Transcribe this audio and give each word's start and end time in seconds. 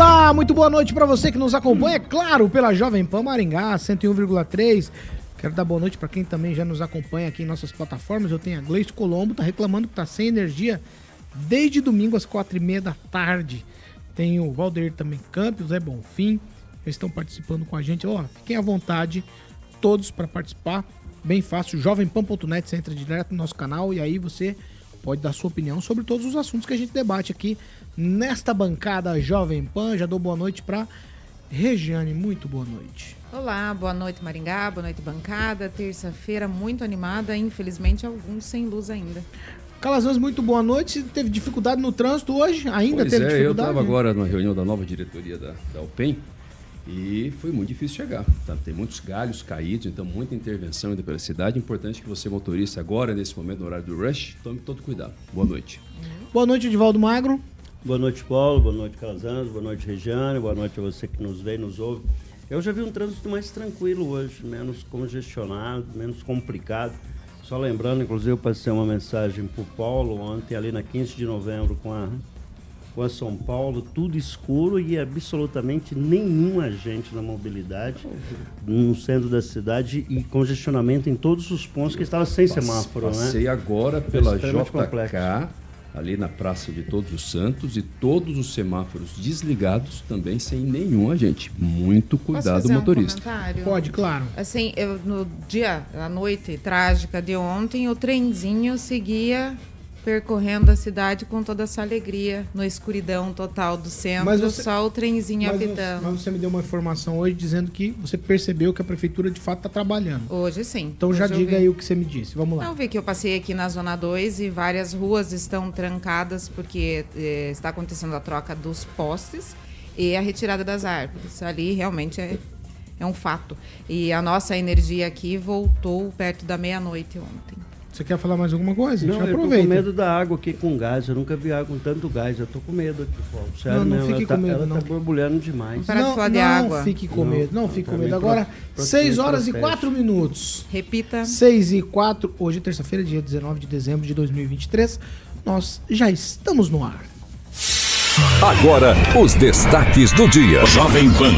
Olá, 0.00 0.32
muito 0.32 0.54
boa 0.54 0.70
noite 0.70 0.94
para 0.94 1.04
você 1.04 1.32
que 1.32 1.38
nos 1.38 1.56
acompanha, 1.56 1.96
é 1.96 1.98
claro, 1.98 2.48
pela 2.48 2.72
Jovem 2.72 3.04
Pan 3.04 3.20
Maringá 3.20 3.74
101,3. 3.74 4.92
Quero 5.36 5.52
dar 5.52 5.64
boa 5.64 5.80
noite 5.80 5.98
para 5.98 6.06
quem 6.06 6.22
também 6.22 6.54
já 6.54 6.64
nos 6.64 6.80
acompanha 6.80 7.26
aqui 7.26 7.42
em 7.42 7.46
nossas 7.46 7.72
plataformas. 7.72 8.30
Eu 8.30 8.38
tenho 8.38 8.60
a 8.60 8.62
Gleice 8.62 8.92
Colombo, 8.92 9.34
tá 9.34 9.42
reclamando 9.42 9.88
que 9.88 9.94
tá 9.94 10.06
sem 10.06 10.28
energia 10.28 10.80
desde 11.34 11.80
domingo 11.80 12.16
às 12.16 12.24
quatro 12.24 12.56
e 12.56 12.60
meia 12.60 12.80
da 12.80 12.94
tarde. 13.10 13.66
Tem 14.14 14.38
o 14.38 14.52
Valdeir 14.52 14.92
também 14.92 15.18
Campos, 15.32 15.72
é 15.72 15.80
Bonfim, 15.80 16.38
eles 16.86 16.94
estão 16.94 17.10
participando 17.10 17.64
com 17.64 17.74
a 17.74 17.82
gente. 17.82 18.06
Ó, 18.06 18.22
fiquem 18.36 18.56
à 18.56 18.60
vontade, 18.60 19.24
todos 19.80 20.12
para 20.12 20.28
participar. 20.28 20.84
Bem 21.24 21.42
fácil, 21.42 21.76
jovempan.net, 21.80 22.70
você 22.70 22.76
entra 22.76 22.94
direto 22.94 23.32
no 23.32 23.38
nosso 23.38 23.56
canal 23.56 23.92
e 23.92 23.98
aí 23.98 24.16
você 24.16 24.56
pode 25.02 25.20
dar 25.20 25.32
sua 25.32 25.48
opinião 25.48 25.80
sobre 25.80 26.04
todos 26.04 26.24
os 26.24 26.36
assuntos 26.36 26.66
que 26.66 26.74
a 26.74 26.76
gente 26.76 26.92
debate 26.92 27.32
aqui 27.32 27.58
nesta 27.98 28.54
bancada 28.54 29.20
Jovem 29.20 29.64
Pan. 29.64 29.98
Já 29.98 30.06
dou 30.06 30.20
boa 30.20 30.36
noite 30.36 30.62
para 30.62 30.86
Regiane. 31.50 32.14
Muito 32.14 32.46
boa 32.46 32.64
noite. 32.64 33.16
Olá, 33.32 33.74
boa 33.74 33.92
noite 33.92 34.22
Maringá, 34.22 34.70
boa 34.70 34.84
noite 34.84 35.02
bancada. 35.02 35.68
Terça-feira 35.68 36.46
muito 36.46 36.84
animada, 36.84 37.36
infelizmente 37.36 38.06
alguns 38.06 38.44
sem 38.44 38.66
luz 38.66 38.88
ainda. 38.88 39.20
Calazans, 39.80 40.16
muito 40.16 40.40
boa 40.40 40.62
noite. 40.62 41.02
Teve 41.02 41.28
dificuldade 41.28 41.82
no 41.82 41.90
trânsito 41.90 42.36
hoje? 42.36 42.68
Ainda 42.68 42.98
pois 42.98 43.10
teve 43.10 43.24
é, 43.24 43.28
dificuldade? 43.28 43.44
Eu 43.44 43.50
estava 43.50 43.80
agora 43.80 44.14
na 44.14 44.24
reunião 44.24 44.54
da 44.54 44.64
nova 44.64 44.86
diretoria 44.86 45.36
da, 45.36 45.54
da 45.74 45.80
UPEM 45.82 46.18
e 46.86 47.32
foi 47.40 47.50
muito 47.50 47.68
difícil 47.68 47.96
chegar. 47.96 48.24
Tá? 48.46 48.56
Tem 48.64 48.72
muitos 48.72 49.00
galhos 49.00 49.42
caídos, 49.42 49.86
então 49.86 50.04
muita 50.04 50.34
intervenção 50.36 50.90
ainda 50.90 51.02
pela 51.02 51.18
cidade. 51.18 51.58
Importante 51.58 52.00
que 52.00 52.08
você, 52.08 52.28
motorista, 52.28 52.80
agora, 52.80 53.12
nesse 53.12 53.36
momento, 53.36 53.60
no 53.60 53.66
horário 53.66 53.84
do 53.84 53.96
rush, 53.96 54.36
tome 54.42 54.60
todo 54.60 54.82
cuidado. 54.82 55.14
Boa 55.32 55.46
noite. 55.46 55.80
Boa 56.32 56.46
noite, 56.46 56.66
Edivaldo 56.66 56.98
Magro. 56.98 57.40
Boa 57.84 57.98
noite, 57.98 58.24
Paulo. 58.24 58.60
Boa 58.60 58.74
noite, 58.74 58.96
Calazans. 58.96 59.48
Boa 59.50 59.62
noite, 59.62 59.86
Regiane. 59.86 60.40
Boa 60.40 60.54
noite 60.54 60.78
a 60.80 60.82
você 60.82 61.06
que 61.06 61.22
nos 61.22 61.40
vê 61.40 61.54
e 61.54 61.58
nos 61.58 61.78
ouve. 61.78 62.02
Eu 62.50 62.60
já 62.60 62.72
vi 62.72 62.82
um 62.82 62.90
trânsito 62.90 63.28
mais 63.28 63.50
tranquilo 63.50 64.08
hoje, 64.08 64.44
menos 64.44 64.82
congestionado, 64.82 65.86
menos 65.94 66.22
complicado. 66.22 66.92
Só 67.44 67.56
lembrando, 67.56 68.02
inclusive, 68.02 68.32
eu 68.32 68.36
passei 68.36 68.72
uma 68.72 68.84
mensagem 68.84 69.46
para 69.46 69.62
o 69.62 69.64
Paulo 69.64 70.20
ontem, 70.20 70.56
ali 70.56 70.72
na 70.72 70.82
15 70.82 71.14
de 71.14 71.24
novembro, 71.24 71.78
com 71.80 71.92
a, 71.92 72.08
com 72.94 73.02
a 73.02 73.08
São 73.08 73.36
Paulo, 73.36 73.80
tudo 73.80 74.18
escuro 74.18 74.80
e 74.80 74.98
absolutamente 74.98 75.94
nenhum 75.94 76.60
agente 76.60 77.14
na 77.14 77.22
mobilidade 77.22 78.06
no 78.66 78.94
centro 78.96 79.28
da 79.28 79.40
cidade 79.40 80.04
e 80.08 80.24
congestionamento 80.24 81.08
em 81.08 81.14
todos 81.14 81.50
os 81.52 81.66
pontos 81.66 81.94
que 81.94 82.02
estava 82.02 82.26
sem 82.26 82.48
semáforo, 82.48 83.06
Passei 83.06 83.20
né? 83.20 83.26
Passei 83.26 83.48
agora 83.48 84.00
pela 84.00 84.36
JK, 84.36 84.70
complexo. 84.72 85.16
Ali 85.98 86.16
na 86.16 86.28
Praça 86.28 86.72
de 86.72 86.82
Todos 86.82 87.12
os 87.12 87.30
Santos, 87.30 87.76
e 87.76 87.82
todos 87.82 88.38
os 88.38 88.54
semáforos 88.54 89.10
desligados 89.16 90.02
também 90.08 90.38
sem 90.38 90.60
nenhum 90.60 91.10
agente. 91.10 91.50
Muito 91.58 92.16
Posso 92.16 92.32
cuidado, 92.32 92.62
fazer 92.62 92.72
um 92.72 92.76
motorista. 92.76 93.20
comentário? 93.20 93.64
Pode, 93.64 93.90
claro. 93.90 94.24
Assim, 94.36 94.72
eu, 94.76 94.98
no 95.04 95.26
dia, 95.48 95.84
a 95.94 96.08
noite 96.08 96.58
trágica 96.58 97.20
de 97.20 97.36
ontem, 97.36 97.88
o 97.88 97.96
trenzinho 97.96 98.78
seguia 98.78 99.56
percorrendo 100.04 100.70
a 100.70 100.76
cidade 100.76 101.24
com 101.24 101.42
toda 101.42 101.64
essa 101.64 101.82
alegria, 101.82 102.46
no 102.54 102.64
escuridão 102.64 103.32
total 103.32 103.76
do 103.76 103.90
centro, 103.90 104.24
Mas 104.24 104.40
você- 104.40 104.62
só 104.62 104.86
o 104.86 104.90
trenzinho 104.90 105.48
Mas 105.50 105.58
você, 105.58 105.64
habitando. 105.64 106.02
mas 106.04 106.20
você 106.22 106.30
me 106.30 106.38
deu 106.38 106.48
uma 106.48 106.60
informação 106.60 107.18
hoje 107.18 107.34
dizendo 107.34 107.70
que 107.70 107.90
você 108.00 108.16
percebeu 108.16 108.72
que 108.72 108.80
a 108.80 108.84
prefeitura 108.84 109.30
de 109.30 109.40
fato 109.40 109.58
está 109.58 109.68
trabalhando. 109.68 110.22
Hoje 110.32 110.64
sim. 110.64 110.92
Então 110.96 111.12
já 111.12 111.24
Hoje 111.24 111.34
eu 111.34 111.38
diga 111.38 111.50
vi. 111.52 111.56
aí 111.56 111.68
o 111.68 111.74
que 111.74 111.84
você 111.84 111.94
me 111.94 112.04
disse. 112.04 112.34
Vamos 112.34 112.58
lá. 112.58 112.64
Não, 112.64 112.74
vi 112.74 112.88
que 112.88 112.96
eu 112.96 113.02
passei 113.02 113.36
aqui 113.36 113.52
na 113.54 113.68
Zona 113.68 113.96
2 113.96 114.40
e 114.40 114.48
várias 114.48 114.92
ruas 114.94 115.32
estão 115.32 115.70
trancadas 115.70 116.48
porque 116.48 117.04
eh, 117.16 117.50
está 117.52 117.68
acontecendo 117.68 118.14
a 118.14 118.20
troca 118.20 118.54
dos 118.54 118.84
postes 118.84 119.54
e 119.96 120.16
a 120.16 120.20
retirada 120.20 120.64
das 120.64 120.84
árvores. 120.84 121.42
Ali 121.42 121.72
realmente 121.74 122.20
é, 122.20 122.38
é 123.00 123.04
um 123.04 123.12
fato. 123.14 123.56
E 123.88 124.12
a 124.12 124.22
nossa 124.22 124.56
energia 124.56 125.06
aqui 125.06 125.36
voltou 125.36 126.12
perto 126.16 126.44
da 126.44 126.56
meia-noite 126.56 127.18
ontem. 127.18 127.58
Você 127.92 128.04
quer 128.04 128.16
falar 128.16 128.36
mais 128.36 128.52
alguma 128.52 128.74
coisa? 128.76 129.04
Não, 129.06 129.14
Já 129.14 129.20
eu 129.22 129.26
tô 129.26 129.32
aproveita. 129.34 129.64
com 129.64 129.70
medo 129.74 129.92
da 129.92 130.16
água 130.16 130.36
aqui 130.36 130.52
com 130.52 130.76
gás. 130.76 131.08
Eu 131.08 131.16
nunca 131.16 131.34
vi 131.34 131.50
água 131.52 131.66
com 131.66 131.78
tanto 131.78 132.08
gás. 132.08 132.38
Eu 132.38 132.46
tô 132.46 132.60
com 132.60 132.70
medo 132.70 133.02
aqui, 133.02 133.22
Paulo. 133.32 133.48
Sério 133.60 133.78
Não, 133.80 133.84
não 133.86 133.96
mesmo. 133.96 134.06
fique 134.06 134.18
ela 134.22 134.28
tá, 134.28 134.34
com 134.36 134.40
medo, 134.42 134.54
ela 134.54 134.66
não. 134.66 134.76
tá 134.76 134.86
borbulhando 134.86 135.38
demais. 135.40 135.84
Para 135.84 135.96
de 135.96 136.02
não, 136.02 136.14
falar 136.14 136.28
de 136.28 136.34
não 136.38 136.44
água. 136.44 136.82
fique 136.84 137.08
com 137.08 137.24
Não, 137.24 137.30
medo. 137.32 137.48
Não 137.52 137.62
não, 137.62 137.68
fique 137.68 137.90
com 137.90 137.96
medo. 137.96 138.14
Agora, 138.14 138.46
pro- 138.74 138.84
6 138.84 139.16
pro- 139.16 139.24
horas 139.24 139.48
e 139.48 139.50
protege. 139.50 139.72
4 139.72 139.90
minutos. 139.90 140.64
Repita. 140.70 141.24
6 141.24 141.72
e 141.72 141.82
4, 141.82 142.32
hoje 142.38 142.58
é 142.58 142.60
terça-feira, 142.60 143.04
dia 143.04 143.20
19 143.20 143.58
de 143.58 143.66
dezembro 143.66 144.06
de 144.06 144.14
2023. 144.14 145.00
Nós 145.44 145.80
já 145.90 146.08
estamos 146.08 146.70
no 146.70 146.84
ar. 146.84 147.02
Agora, 148.42 148.94
os 149.20 149.34
destaques 149.34 150.12
do 150.12 150.28
dia. 150.28 150.64
Jovem 150.66 151.10
Pan. 151.12 151.32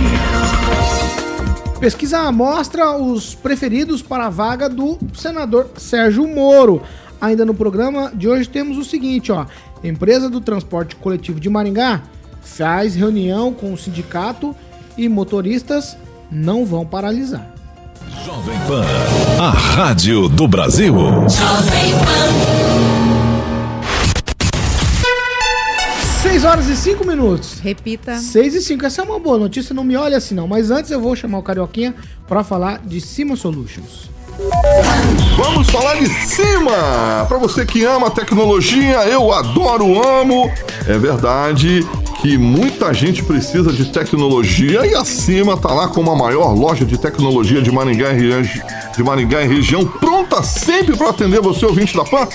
Pesquisa 1.80 2.30
mostra 2.30 2.94
os 2.94 3.34
preferidos 3.34 4.02
para 4.02 4.26
a 4.26 4.30
vaga 4.30 4.68
do 4.68 4.98
senador 5.14 5.70
Sérgio 5.78 6.28
Moro. 6.28 6.82
Ainda 7.18 7.42
no 7.42 7.54
programa 7.54 8.12
de 8.14 8.28
hoje 8.28 8.46
temos 8.46 8.76
o 8.76 8.84
seguinte, 8.84 9.32
ó. 9.32 9.46
Empresa 9.82 10.28
do 10.28 10.42
Transporte 10.42 10.94
Coletivo 10.94 11.41
de 11.41 11.48
Maringá 11.48 12.02
faz 12.42 12.94
reunião 12.94 13.54
com 13.54 13.72
o 13.72 13.78
sindicato 13.78 14.54
e 14.94 15.08
motoristas 15.08 15.96
não 16.30 16.66
vão 16.66 16.84
paralisar. 16.84 17.50
Jovem 18.26 18.58
Pan. 18.68 18.84
A 19.41 19.48
rádio 19.48 20.28
do 20.28 20.47
Brasil. 20.47 20.94
Jovem 20.94 21.92
Pan. 22.04 22.59
6 26.41 26.45
horas 26.45 26.69
e 26.71 26.77
5 26.77 27.06
minutos. 27.06 27.59
Repita. 27.62 28.17
6 28.17 28.55
e 28.55 28.62
5. 28.62 28.87
Essa 28.87 29.03
é 29.03 29.05
uma 29.05 29.19
boa 29.19 29.37
notícia, 29.39 29.75
não 29.75 29.84
me 29.84 29.95
olhe 29.95 30.15
assim 30.15 30.34
não. 30.34 30.49
Mas 30.49 30.71
antes 30.71 30.91
eu 30.91 30.99
vou 30.99 31.15
chamar 31.15 31.37
o 31.39 31.43
Carioquinha 31.43 31.95
para 32.27 32.43
falar 32.43 32.81
de 32.83 32.99
Cima 32.99 33.37
Solutions. 33.37 34.09
Vamos 35.37 35.69
falar 35.69 35.97
de 35.97 36.06
cima! 36.09 37.27
Para 37.28 37.37
você 37.37 37.67
que 37.67 37.84
ama 37.84 38.11
tecnologia, 38.11 39.05
eu 39.06 39.31
adoro, 39.33 40.03
amo. 40.03 40.51
É 40.89 40.97
verdade 40.97 41.87
que 42.22 42.39
muita 42.39 42.95
gente 42.95 43.22
precisa 43.22 43.71
de 43.71 43.93
tecnologia 43.93 44.86
e 44.86 44.95
a 44.95 45.04
Cima 45.04 45.59
tá 45.59 45.75
lá 45.75 45.89
como 45.89 46.10
a 46.10 46.16
maior 46.16 46.54
loja 46.54 46.86
de 46.86 46.97
tecnologia 46.97 47.60
de 47.60 47.71
Maringá, 47.71 48.15
e 48.15 48.31
regi- 48.31 48.63
de 48.97 49.03
Maringá 49.03 49.43
e 49.43 49.47
região, 49.47 49.84
pronta 49.86 50.43
sempre 50.43 50.97
para 50.97 51.10
atender 51.10 51.43
você, 51.43 51.66
ouvinte 51.66 51.95
da 51.95 52.04
PAN, 52.04 52.27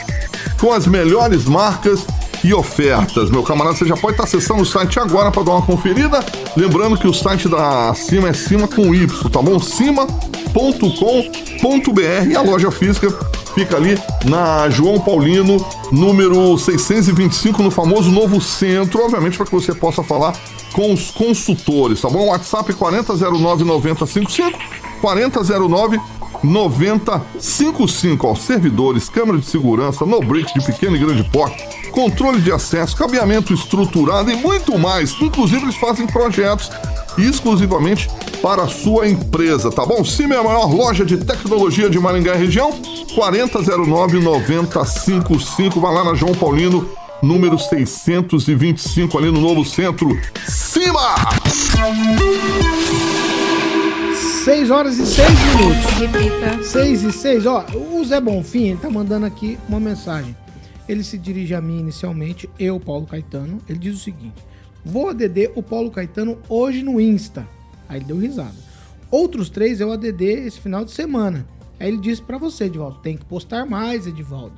com 0.59 0.71
as 0.71 0.85
melhores 0.85 1.45
marcas 1.45 2.05
e 2.45 2.53
ofertas. 2.53 3.31
Meu 3.31 3.41
camarada, 3.41 3.75
você 3.75 3.85
já 3.85 3.97
pode 3.97 4.13
estar 4.13 4.25
acessando 4.25 4.61
o 4.61 4.65
site 4.65 4.99
agora 4.99 5.31
para 5.31 5.41
dar 5.41 5.53
uma 5.53 5.63
conferida. 5.63 6.23
Lembrando 6.55 6.95
que 6.95 7.07
o 7.07 7.13
site 7.13 7.49
da 7.49 7.91
Cima 7.95 8.29
é 8.29 8.33
Cima 8.33 8.67
com 8.67 8.93
Y, 8.93 9.29
tá 9.31 9.41
bom? 9.41 9.59
Cima.com.br 9.59 10.53
e 12.29 12.35
a 12.35 12.41
loja 12.41 12.69
física 12.69 13.09
fica 13.55 13.75
ali 13.77 13.97
na 14.25 14.69
João 14.69 14.99
Paulino, 14.99 15.57
número 15.91 16.55
625, 16.55 17.63
no 17.63 17.71
famoso 17.71 18.11
Novo 18.11 18.39
Centro, 18.39 19.03
obviamente 19.03 19.37
para 19.37 19.47
que 19.47 19.51
você 19.51 19.73
possa 19.73 20.03
falar 20.03 20.33
com 20.71 20.93
os 20.93 21.09
consultores, 21.09 22.01
tá 22.01 22.09
bom? 22.09 22.27
WhatsApp 22.27 22.71
4009 22.73 23.63
9055, 23.63 24.59
4009 25.01 25.99
9055 26.43 28.27
aos 28.27 28.41
servidores, 28.41 29.09
câmera 29.09 29.39
de 29.39 29.45
segurança, 29.45 30.05
no 30.05 30.19
bricks 30.19 30.53
de 30.53 30.63
pequeno 30.63 30.95
e 30.95 30.99
grande 30.99 31.23
porte, 31.31 31.63
controle 31.95 32.41
de 32.41 32.51
acesso, 32.51 32.95
cabeamento 32.95 33.51
estruturado 33.53 34.29
e 34.29 34.35
muito 34.35 34.77
mais. 34.77 35.15
Inclusive, 35.21 35.63
eles 35.63 35.77
fazem 35.77 36.05
projetos 36.05 36.69
exclusivamente 37.17 38.09
para 38.41 38.63
a 38.63 38.67
sua 38.67 39.07
empresa, 39.07 39.71
tá 39.71 39.85
bom? 39.85 40.03
Cima 40.03 40.35
é 40.35 40.37
a 40.37 40.43
maior 40.43 40.69
loja 40.71 41.05
de 41.05 41.17
tecnologia 41.17 41.89
de 41.89 41.97
Maringá 41.97 42.35
e 42.35 42.39
região, 42.39 42.73
4009-9055. 43.15 45.79
Vai 45.79 45.93
lá 45.93 46.03
na 46.03 46.13
João 46.13 46.35
Paulino, 46.35 46.89
número 47.23 47.57
625, 47.57 49.17
ali 49.17 49.31
no 49.31 49.39
Novo 49.39 49.63
Centro. 49.63 50.19
Cima! 50.47 51.15
6 54.43 54.69
horas 54.69 54.99
e 54.99 55.05
6 55.05 55.29
minutos. 55.29 55.93
Repita. 55.93 56.61
6 56.61 57.03
e 57.03 57.11
6, 57.11 57.45
ó, 57.45 57.65
o 57.93 58.03
Zé 58.03 58.19
Bonfim, 58.19 58.67
ele 58.67 58.77
tá 58.77 58.89
mandando 58.89 59.25
aqui 59.25 59.57
uma 59.69 59.79
mensagem. 59.79 60.35
Ele 60.87 61.03
se 61.03 61.17
dirige 61.17 61.55
a 61.55 61.61
mim 61.61 61.79
inicialmente, 61.79 62.49
eu, 62.59 62.79
Paulo 62.79 63.05
Caetano. 63.05 63.59
Ele 63.67 63.79
diz 63.79 63.95
o 63.95 64.03
seguinte: 64.03 64.43
Vou 64.83 65.09
ADD 65.09 65.51
o 65.55 65.63
Paulo 65.63 65.89
Caetano 65.89 66.37
hoje 66.47 66.83
no 66.83 67.01
Insta. 67.01 67.47
Aí 67.89 67.97
ele 67.97 68.05
deu 68.05 68.17
risada. 68.17 68.55
Outros 69.09 69.49
três 69.49 69.79
eu 69.79 69.91
ADD 69.91 70.21
esse 70.21 70.59
final 70.59 70.85
de 70.85 70.91
semana. 70.91 71.45
Aí 71.79 71.87
ele 71.87 71.97
disse 71.97 72.21
pra 72.21 72.37
você, 72.37 72.65
Edivaldo, 72.65 72.99
tem 72.99 73.17
que 73.17 73.25
postar 73.25 73.65
mais, 73.65 74.07
Edivaldo. 74.07 74.53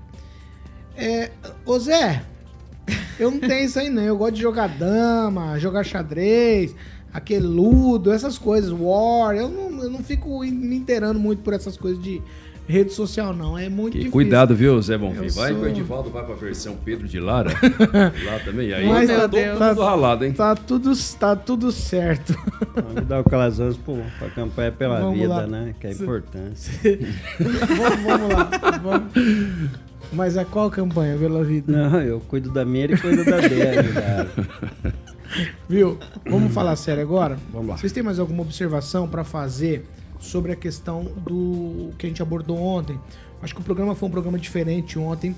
É, 0.96 1.32
ô 1.66 1.80
Zé, 1.80 2.24
eu 3.20 3.32
não 3.32 3.40
tenho 3.40 3.66
isso 3.66 3.80
aí 3.80 3.90
não. 3.90 4.04
Eu 4.04 4.18
gosto 4.18 4.36
de 4.36 4.42
jogar 4.42 4.68
dama, 4.68 5.58
jogar 5.60 5.84
xadrez, 5.84 6.76
aquele 7.14 7.46
ludo, 7.46 8.12
essas 8.12 8.38
coisas, 8.38 8.72
war. 8.72 9.36
Eu 9.36 9.50
não, 9.50 9.84
eu 9.84 9.90
não 9.90 10.04
fico 10.04 10.40
me 10.40 10.76
inteirando 10.76 11.20
muito 11.20 11.42
por 11.42 11.54
essas 11.54 11.78
coisas 11.78 12.02
de 12.02 12.22
rede 12.68 12.92
social, 12.94 13.34
não. 13.34 13.58
É 13.58 13.70
muito 13.70 13.94
Que 13.94 14.00
difícil. 14.00 14.12
cuidado, 14.12 14.56
viu, 14.56 14.82
Zé 14.82 14.98
Bonfim? 14.98 15.26
Eu 15.26 15.32
Vai 15.32 15.52
sou- 15.52 15.60
que 15.62 15.66
o 15.66 15.68
Edivaldo 15.70 16.10
vai 16.10 16.24
pra 16.26 16.36
versão 16.36 16.76
Pedro 16.84 17.08
de 17.08 17.20
Lara. 17.20 17.50
lá 18.26 18.40
também. 18.44 18.74
Aí 18.74 18.88
Mas 18.88 19.10
tá 19.10 19.16
tá- 19.16 19.30
todo 19.30 19.58
tá- 19.60 19.70
mundo 19.70 19.82
ralado, 19.82 20.26
hein? 20.26 20.34
Tá 20.34 20.56
tudo, 20.56 20.92
tá 21.20 21.36
tudo 21.36 21.72
certo. 21.72 22.36
Vamos 22.76 23.08
dar 23.08 23.22
o 23.22 23.24
Calazans 23.24 23.78
para 23.78 24.28
a 24.28 24.30
campanha 24.32 24.72
pela 24.72 25.00
Vamos 25.00 25.18
vida, 25.20 25.28
lá. 25.36 25.48
né? 25.48 25.74
Que 25.80 25.88
é 25.88 25.92
importante. 25.92 26.72
vamos, 27.40 28.04
vamos 28.04 28.34
lá. 28.34 28.50
Vamos. 28.84 29.72
Mas 30.14 30.38
a 30.38 30.46
qual 30.46 30.70
campanha, 30.72 31.18
pela 31.18 31.44
vida? 31.44 31.72
Não, 31.72 32.00
eu 32.02 32.20
cuido 32.22 32.50
da 32.52 32.64
minha 32.64 32.86
e 32.86 32.98
cuido 32.98 33.26
da 33.26 33.40
dele, 33.42 33.92
cara. 33.94 34.30
Viu? 35.68 35.98
Vamos 36.30 36.54
falar 36.54 36.76
sério 36.78 37.04
agora? 37.04 37.38
Vamos 37.52 37.68
lá. 37.68 37.78
Vocês 37.78 37.92
têm 37.92 38.02
mais 38.02 38.18
alguma 38.18 38.42
observação 38.42 39.08
para 39.08 39.24
fazer 39.26 39.86
sobre 40.20 40.52
a 40.52 40.56
questão 40.56 41.04
do 41.04 41.92
que 41.98 42.06
a 42.06 42.10
gente 42.10 42.22
abordou 42.22 42.58
ontem? 42.58 43.00
Acho 43.42 43.54
que 43.54 43.62
o 43.62 43.64
programa 43.64 43.96
foi 43.96 44.10
um 44.10 44.12
programa 44.12 44.40
diferente 44.40 44.98
ontem. 44.98 45.36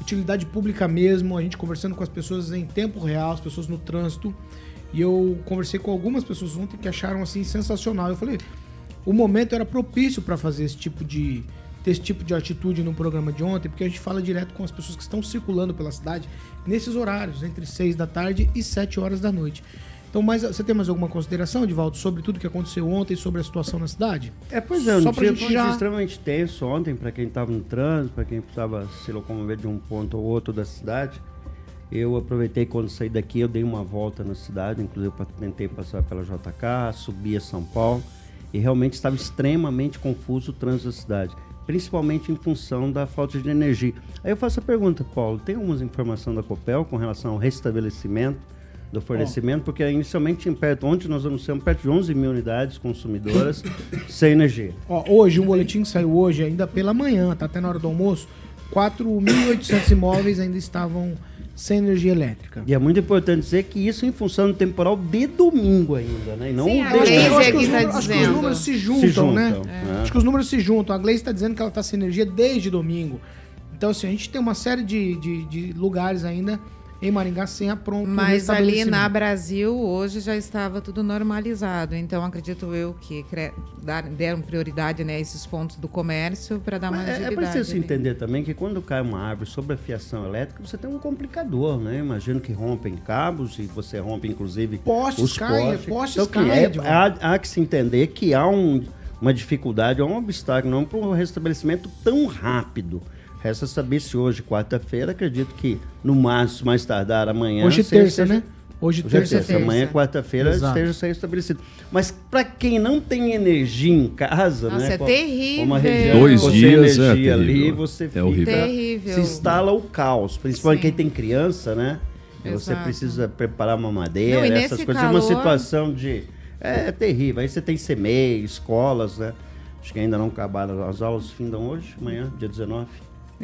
Utilidade 0.00 0.46
pública 0.46 0.88
mesmo, 0.88 1.36
a 1.36 1.42
gente 1.42 1.56
conversando 1.56 1.94
com 1.94 2.02
as 2.02 2.08
pessoas 2.08 2.50
em 2.52 2.66
tempo 2.66 2.98
real, 2.98 3.32
as 3.32 3.40
pessoas 3.40 3.68
no 3.68 3.78
trânsito. 3.78 4.34
E 4.92 5.00
eu 5.00 5.38
conversei 5.44 5.78
com 5.78 5.90
algumas 5.90 6.24
pessoas 6.24 6.56
ontem 6.56 6.76
que 6.76 6.88
acharam 6.88 7.22
assim 7.22 7.44
sensacional. 7.44 8.08
Eu 8.08 8.16
falei, 8.16 8.38
o 9.04 9.12
momento 9.12 9.54
era 9.54 9.64
propício 9.64 10.22
para 10.22 10.36
fazer 10.36 10.64
esse 10.64 10.76
tipo 10.76 11.04
de 11.04 11.44
ter 11.82 11.90
esse 11.90 12.00
tipo 12.00 12.22
de 12.22 12.32
atitude 12.32 12.82
no 12.82 12.94
programa 12.94 13.32
de 13.32 13.42
ontem, 13.42 13.68
porque 13.68 13.82
a 13.82 13.88
gente 13.88 13.98
fala 13.98 14.22
direto 14.22 14.54
com 14.54 14.62
as 14.62 14.70
pessoas 14.70 14.94
que 14.94 15.02
estão 15.02 15.20
circulando 15.20 15.74
pela 15.74 15.90
cidade 15.90 16.28
nesses 16.64 16.94
horários, 16.94 17.42
entre 17.42 17.66
6 17.66 17.96
da 17.96 18.06
tarde 18.06 18.48
e 18.54 18.62
7 18.62 19.00
horas 19.00 19.20
da 19.20 19.32
noite. 19.32 19.64
Então, 20.12 20.20
mas 20.20 20.42
você 20.42 20.62
tem 20.62 20.74
mais 20.74 20.90
alguma 20.90 21.08
consideração, 21.08 21.66
Divaldo, 21.66 21.96
sobre 21.96 22.22
tudo 22.22 22.38
que 22.38 22.46
aconteceu 22.46 22.86
ontem, 22.86 23.16
sobre 23.16 23.40
a 23.40 23.44
situação 23.44 23.80
na 23.80 23.88
cidade? 23.88 24.30
É, 24.50 24.60
pois 24.60 24.86
é, 24.86 25.00
Só 25.00 25.08
um 25.08 25.14
pra 25.14 25.24
dia 25.24 25.34
foi 25.46 25.50
já- 25.54 25.70
extremamente 25.70 26.18
tenso 26.18 26.66
ontem 26.66 26.94
para 26.94 27.10
quem 27.10 27.26
estava 27.28 27.50
no 27.50 27.60
trânsito, 27.60 28.14
para 28.16 28.26
quem 28.26 28.42
precisava 28.42 28.86
se 29.06 29.10
locomover 29.10 29.56
de 29.56 29.66
um 29.66 29.78
ponto 29.78 30.18
ao 30.18 30.22
outro 30.22 30.52
da 30.52 30.66
cidade. 30.66 31.18
Eu 31.90 32.14
aproveitei 32.14 32.66
quando 32.66 32.90
saí 32.90 33.08
daqui, 33.08 33.40
eu 33.40 33.48
dei 33.48 33.64
uma 33.64 33.82
volta 33.82 34.22
na 34.22 34.34
cidade, 34.34 34.82
inclusive 34.82 35.14
tentei 35.40 35.66
passar 35.66 36.02
pela 36.02 36.22
JK, 36.22 36.92
subir 36.94 37.38
a 37.38 37.40
São 37.40 37.64
Paulo, 37.64 38.02
e 38.52 38.58
realmente 38.58 38.92
estava 38.92 39.16
extremamente 39.16 39.98
confuso 39.98 40.50
o 40.50 40.54
trânsito 40.54 40.88
da 40.88 40.92
cidade, 40.92 41.34
principalmente 41.64 42.30
em 42.30 42.36
função 42.36 42.92
da 42.92 43.06
falta 43.06 43.38
de 43.40 43.48
energia. 43.48 43.94
Aí 44.22 44.30
eu 44.32 44.36
faço 44.36 44.60
a 44.60 44.62
pergunta, 44.62 45.02
Paulo, 45.14 45.38
tem 45.38 45.54
alguma 45.54 45.82
informação 45.82 46.34
da 46.34 46.42
Copel 46.42 46.84
com 46.84 46.98
relação 46.98 47.30
ao 47.30 47.38
restabelecimento 47.38 48.51
do 48.92 49.00
fornecimento? 49.00 49.62
Porque 49.64 49.88
inicialmente 49.90 50.40
tinha 50.42 50.54
perto, 50.54 50.86
ontem 50.86 51.08
nós 51.08 51.24
anunciamos 51.24 51.64
perto 51.64 51.82
de 51.82 51.88
11 51.88 52.14
mil 52.14 52.30
unidades 52.30 52.76
consumidoras 52.78 53.62
sem 54.08 54.32
energia. 54.32 54.72
Ó, 54.88 55.02
hoje, 55.08 55.40
um 55.40 55.46
boletim 55.46 55.82
que 55.82 55.88
saiu 55.88 56.14
hoje, 56.16 56.44
ainda 56.44 56.66
pela 56.66 56.92
manhã, 56.92 57.34
tá 57.34 57.46
até 57.46 57.60
na 57.60 57.68
hora 57.70 57.78
do 57.78 57.86
almoço, 57.88 58.28
4.800 58.72 59.90
imóveis 59.92 60.38
ainda 60.40 60.56
estavam 60.56 61.12
sem 61.54 61.78
energia 61.78 62.12
elétrica. 62.12 62.62
E 62.66 62.72
é 62.74 62.78
muito 62.78 62.98
importante 62.98 63.40
dizer 63.42 63.64
que 63.64 63.86
isso 63.86 64.06
em 64.06 64.12
função 64.12 64.48
do 64.48 64.54
temporal 64.54 64.96
de 64.96 65.26
domingo 65.26 65.94
ainda, 65.94 66.34
né? 66.36 66.50
E 66.50 66.52
não 66.52 66.64
Sim, 66.64 66.82
o 66.82 66.86
a 66.86 66.90
de 66.90 66.98
Gleisi 66.98 67.26
Eu 67.26 67.38
acho 67.38 67.50
que 67.50 67.56
os 67.58 67.66
tá 67.68 67.72
números- 67.80 67.94
acho 67.96 68.08
que 68.08 68.12
os 68.14 68.18
dizendo. 68.18 68.32
números 68.34 68.58
se 68.64 68.78
juntam, 68.78 69.00
Se 69.00 69.08
juntam, 69.08 69.34
né? 69.34 69.62
é. 69.98 70.02
Acho 70.02 70.12
que 70.12 70.18
os 70.18 70.24
números 70.24 70.48
se 70.48 70.60
juntam. 70.60 70.96
A 70.96 70.98
Gleice 70.98 71.20
está 71.20 71.32
dizendo 71.32 71.54
que 71.54 71.60
ela 71.60 71.68
está 71.68 71.82
sem 71.82 71.98
energia 72.00 72.24
desde 72.24 72.70
domingo. 72.70 73.20
Então, 73.76 73.90
assim, 73.90 74.06
a 74.06 74.10
gente 74.10 74.30
tem 74.30 74.40
uma 74.40 74.54
série 74.54 74.82
de, 74.82 75.16
de, 75.16 75.44
de 75.44 75.72
lugares 75.74 76.24
ainda 76.24 76.58
em 77.02 77.10
Maringá 77.10 77.46
sem 77.48 77.68
a 77.68 77.74
pronto 77.76 78.08
Mas 78.08 78.48
ali 78.48 78.84
na 78.84 79.08
Brasil, 79.08 79.76
hoje 79.76 80.20
já 80.20 80.36
estava 80.36 80.80
tudo 80.80 81.02
normalizado. 81.02 81.96
Então, 81.96 82.24
acredito 82.24 82.72
eu 82.74 82.94
que 82.94 83.26
deram 84.16 84.40
prioridade 84.40 85.02
né, 85.02 85.16
a 85.16 85.20
esses 85.20 85.44
pontos 85.44 85.76
do 85.76 85.88
comércio 85.88 86.60
para 86.60 86.78
dar 86.78 86.92
mais 86.92 87.08
É, 87.08 87.10
é 87.10 87.14
agilidade. 87.14 87.36
preciso 87.36 87.72
ali. 87.72 87.80
entender 87.80 88.14
também 88.14 88.44
que 88.44 88.54
quando 88.54 88.80
cai 88.80 89.00
uma 89.02 89.18
árvore 89.18 89.50
sobre 89.50 89.74
a 89.74 89.76
fiação 89.76 90.24
elétrica, 90.24 90.62
você 90.64 90.78
tem 90.78 90.88
um 90.88 90.98
complicador, 90.98 91.78
né? 91.80 91.98
Imagino 91.98 92.40
que 92.40 92.52
rompem 92.52 92.94
cabos 92.96 93.58
e 93.58 93.62
você 93.62 93.98
rompe, 93.98 94.28
inclusive, 94.28 94.78
Postes 94.78 95.24
os 95.24 95.36
caem, 95.38 95.70
postes. 95.72 95.86
postes 95.86 96.26
Então, 96.28 96.52
é- 96.52 96.64
Edvaldo. 96.64 97.18
há, 97.20 97.32
há 97.34 97.38
que 97.38 97.48
se 97.48 97.60
entender 97.60 98.06
que 98.08 98.32
há 98.32 98.46
um- 98.46 98.84
uma 99.20 99.34
dificuldade, 99.34 100.00
há 100.00 100.04
um 100.04 100.16
obstáculo, 100.16 100.72
não 100.72 100.84
para 100.84 100.98
um 100.98 101.12
restabelecimento 101.12 101.90
tão 102.04 102.26
rápido. 102.26 103.02
Resta 103.42 103.66
saber 103.66 104.00
se 104.00 104.16
hoje, 104.16 104.42
quarta-feira, 104.42 105.12
acredito 105.12 105.54
que 105.56 105.78
no 106.04 106.14
máximo, 106.14 106.66
mais 106.66 106.84
tardar 106.84 107.28
amanhã. 107.28 107.64
Hoje 107.66 107.80
é 107.80 107.84
você 107.84 107.96
terça, 107.96 108.22
esteja- 108.22 108.34
né? 108.40 108.42
Hoje, 108.80 109.04
Hoje 109.06 109.16
é 109.16 109.18
terça, 109.20 109.36
terça, 109.36 109.56
amanhã, 109.56 109.86
quarta-feira, 109.86 110.50
esteja 110.50 110.92
sendo 110.92 111.10
estabelecido. 111.12 111.60
Mas 111.90 112.10
para 112.30 112.42
quem 112.44 112.78
não 112.80 113.00
tem 113.00 113.32
energia 113.32 113.92
em 113.94 114.08
casa, 114.08 114.68
Nossa, 114.70 114.88
né? 114.88 114.94
é 114.94 114.98
com- 114.98 115.06
terrível. 115.06 115.64
uma 115.64 115.78
região 115.78 116.18
Dois 116.18 116.52
dias 116.52 116.98
é 116.98 117.02
energia 117.04 117.34
ali, 117.34 117.46
terrível. 117.46 117.76
você 117.76 118.04
É 118.04 118.08
fica, 118.08 118.24
horrível. 118.24 118.54
Terrível. 118.54 119.14
se 119.14 119.20
instala 119.20 119.72
o 119.72 119.82
caos. 119.82 120.36
Principalmente 120.36 120.78
Sim. 120.80 120.82
quem 120.88 120.92
tem 120.92 121.10
criança, 121.10 121.74
né? 121.76 122.00
Você 122.44 122.72
Exato. 122.72 122.82
precisa 122.82 123.28
preparar 123.28 123.76
uma 123.78 123.92
madeira, 123.92 124.48
Não, 124.48 124.56
essas 124.56 124.82
coisas. 124.84 125.00
É 125.02 125.06
uma 125.06 125.22
situação 125.22 125.92
de... 125.94 126.24
É, 126.60 126.88
é 126.88 126.92
terrível. 126.92 127.40
Aí 127.40 127.48
você 127.48 127.60
tem 127.60 127.76
CMEI, 127.76 128.42
escolas, 128.42 129.18
né? 129.18 129.32
Acho 129.80 129.92
que 129.92 130.00
ainda 130.00 130.18
não 130.18 130.26
acabaram. 130.26 130.88
As 130.88 131.00
aulas 131.02 131.30
findam 131.30 131.68
hoje, 131.68 131.94
amanhã, 132.00 132.32
dia 132.36 132.48
19. 132.48 132.88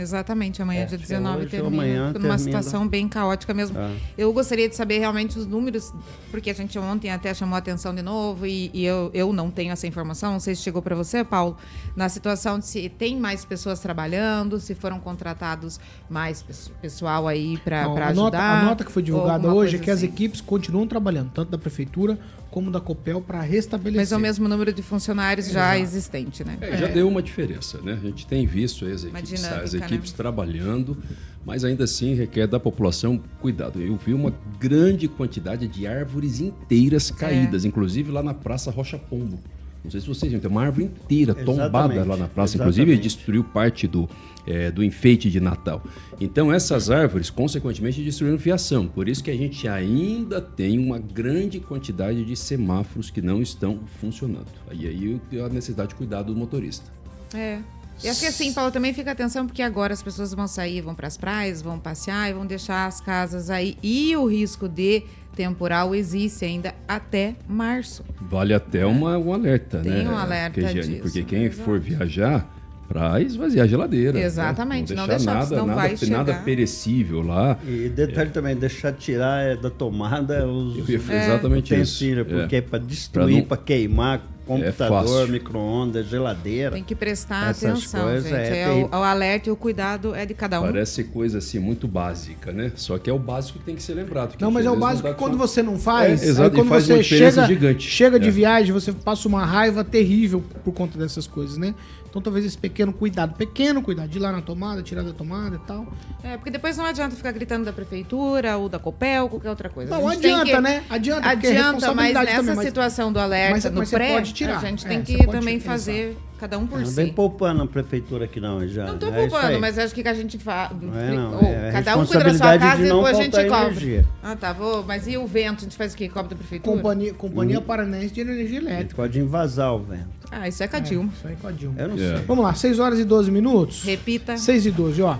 Exatamente, 0.01 0.63
amanhã, 0.63 0.83
É, 0.83 0.87
dia 0.87 0.97
acho 0.97 1.07
que 1.07 1.13
é 1.13 1.17
19, 1.17 1.39
hoje 1.41 1.49
termina. 1.51 1.83
amanhã 1.83 2.03
numa 2.07 2.13
termina. 2.13 2.39
situação 2.39 2.87
bem 2.87 3.09
caótica 3.09 3.53
mesmo. 3.53 3.77
Ah. 3.79 3.93
Eu 4.17 4.33
gostaria 4.33 4.69
de 4.69 4.77
saber 4.77 4.99
realmente 5.01 5.37
os 5.39 5.45
números, 5.45 5.93
porque 6.31 6.51
a 6.51 6.55
gente 6.55 6.79
ontem 6.79 7.11
até 7.11 7.35
chamou 7.35 7.57
a 7.57 7.59
atenção 7.59 7.95
de 7.95 8.01
novo 8.01 8.47
e, 8.47 8.71
e 8.73 8.85
eu, 8.85 9.11
eu 9.13 9.33
não 9.33 9.51
tenho 9.51 9.73
essa 9.73 9.87
informação. 9.87 10.33
Não 10.33 10.41
sei 10.41 10.55
se 10.55 10.63
chegou 10.63 10.81
para 10.81 10.95
você, 10.95 11.25
Paulo, 11.25 11.57
na 11.97 12.09
situação 12.09 12.59
de 12.59 12.67
se 12.67 12.89
tem 12.89 13.17
mais 13.19 13.45
pessoas 13.45 13.81
trabalhando, 13.81 14.61
se 14.61 14.75
foram 14.75 15.01
contratados 15.01 15.81
mais 16.09 16.43
pesso- 16.43 16.71
pessoal 16.81 17.27
aí 17.27 17.59
para 17.59 17.83
ajudar. 17.83 18.15
nota, 18.15 18.39
a 18.39 18.63
nota 18.65 18.85
que 18.85 18.93
foi 18.93 19.03
divulgada 19.03 19.53
hoje 19.53 19.77
é 19.77 19.79
que 19.81 19.91
as 19.91 19.99
assim. 19.99 20.07
equipes 20.07 20.41
continuam 20.41 20.87
trabalhando, 20.87 21.31
tanto 21.35 21.51
da 21.51 21.59
prefeitura 21.59 22.19
como 22.51 22.71
da 22.71 22.81
Copel, 22.81 23.21
para 23.21 23.41
restabelecer. 23.41 24.01
Mas 24.01 24.13
é 24.13 24.17
o 24.17 24.21
mesmo 24.21 24.49
número 24.49 24.73
de 24.73 24.83
funcionários 24.83 25.51
já 25.51 25.79
existente, 25.79 26.45
né? 26.45 26.59
É, 26.61 26.77
já 26.77 26.87
deu 26.87 27.09
uma 27.09 27.23
diferença, 27.23 27.81
né? 27.83 27.99
A 28.03 28.07
gente 28.07 28.27
tem 28.27 28.47
visto 28.47 28.85
as 28.87 29.05
equipes, 29.05 29.31
dinâmica, 29.31 29.63
as 29.63 29.73
né? 29.73 29.87
equipes 29.87 30.13
trabalhando, 30.13 30.97
mas 31.45 31.65
ainda 31.65 31.85
assim 31.85 32.15
requer 32.15 32.47
da 32.47 32.59
população 32.59 33.21
cuidado. 33.41 33.81
Eu 33.81 33.97
vi 33.97 34.15
uma 34.15 34.33
grande 34.59 35.09
quantidade 35.09 35.69
de 35.69 35.87
árvores 35.87 36.41
inteiras 36.41 37.11
caídas, 37.11 37.65
inclusive 37.65 38.11
lá 38.11 38.23
na 38.23 38.35
Praça 38.35 38.71
Rocha 38.71 38.99
Pombo. 38.99 39.39
Não 39.85 39.91
sei 39.91 40.01
se 40.01 40.09
vocês 40.09 40.31
viram, 40.31 40.43
tem 40.43 40.51
uma 40.51 40.63
árvore 40.63 40.85
inteira 40.85 41.35
tombada 41.35 41.95
Exatamente, 41.95 42.09
lá 42.09 42.17
na 42.17 42.29
praça, 42.29 42.57
inclusive 42.57 42.91
exatamente. 42.91 43.03
destruiu 43.03 43.45
parte 43.45 43.87
do, 43.87 44.09
é, 44.49 44.71
do 44.71 44.83
enfeite 44.83 45.31
de 45.31 45.39
Natal. 45.41 45.83
Então 46.21 46.53
essas 46.53 46.91
árvores, 46.91 47.29
consequentemente, 47.31 48.03
destruíram 48.03 48.39
fiação. 48.39 48.89
Por 48.89 49.09
isso 49.09 49.23
que 49.23 49.31
a 49.31 49.37
gente 49.37 49.69
ainda 49.69 50.41
tem 50.41 50.79
uma 50.79 50.99
grande 50.99 51.61
quantidade 51.61 52.25
de 52.25 52.35
semáforos 52.35 53.11
que 53.11 53.21
não 53.21 53.43
estão 53.43 53.81
funcionando. 54.01 54.47
Aí 54.71 54.87
aí 54.87 55.21
eu- 55.33 55.45
a 55.45 55.49
necessidade 55.49 55.91
de 55.91 55.95
cuidado 55.95 56.33
do 56.33 56.39
motorista. 56.39 56.91
É. 57.35 57.59
E 58.03 58.09
acho 58.09 58.21
que 58.21 58.27
assim, 58.27 58.53
Paulo, 58.53 58.71
também 58.71 58.95
fica 58.95 59.11
atenção, 59.11 59.45
porque 59.45 59.61
agora 59.61 59.93
as 59.93 60.01
pessoas 60.03 60.33
vão 60.33 60.47
sair, 60.47 60.81
vão 60.81 60.95
para 60.95 61.09
as 61.09 61.17
praias, 61.17 61.61
vão 61.61 61.81
passear 61.81 62.31
e 62.31 62.33
vão 62.33 62.47
deixar 62.47 62.87
as 62.87 63.01
casas 63.01 63.51
aí. 63.51 63.77
E 63.83 64.17
o 64.17 64.25
risco 64.27 64.69
de 64.69 65.03
temporal 65.35 65.95
existe 65.95 66.45
ainda 66.45 66.75
até 66.87 67.35
março. 67.49 68.05
Vale 68.21 68.55
até 68.55 68.87
uma, 68.87 69.19
um 69.19 69.33
alerta, 69.33 69.81
Tem 69.81 70.05
né? 70.05 70.09
um 70.09 70.17
alerta 70.17 70.61
disso, 70.73 70.93
Porque 71.03 71.23
quem 71.25 71.45
exato. 71.45 71.63
for 71.65 71.79
viajar, 71.81 72.49
Para 72.89 73.21
esvaziar 73.21 73.65
a 73.65 73.69
geladeira. 73.69 74.13
né? 74.19 74.25
Exatamente, 74.25 74.95
não 74.95 75.03
Não 75.03 75.09
deixar, 75.09 75.35
deixar, 75.41 75.57
nada, 75.57 75.67
nada, 75.67 76.07
nada 76.11 76.33
chegar. 76.33 76.45
perecível 76.45 77.21
lá. 77.21 77.59
E 77.67 77.89
detalhe 77.91 78.31
também, 78.31 78.57
deixar 78.57 78.93
tirar 78.93 79.43
é, 79.45 79.57
da 79.57 79.69
tomada 79.69 80.47
os 80.49 80.79
Eu 80.79 80.85
ia 80.95 80.99
falar 81.01 81.25
exatamente 81.25 81.65
isso. 81.67 81.75
utensílios, 81.75 82.27
É. 82.27 82.31
porque 82.41 82.57
é 82.57 82.61
para 82.63 82.79
destruir, 82.79 83.45
Pra 83.45 83.57
para 83.57 83.65
queimar 83.67 84.23
computador, 84.47 85.03
fácil. 85.05 85.29
micro-ondas, 85.29 86.07
geladeira. 86.07 86.71
Tem 86.71 86.83
que 86.83 86.95
prestar 86.95 87.51
atenção, 87.51 88.05
coisas 88.05 88.25
gente. 88.25 88.35
é 88.35 88.63
É 88.63 88.71
o, 88.71 88.89
o 88.89 88.95
alerta 89.03 89.51
e 89.51 89.53
o 89.53 89.57
cuidado 89.57 90.15
é 90.15 90.25
de 90.25 90.33
cada 90.33 90.59
um. 90.59 90.65
Parece 90.65 91.05
coisa 91.05 91.37
assim 91.37 91.59
muito 91.59 91.87
básica, 91.87 92.51
né? 92.53 92.73
Só 92.75 92.97
que 92.97 93.11
é 93.11 93.13
o 93.13 93.19
básico 93.19 93.59
que 93.59 93.67
tem 93.67 93.75
que 93.77 93.83
ser 93.83 93.93
lembrado. 93.93 94.35
que 94.39 94.43
Não, 94.43 94.51
mas 94.51 94.65
é 94.65 94.71
o 94.71 94.77
básico 94.77 95.07
que 95.07 95.15
quando 95.15 95.33
conta. 95.33 95.47
você 95.47 95.63
não 95.63 95.79
faz, 95.79 96.23
É, 96.23 96.27
exato, 96.27 96.57
quando 96.57 96.69
faz 96.69 96.87
você 96.87 97.03
chega, 97.03 97.47
gigante. 97.47 97.87
chega 97.91 98.19
de 98.19 98.29
É. 98.29 98.31
viagem, 98.31 98.73
você 98.73 98.91
passa 98.93 99.29
uma 99.29 99.45
raiva 99.45 99.85
terrível 99.85 100.43
por 100.65 100.73
conta 100.73 100.99
dessas 100.99 101.27
coisas, 101.27 101.59
né? 101.59 101.75
Então 102.19 102.25
talvez 102.25 102.45
esse 102.45 102.59
pequeno 102.59 102.93
cuidado, 102.93 103.35
pequeno 103.37 103.81
cuidado, 103.81 104.09
de 104.09 104.19
ir 104.19 104.21
lá 104.21 104.33
na 104.33 104.43
tomada, 104.43 104.83
tirar 104.83 105.03
da 105.05 105.13
tomada 105.13 105.55
e 105.55 105.59
tal. 105.61 105.87
É, 106.25 106.37
porque 106.37 106.51
depois 106.51 106.77
não 106.77 106.85
adianta 106.85 107.15
ficar 107.15 107.31
gritando 107.31 107.65
da 107.65 107.73
prefeitura 107.73 108.57
ou 108.57 108.69
da 108.69 108.77
Copel, 108.79 109.29
qualquer 109.29 109.51
outra 109.51 109.69
coisa. 109.69 109.89
Não, 109.91 110.09
adianta, 110.09 110.45
que- 110.45 110.61
né? 110.61 110.83
Adianta, 110.91 111.29
é 111.29 111.31
Adianta, 111.31 111.95
mas 111.95 112.15
nessa 112.15 112.37
também, 112.39 112.55
mas- 112.57 112.67
situação 112.67 113.13
do 113.13 113.21
alerta, 113.21 113.53
mas- 113.55 113.65
no 113.67 113.79
mas 113.79 113.91
pré, 113.91 114.15
pode 114.15 114.33
tirar. 114.35 114.57
a 114.59 114.61
gente 114.67 114.85
É, 114.85 114.89
tem 114.89 115.05
você 115.05 115.17
que 115.17 115.27
também 115.29 115.61
fazer 115.61 116.19
cada 116.39 116.59
um 116.59 116.67
por 116.67 116.79
Não 116.79 116.87
si. 116.87 116.95
vem 116.95 117.13
poupando 117.13 117.63
a 117.63 117.67
prefeitura 117.67 118.25
aqui 118.27 118.41
não, 118.41 118.67
já. 118.67 118.87
Não 118.87 118.99
tô 118.99 119.07
é 119.09 119.21
isso 119.27 119.31
poupando, 119.31 119.61
mas 119.61 119.79
acho 119.79 119.95
que 119.95 120.07
a 120.07 120.15
gente 120.15 120.39
faz. 120.39 120.71
Não 120.81 120.99
é, 120.99 121.11
não, 121.15 121.41
é 121.41 121.71
cada 121.73 121.97
um 121.97 122.07
cuida 122.07 122.25
da 122.25 122.35
sua 122.35 122.59
casa 122.59 122.77
de 122.83 122.87
e 122.87 122.89
não 122.89 122.97
depois 122.97 123.19
a 123.19 123.23
gente 123.23 123.33
cobra. 123.49 123.67
energia. 123.67 124.07
Ah, 124.23 124.37
tá, 124.37 124.53
vou. 124.53 124.85
Mas 124.85 125.07
e 125.07 125.17
o 125.17 125.27
vento? 125.27 125.59
A 125.59 125.63
gente 125.65 125.77
faz 125.77 125.93
o 125.95 125.97
quê? 125.97 126.09
Cobra 126.09 126.31
da 126.31 126.37
prefeitura? 126.37 126.77
Companhia, 126.77 127.13
Companhia 127.15 127.59
Uhum. 127.59 127.65
Paranaense 127.65 128.15
de 128.15 128.21
Energia 128.21 128.59
Elétrica. 128.59 128.95
pode 128.97 129.19
invasar 129.19 129.75
o 129.75 129.81
vento. 129.81 130.09
Ah, 130.31 130.47
isso 130.49 130.63
é 130.63 130.69
com 130.69 130.77
a 130.77 130.79
É, 130.79 130.83
Dilma. 130.83 131.13
isso 131.17 131.27
aí 131.27 131.37
com 131.37 131.49
a 131.49 131.53
Dilma. 131.53 131.75
Eu 131.81 131.89
não 131.89 131.95
É. 131.97 131.99
sei. 132.17 132.25
Vamos 132.27 132.45
lá, 132.45 132.55
6 132.55 132.79
horas 132.79 132.99
e 132.99 133.05
12 133.05 133.31
minutos. 133.31 133.83
Repita. 133.85 134.37
6 134.37 134.67
e 134.67 134.71
12, 134.71 135.03
ó. 135.03 135.17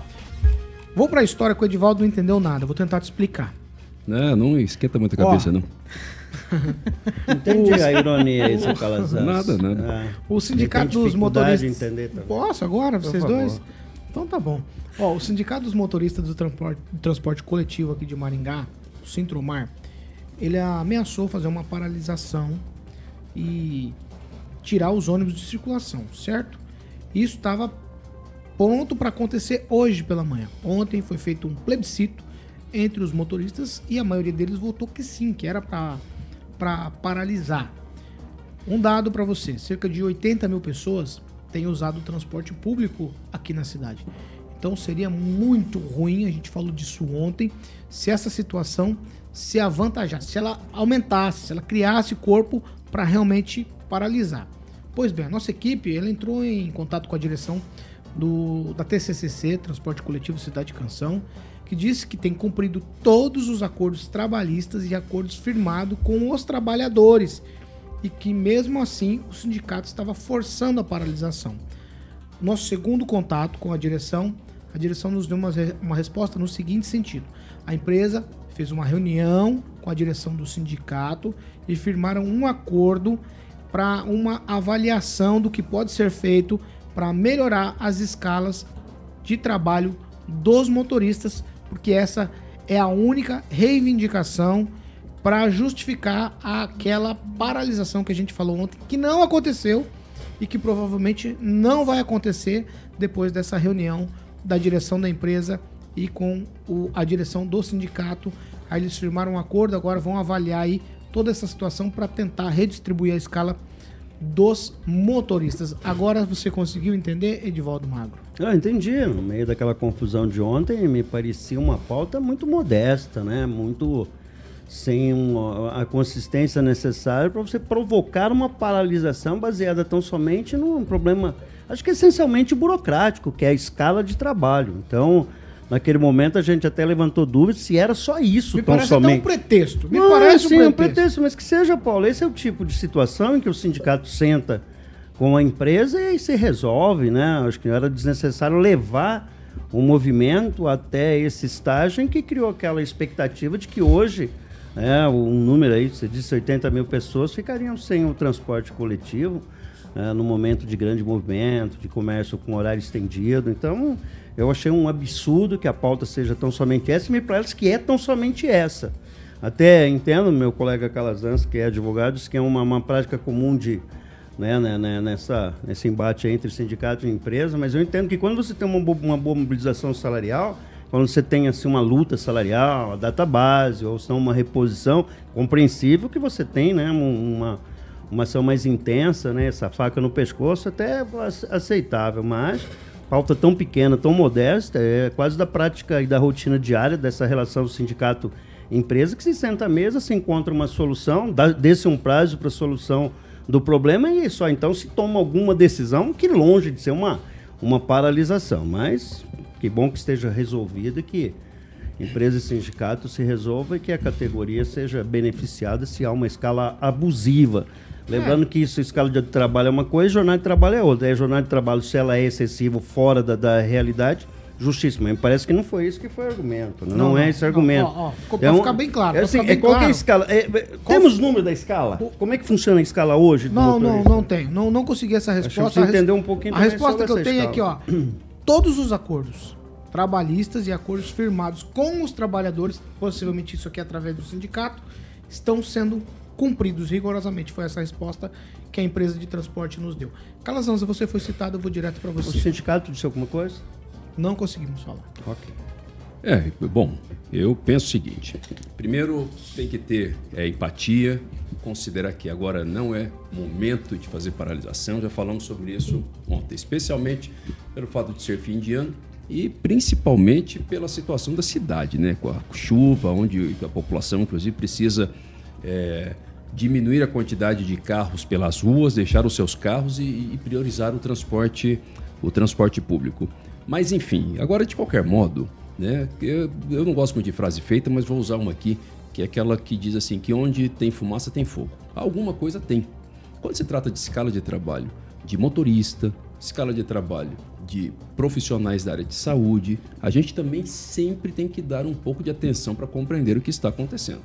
Vou 0.95 1.07
pra 1.07 1.23
história 1.23 1.55
que 1.55 1.61
o 1.61 1.65
Edivaldo 1.65 2.01
não 2.01 2.07
entendeu 2.07 2.39
nada. 2.39 2.65
Vou 2.65 2.75
tentar 2.75 2.99
te 2.99 3.03
explicar. 3.03 3.53
Não, 4.07 4.35
não 4.35 4.59
esquenta 4.59 4.97
muito 4.97 5.19
a 5.19 5.23
Ó. 5.23 5.27
cabeça, 5.29 5.51
não. 5.51 5.63
Entendi 7.27 7.73
a 7.73 7.91
ironia 7.91 8.45
aí, 8.47 8.59
seu 8.59 8.73
Calazans. 8.75 9.25
Nada, 9.25 9.57
nada. 9.57 9.83
Ah, 9.87 10.13
O 10.27 10.39
Sindicato 10.39 11.03
dos 11.03 11.15
Motoristas. 11.15 11.61
de 11.61 11.67
entender 11.67 12.09
também. 12.09 12.25
Posso 12.25 12.63
agora, 12.63 12.99
vocês 12.99 13.23
dois? 13.23 13.61
Então 14.09 14.25
tá 14.27 14.39
bom. 14.39 14.61
Ó, 14.97 15.15
o 15.15 15.19
Sindicato 15.19 15.63
dos 15.63 15.73
Motoristas 15.73 16.25
do 16.25 16.35
Transporte, 16.35 16.79
do 16.91 16.99
transporte 16.99 17.43
Coletivo 17.43 17.91
aqui 17.93 18.05
de 18.05 18.15
Maringá, 18.15 18.65
o 19.03 19.07
Sintromar, 19.07 19.69
ele 20.39 20.57
ameaçou 20.57 21.27
fazer 21.27 21.47
uma 21.47 21.63
paralisação 21.63 22.59
e 23.35 23.93
tirar 24.63 24.91
os 24.91 25.07
ônibus 25.07 25.33
de 25.35 25.41
circulação, 25.45 26.03
certo? 26.13 26.59
Isso 27.13 27.35
estava 27.37 27.71
pronto 28.57 28.95
para 28.95 29.09
acontecer 29.09 29.65
hoje 29.69 30.03
pela 30.03 30.23
manhã. 30.23 30.47
Ontem 30.63 31.01
foi 31.01 31.17
feito 31.17 31.47
um 31.47 31.55
plebiscito 31.55 32.23
entre 32.73 33.01
os 33.03 33.11
motoristas 33.11 33.81
e 33.89 33.97
a 33.97 34.03
maioria 34.03 34.33
deles 34.33 34.57
votou 34.57 34.87
que 34.87 35.01
sim, 35.03 35.33
que 35.33 35.47
era 35.47 35.61
para 35.61 35.97
paralisar. 37.01 37.71
Um 38.67 38.79
dado 38.79 39.11
para 39.11 39.23
você: 39.23 39.57
cerca 39.57 39.89
de 39.89 40.03
80 40.03 40.47
mil 40.47 40.59
pessoas 40.59 41.21
têm 41.51 41.65
usado 41.65 41.97
o 41.97 42.01
transporte 42.01 42.53
público 42.53 43.11
aqui 43.31 43.53
na 43.53 43.63
cidade. 43.63 44.05
Então 44.57 44.75
seria 44.75 45.09
muito 45.09 45.79
ruim, 45.79 46.25
a 46.25 46.31
gente 46.31 46.49
falou 46.49 46.71
disso 46.71 47.05
ontem, 47.15 47.49
se 47.89 48.11
essa 48.11 48.29
situação 48.29 48.97
se 49.31 49.59
avantajasse, 49.59 50.31
se 50.31 50.37
ela 50.37 50.59
aumentasse, 50.73 51.47
se 51.47 51.51
ela 51.53 51.61
criasse 51.61 52.13
corpo 52.13 52.61
para 52.91 53.05
realmente 53.05 53.65
paralisar. 53.89 54.47
Pois 54.93 55.13
bem, 55.13 55.27
a 55.27 55.29
nossa 55.29 55.51
equipe 55.51 55.95
ela 55.95 56.09
entrou 56.09 56.43
em 56.43 56.69
contato 56.71 57.07
com 57.07 57.15
a 57.15 57.19
direção 57.19 57.61
do, 58.15 58.73
da 58.73 58.83
TCCC, 58.83 59.57
Transporte 59.57 60.01
Coletivo 60.01 60.37
Cidade 60.37 60.73
Canção, 60.73 61.21
que 61.69 61.75
disse 61.75 62.07
que 62.07 62.17
tem 62.17 62.33
cumprido 62.33 62.81
todos 63.03 63.47
os 63.47 63.61
acordos 63.61 64.07
trabalhistas 64.07 64.89
e 64.89 64.95
acordos 64.95 65.35
firmados 65.35 65.99
com 66.03 66.31
os 66.31 66.43
trabalhadores 66.43 67.43
e 68.01 68.09
que 68.09 68.33
mesmo 68.33 68.81
assim 68.81 69.21
o 69.29 69.33
sindicato 69.33 69.87
estava 69.87 70.15
forçando 70.15 70.81
a 70.81 70.83
paralisação. 70.83 71.55
Nosso 72.41 72.65
segundo 72.65 73.05
contato 73.05 73.59
com 73.59 73.71
a 73.71 73.77
direção, 73.77 74.33
a 74.73 74.79
direção 74.79 75.11
nos 75.11 75.27
deu 75.27 75.37
uma, 75.37 75.51
uma 75.79 75.95
resposta 75.95 76.39
no 76.39 76.47
seguinte 76.47 76.87
sentido: 76.87 77.25
a 77.67 77.75
empresa 77.75 78.27
fez 78.55 78.71
uma 78.71 78.83
reunião 78.83 79.63
com 79.79 79.91
a 79.91 79.93
direção 79.93 80.35
do 80.35 80.47
sindicato 80.47 81.35
e 81.67 81.75
firmaram 81.75 82.23
um 82.23 82.47
acordo 82.47 83.19
para 83.71 84.03
uma 84.05 84.41
avaliação 84.47 85.39
do 85.39 85.51
que 85.51 85.61
pode 85.61 85.91
ser 85.91 86.09
feito 86.09 86.59
para 86.95 87.13
melhorar 87.13 87.75
as 87.79 87.99
escalas 87.99 88.65
de 89.23 89.37
trabalho 89.37 89.95
dos 90.27 90.69
motoristas, 90.69 91.43
porque 91.69 91.91
essa 91.91 92.29
é 92.67 92.77
a 92.79 92.87
única 92.87 93.43
reivindicação 93.49 94.67
para 95.23 95.49
justificar 95.49 96.37
aquela 96.43 97.15
paralisação 97.15 98.03
que 98.03 98.11
a 98.11 98.15
gente 98.15 98.33
falou 98.33 98.59
ontem, 98.59 98.77
que 98.87 98.97
não 98.97 99.21
aconteceu 99.21 99.85
e 100.39 100.47
que 100.47 100.57
provavelmente 100.57 101.37
não 101.41 101.85
vai 101.85 101.99
acontecer 101.99 102.65
depois 102.97 103.31
dessa 103.31 103.57
reunião 103.57 104.07
da 104.43 104.57
direção 104.57 104.99
da 104.99 105.09
empresa 105.09 105.59
e 105.95 106.07
com 106.07 106.45
o- 106.67 106.89
a 106.93 107.03
direção 107.03 107.45
do 107.45 107.61
sindicato. 107.61 108.31
Aí 108.69 108.81
eles 108.81 108.97
firmaram 108.97 109.33
um 109.33 109.39
acordo, 109.39 109.75
agora 109.75 109.99
vão 109.99 110.17
avaliar 110.17 110.61
aí 110.61 110.81
toda 111.11 111.31
essa 111.31 111.45
situação 111.47 111.89
para 111.89 112.07
tentar 112.07 112.49
redistribuir 112.49 113.13
a 113.13 113.17
escala 113.17 113.57
dos 114.21 114.73
motoristas. 114.85 115.75
Agora 115.83 116.25
você 116.25 116.49
conseguiu 116.51 116.93
entender, 116.93 117.45
Edivaldo 117.45 117.87
Magro? 117.87 118.28
Eu 118.39 118.53
entendi. 118.53 118.91
No 119.05 119.21
meio 119.21 119.45
daquela 119.45 119.75
confusão 119.75 120.27
de 120.27 120.41
ontem, 120.41 120.87
me 120.87 121.03
parecia 121.03 121.59
uma 121.59 121.77
pauta 121.77 122.19
muito 122.19 122.47
modesta, 122.47 123.21
né? 123.23 123.45
Muito 123.45 124.07
sem 124.67 125.13
um- 125.13 125.67
a 125.67 125.83
consistência 125.85 126.61
necessária 126.61 127.29
para 127.29 127.41
você 127.41 127.57
provocar 127.59 128.31
uma 128.31 128.47
paralisação 128.47 129.39
baseada 129.39 129.83
tão 129.83 129.99
somente 130.01 130.55
num 130.55 130.85
problema, 130.85 131.35
acho 131.67 131.83
que 131.83 131.89
essencialmente 131.89 132.53
burocrático, 132.53 133.31
que 133.31 133.43
é 133.43 133.49
a 133.49 133.53
escala 133.53 134.03
de 134.03 134.15
trabalho. 134.15 134.75
Então, 134.87 135.25
naquele 135.71 135.97
momento 135.97 136.37
a 136.37 136.41
gente 136.43 136.67
até 136.67 136.85
levantou 136.85 137.25
dúvidas 137.25 137.61
se 137.63 137.77
era 137.77 137.95
só 137.95 138.19
isso 138.19 138.57
Me 138.57 138.63
tão 138.63 138.75
parece 138.75 138.93
até 138.93 139.01
somente. 139.01 139.19
um 139.19 139.23
pretexto. 139.23 139.89
Me 139.89 139.97
Não, 139.99 140.11
parece 140.11 140.47
sim, 140.47 140.55
um 140.61 140.67
um 140.67 140.71
pretexto. 140.71 140.75
pretexto, 140.93 141.21
mas 141.23 141.33
que 141.35 141.43
seja, 141.43 141.75
Paulo. 141.75 142.05
Esse 142.05 142.23
é 142.23 142.27
o 142.27 142.31
tipo 142.31 142.63
de 142.63 142.73
situação 142.73 143.35
em 143.35 143.41
que 143.41 143.49
o 143.49 143.53
sindicato 143.55 144.07
senta 144.07 144.61
com 145.19 145.35
a 145.35 145.43
empresa 145.43 145.99
e 146.13 146.17
se 146.17 146.33
resolve, 146.37 147.11
né? 147.11 147.43
Acho 147.45 147.59
que 147.59 147.67
era 147.67 147.89
desnecessário 147.89 148.57
levar 148.57 149.29
o 149.69 149.81
movimento 149.81 150.65
até 150.65 151.19
esse 151.19 151.45
estágio 151.45 152.01
em 152.01 152.07
que 152.07 152.21
criou 152.21 152.49
aquela 152.49 152.81
expectativa 152.81 153.57
de 153.57 153.67
que 153.67 153.81
hoje, 153.81 154.29
né, 154.73 155.05
um 155.09 155.29
número 155.29 155.73
aí, 155.73 155.89
você 155.89 156.07
disse 156.07 156.33
80 156.33 156.71
mil 156.71 156.85
pessoas, 156.85 157.33
ficariam 157.33 157.75
sem 157.75 158.05
o 158.05 158.13
transporte 158.13 158.71
coletivo 158.71 159.41
né, 159.93 160.13
no 160.13 160.23
momento 160.23 160.65
de 160.65 160.77
grande 160.77 161.03
movimento, 161.03 161.77
de 161.77 161.89
comércio 161.89 162.37
com 162.37 162.55
horário 162.55 162.79
estendido. 162.79 163.51
Então, 163.51 163.97
eu 164.37 164.49
achei 164.49 164.71
um 164.71 164.87
absurdo 164.87 165.59
que 165.59 165.67
a 165.67 165.73
pauta 165.73 166.05
seja 166.05 166.33
tão 166.33 166.49
somente 166.49 166.93
essa, 166.93 167.09
e 167.09 167.11
me 167.11 167.19
parece 167.19 167.53
que 167.53 167.69
é 167.69 167.77
tão 167.77 167.97
somente 167.97 168.47
essa. 168.47 168.93
Até 169.41 169.85
entendo, 169.85 170.31
meu 170.31 170.53
colega 170.53 170.87
Calazans, 170.87 171.43
que 171.43 171.57
é 171.57 171.65
advogado, 171.65 172.17
que 172.29 172.37
é 172.37 172.41
uma, 172.41 172.61
uma 172.61 172.79
prática 172.79 173.17
comum 173.17 173.57
de, 173.57 173.81
né, 174.39 174.57
né, 174.57 174.77
né, 174.77 175.01
nessa, 175.01 175.53
nesse 175.67 175.87
embate 175.89 176.27
entre 176.29 176.49
sindicato 176.49 177.05
e 177.05 177.09
empresa, 177.11 177.57
mas 177.57 177.75
eu 177.75 177.81
entendo 177.81 178.07
que 178.07 178.17
quando 178.17 178.37
você 178.41 178.53
tem 178.53 178.65
uma, 178.65 178.77
uma 178.77 179.17
boa 179.17 179.35
mobilização 179.35 179.93
salarial, 179.93 180.57
quando 180.89 181.05
você 181.07 181.21
tem 181.21 181.49
assim, 181.49 181.67
uma 181.67 181.81
luta 181.81 182.15
salarial, 182.15 182.93
a 182.93 182.95
data 182.95 183.25
base, 183.25 183.85
ou 183.85 183.99
se 183.99 184.09
não 184.09 184.17
uma 184.17 184.33
reposição, 184.33 185.05
compreensível 185.35 186.07
que 186.07 186.17
você 186.17 186.45
tem 186.45 186.73
né, 186.73 186.89
um- 186.89 187.35
uma, 187.35 187.59
uma 188.09 188.23
ação 188.23 188.41
mais 188.41 188.65
intensa, 188.65 189.33
né, 189.33 189.47
essa 189.47 189.69
faca 189.69 189.99
no 189.99 190.09
pescoço, 190.09 190.69
até 190.69 191.01
ace- 191.27 191.45
aceitável, 191.51 192.23
mas 192.23 192.65
pauta 193.09 193.35
tão 193.35 193.53
pequena, 193.53 193.97
tão 193.97 194.13
modesta, 194.13 194.79
é 194.79 195.11
quase 195.13 195.37
da 195.37 195.45
prática 195.45 196.01
e 196.01 196.07
da 196.07 196.17
rotina 196.17 196.57
diária 196.57 196.95
dessa 196.95 197.25
relação 197.25 197.67
sindicato-empresa, 197.67 199.15
que 199.17 199.23
se 199.23 199.33
senta 199.33 199.65
à 199.65 199.69
mesa, 199.69 199.99
se 199.99 200.13
encontra 200.13 200.53
uma 200.53 200.67
solução, 200.67 201.29
dá- 201.29 201.51
dê-se 201.51 201.87
um 201.89 201.97
prazo 201.97 202.37
para 202.37 202.47
a 202.47 202.51
solução 202.51 203.11
do 203.49 203.59
problema 203.59 204.11
e 204.11 204.29
só 204.29 204.47
então 204.47 204.75
se 204.75 204.85
toma 204.85 205.19
alguma 205.19 205.55
decisão 205.55 206.13
que 206.13 206.27
longe 206.27 206.69
de 206.69 206.79
ser 206.79 206.91
uma, 206.91 207.19
uma 207.59 207.79
paralisação. 207.79 208.63
Mas 208.63 209.25
que 209.59 209.67
bom 209.67 209.89
que 209.89 209.97
esteja 209.97 210.29
resolvido 210.29 211.01
que 211.01 211.33
empresa 211.99 212.37
e 212.37 212.41
sindicato 212.41 213.09
se 213.09 213.23
resolva 213.23 213.77
e 213.77 213.79
que 213.79 213.91
a 213.91 213.97
categoria 213.97 214.63
seja 214.63 215.03
beneficiada 215.03 215.87
se 215.87 216.05
há 216.05 216.11
uma 216.11 216.27
escala 216.27 216.77
abusiva. 216.79 217.65
Lembrando 218.07 218.45
que 218.45 218.59
isso, 218.59 218.79
escala 218.79 219.09
de 219.09 219.21
trabalho 219.23 219.67
é 219.67 219.71
uma 219.71 219.85
coisa, 219.85 220.13
jornada 220.13 220.37
de 220.37 220.43
trabalho 220.43 220.75
é 220.75 220.83
outra. 220.83 221.09
É 221.09 221.15
jornada 221.15 221.41
de 221.41 221.49
trabalho, 221.49 221.81
se 221.81 221.97
ela 221.97 222.17
é 222.17 222.23
excessiva 222.23 222.79
fora 222.79 223.23
da, 223.23 223.35
da 223.35 223.61
realidade, 223.61 224.27
justiça, 224.59 224.99
mas 225.01 225.17
parece 225.19 225.47
que 225.47 225.53
não 225.53 225.63
foi 225.63 225.87
isso 225.87 225.99
que 225.99 226.09
foi 226.09 226.25
o 226.25 226.27
argumento. 226.29 226.85
Não, 226.85 226.97
Não, 226.97 227.17
é 227.17 227.21
não, 227.23 227.29
esse 227.29 227.41
não, 227.41 227.47
argumento. 227.47 227.85
ó, 227.87 228.07
ó, 228.07 228.11
ficou- 228.11 228.39
pra 228.39 228.53
ficar 228.53 228.73
bem 228.73 228.89
claro, 228.89 229.17
É 229.17 229.21
assim, 229.21 229.39
ficar 229.39 229.43
bem 229.47 229.53
é 229.53 229.59
qual 229.59 229.71
que 229.71 229.75
é 229.75 229.77
a 229.77 229.79
claro. 229.79 229.91
escala? 229.91 230.25
É, 230.29 230.37
é, 230.39 230.77
temos 230.85 231.17
número 231.17 231.43
da 231.43 231.51
escala? 231.51 231.97
Como 232.19 232.33
é 232.33 232.37
que 232.37 232.45
funciona 232.45 232.79
a 232.79 232.83
escala 232.83 233.15
hoje? 233.15 233.47
Não, 233.49 233.79
não, 233.79 234.03
não 234.03 234.21
tem. 234.23 234.47
Não, 234.47 234.69
não 234.69 234.83
consegui 234.83 235.15
essa 235.15 235.33
que 235.33 235.41
resposta. 235.47 235.79
entender 235.81 236.11
um 236.11 236.21
pouquinho 236.21 236.53
A 236.55 236.59
resposta 236.59 237.05
que 237.05 237.11
eu 237.11 237.23
tenho 237.23 237.41
é 237.41 237.45
aqui, 237.45 237.61
ó. 237.61 237.77
escala. 237.79 238.07
Todos 238.45 238.77
os 238.79 238.91
acordos 238.91 239.55
trabalhistas 239.91 240.67
e 240.67 240.71
acordos 240.71 241.09
firmados 241.09 241.63
com 241.63 242.03
os 242.03 242.11
trabalhadores, 242.11 242.79
possivelmente 242.99 243.55
isso 243.55 243.67
aqui 243.67 243.79
é 243.79 243.83
através 243.83 244.15
do 244.15 244.21
sindicato, 244.23 244.81
estão 245.27 245.63
sendo 245.63 246.01
cumpridos 246.37 246.91
rigorosamente. 246.91 247.51
Foi 247.51 247.65
essa 247.65 247.79
a 247.79 247.81
resposta 247.81 248.31
que 248.71 248.79
a 248.79 248.83
empresa 248.83 249.17
de 249.17 249.25
transporte 249.25 249.79
nos 249.79 249.95
deu. 249.95 250.11
Calazanza, 250.43 250.85
você 250.85 251.07
foi 251.07 251.19
citado, 251.19 251.57
eu 251.57 251.61
vou 251.61 251.71
direto 251.71 251.99
para 251.99 252.11
O 252.11 252.13
você. 252.13 252.37
sindicato 252.39 252.91
disse 252.91 253.05
alguma 253.05 253.25
coisa? 253.25 253.55
Não 254.19 254.35
conseguimos 254.35 254.81
falar. 254.81 255.09
Ok. 255.25 255.53
É, 256.21 256.51
bom, 256.67 256.97
eu 257.31 257.55
penso 257.55 257.85
o 257.85 257.89
seguinte: 257.89 258.35
primeiro 258.75 259.29
tem 259.55 259.65
que 259.65 259.77
ter 259.77 260.17
é, 260.35 260.45
empatia, 260.45 261.21
considerar 261.63 262.11
que 262.11 262.29
agora 262.29 262.65
não 262.65 262.93
é 262.93 263.09
momento 263.31 263.97
de 263.97 264.09
fazer 264.09 264.31
paralisação, 264.31 264.99
já 264.99 265.09
falamos 265.09 265.45
sobre 265.45 265.73
isso 265.73 266.03
ontem, 266.27 266.53
especialmente 266.53 267.31
pelo 267.73 267.87
fato 267.87 268.11
de 268.11 268.21
ser 268.21 268.39
fim 268.39 268.59
de 268.59 268.73
ano 268.73 268.93
e 269.29 269.47
principalmente 269.47 270.59
pela 270.59 270.89
situação 270.89 271.33
da 271.33 271.41
cidade, 271.41 271.97
né? 271.97 272.17
Com 272.19 272.29
a 272.29 272.41
chuva, 272.51 273.11
onde 273.11 273.55
a 273.63 273.69
população, 273.69 274.23
inclusive, 274.23 274.53
precisa 274.53 275.09
é, 275.63 276.13
diminuir 276.53 277.01
a 277.01 277.07
quantidade 277.07 277.63
de 277.63 277.77
carros 277.77 278.25
pelas 278.25 278.59
ruas, 278.59 278.95
deixar 278.95 279.25
os 279.25 279.33
seus 279.33 279.55
carros 279.55 279.97
e, 279.97 280.03
e 280.03 280.39
priorizar 280.43 280.93
o 280.93 280.99
transporte, 280.99 281.79
o 282.21 282.29
transporte 282.29 282.81
público. 282.81 283.29
Mas 283.69 283.91
enfim, 283.91 284.39
agora 284.39 284.65
de 284.65 284.75
qualquer 284.75 285.03
modo, 285.03 285.47
né? 285.77 286.09
Eu, 286.19 286.49
eu 286.71 286.83
não 286.83 286.91
gosto 286.91 287.13
muito 287.13 287.25
de 287.25 287.31
frase 287.31 287.61
feita, 287.61 287.87
mas 287.87 288.03
vou 288.03 288.17
usar 288.17 288.37
uma 288.37 288.51
aqui, 288.51 288.79
que 289.13 289.21
é 289.21 289.25
aquela 289.25 289.55
que 289.55 289.77
diz 289.77 289.95
assim, 289.95 290.17
que 290.17 290.33
onde 290.33 290.69
tem 290.69 290.89
fumaça 290.89 291.29
tem 291.29 291.45
fogo. 291.45 291.69
Alguma 291.93 292.33
coisa 292.33 292.59
tem. 292.59 292.87
Quando 293.39 293.55
se 293.55 293.63
trata 293.63 293.91
de 293.91 293.99
escala 293.99 294.31
de 294.31 294.41
trabalho 294.41 294.89
de 295.23 295.37
motorista, 295.37 296.11
escala 296.39 296.73
de 296.73 296.83
trabalho 296.83 297.37
de 297.67 297.93
profissionais 298.17 298.83
da 298.83 298.93
área 298.93 299.05
de 299.05 299.13
saúde, 299.13 299.77
a 300.01 300.09
gente 300.09 300.33
também 300.33 300.65
sempre 300.65 301.31
tem 301.31 301.47
que 301.47 301.61
dar 301.61 301.85
um 301.85 301.93
pouco 301.93 302.23
de 302.23 302.31
atenção 302.31 302.73
para 302.73 302.87
compreender 302.87 303.37
o 303.37 303.41
que 303.41 303.51
está 303.51 303.69
acontecendo. 303.69 304.23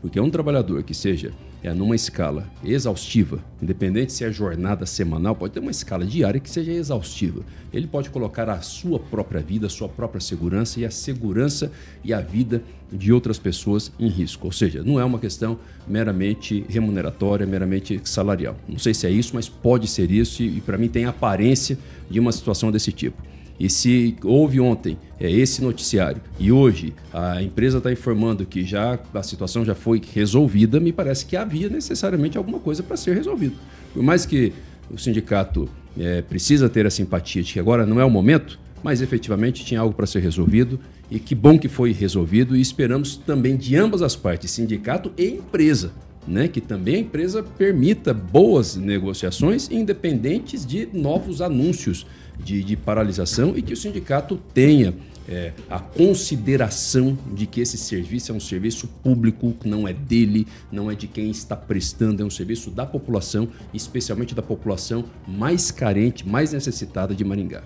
Porque 0.00 0.20
um 0.20 0.30
trabalhador 0.30 0.84
que 0.84 0.94
seja 0.94 1.32
é, 1.64 1.72
numa 1.72 1.96
escala 1.96 2.46
exaustiva, 2.62 3.42
independente 3.60 4.12
se 4.12 4.22
é 4.22 4.30
jornada 4.30 4.84
semanal, 4.84 5.34
pode 5.34 5.54
ter 5.54 5.60
uma 5.60 5.70
escala 5.70 6.04
diária 6.04 6.38
que 6.38 6.50
seja 6.50 6.70
exaustiva. 6.70 7.42
Ele 7.72 7.86
pode 7.86 8.10
colocar 8.10 8.50
a 8.50 8.60
sua 8.60 8.98
própria 8.98 9.40
vida, 9.40 9.66
a 9.66 9.70
sua 9.70 9.88
própria 9.88 10.20
segurança 10.20 10.78
e 10.78 10.84
a 10.84 10.90
segurança 10.90 11.72
e 12.04 12.12
a 12.12 12.20
vida 12.20 12.62
de 12.92 13.10
outras 13.14 13.38
pessoas 13.38 13.90
em 13.98 14.08
risco. 14.08 14.46
Ou 14.46 14.52
seja, 14.52 14.82
não 14.84 15.00
é 15.00 15.04
uma 15.04 15.18
questão 15.18 15.58
meramente 15.88 16.66
remuneratória, 16.68 17.46
meramente 17.46 17.98
salarial. 18.04 18.56
Não 18.68 18.78
sei 18.78 18.92
se 18.92 19.06
é 19.06 19.10
isso, 19.10 19.32
mas 19.34 19.48
pode 19.48 19.88
ser 19.88 20.10
isso 20.10 20.42
e, 20.42 20.58
e 20.58 20.60
para 20.60 20.76
mim 20.76 20.88
tem 20.88 21.06
aparência 21.06 21.78
de 22.10 22.20
uma 22.20 22.30
situação 22.30 22.70
desse 22.70 22.92
tipo. 22.92 23.22
E 23.58 23.70
se 23.70 24.16
houve 24.24 24.60
ontem 24.60 24.98
é, 25.18 25.30
esse 25.30 25.62
noticiário. 25.62 26.20
E 26.38 26.50
hoje 26.50 26.92
a 27.12 27.42
empresa 27.42 27.78
está 27.78 27.92
informando 27.92 28.44
que 28.44 28.64
já 28.64 28.98
a 29.12 29.22
situação 29.22 29.64
já 29.64 29.74
foi 29.74 30.00
resolvida, 30.12 30.80
me 30.80 30.92
parece 30.92 31.24
que 31.26 31.36
havia 31.36 31.68
necessariamente 31.68 32.36
alguma 32.36 32.58
coisa 32.58 32.82
para 32.82 32.96
ser 32.96 33.14
resolvido. 33.14 33.54
Por 33.92 34.02
mais 34.02 34.26
que 34.26 34.52
o 34.90 34.98
sindicato 34.98 35.68
é, 35.98 36.22
precisa 36.22 36.68
ter 36.68 36.86
a 36.86 36.90
simpatia 36.90 37.42
de 37.42 37.52
que 37.52 37.60
agora 37.60 37.86
não 37.86 38.00
é 38.00 38.04
o 38.04 38.10
momento, 38.10 38.58
mas 38.82 39.00
efetivamente 39.00 39.64
tinha 39.64 39.80
algo 39.80 39.94
para 39.94 40.06
ser 40.06 40.20
resolvido. 40.20 40.78
E 41.10 41.18
que 41.18 41.34
bom 41.34 41.58
que 41.58 41.68
foi 41.68 41.92
resolvido 41.92 42.56
e 42.56 42.60
esperamos 42.60 43.16
também 43.16 43.56
de 43.56 43.76
ambas 43.76 44.02
as 44.02 44.16
partes, 44.16 44.50
sindicato 44.50 45.12
e 45.16 45.26
empresa, 45.26 45.92
né, 46.26 46.48
que 46.48 46.60
também 46.60 46.96
a 46.96 46.98
empresa 46.98 47.42
permita 47.42 48.12
boas 48.12 48.74
negociações 48.74 49.70
independentes 49.70 50.64
de 50.64 50.88
novos 50.92 51.40
anúncios 51.40 52.06
de, 52.38 52.62
de 52.62 52.76
paralisação 52.76 53.54
e 53.56 53.62
que 53.62 53.72
o 53.72 53.76
sindicato 53.76 54.36
tenha 54.52 54.94
é, 55.28 55.52
a 55.70 55.78
consideração 55.78 57.16
de 57.32 57.46
que 57.46 57.60
esse 57.60 57.78
serviço 57.78 58.32
é 58.32 58.34
um 58.34 58.40
serviço 58.40 58.86
público, 59.02 59.54
não 59.64 59.88
é 59.88 59.92
dele, 59.92 60.46
não 60.70 60.90
é 60.90 60.94
de 60.94 61.06
quem 61.06 61.30
está 61.30 61.56
prestando, 61.56 62.22
é 62.22 62.26
um 62.26 62.30
serviço 62.30 62.70
da 62.70 62.84
população, 62.84 63.48
especialmente 63.72 64.34
da 64.34 64.42
população 64.42 65.04
mais 65.26 65.70
carente, 65.70 66.28
mais 66.28 66.52
necessitada 66.52 67.14
de 67.14 67.24
Maringá. 67.24 67.62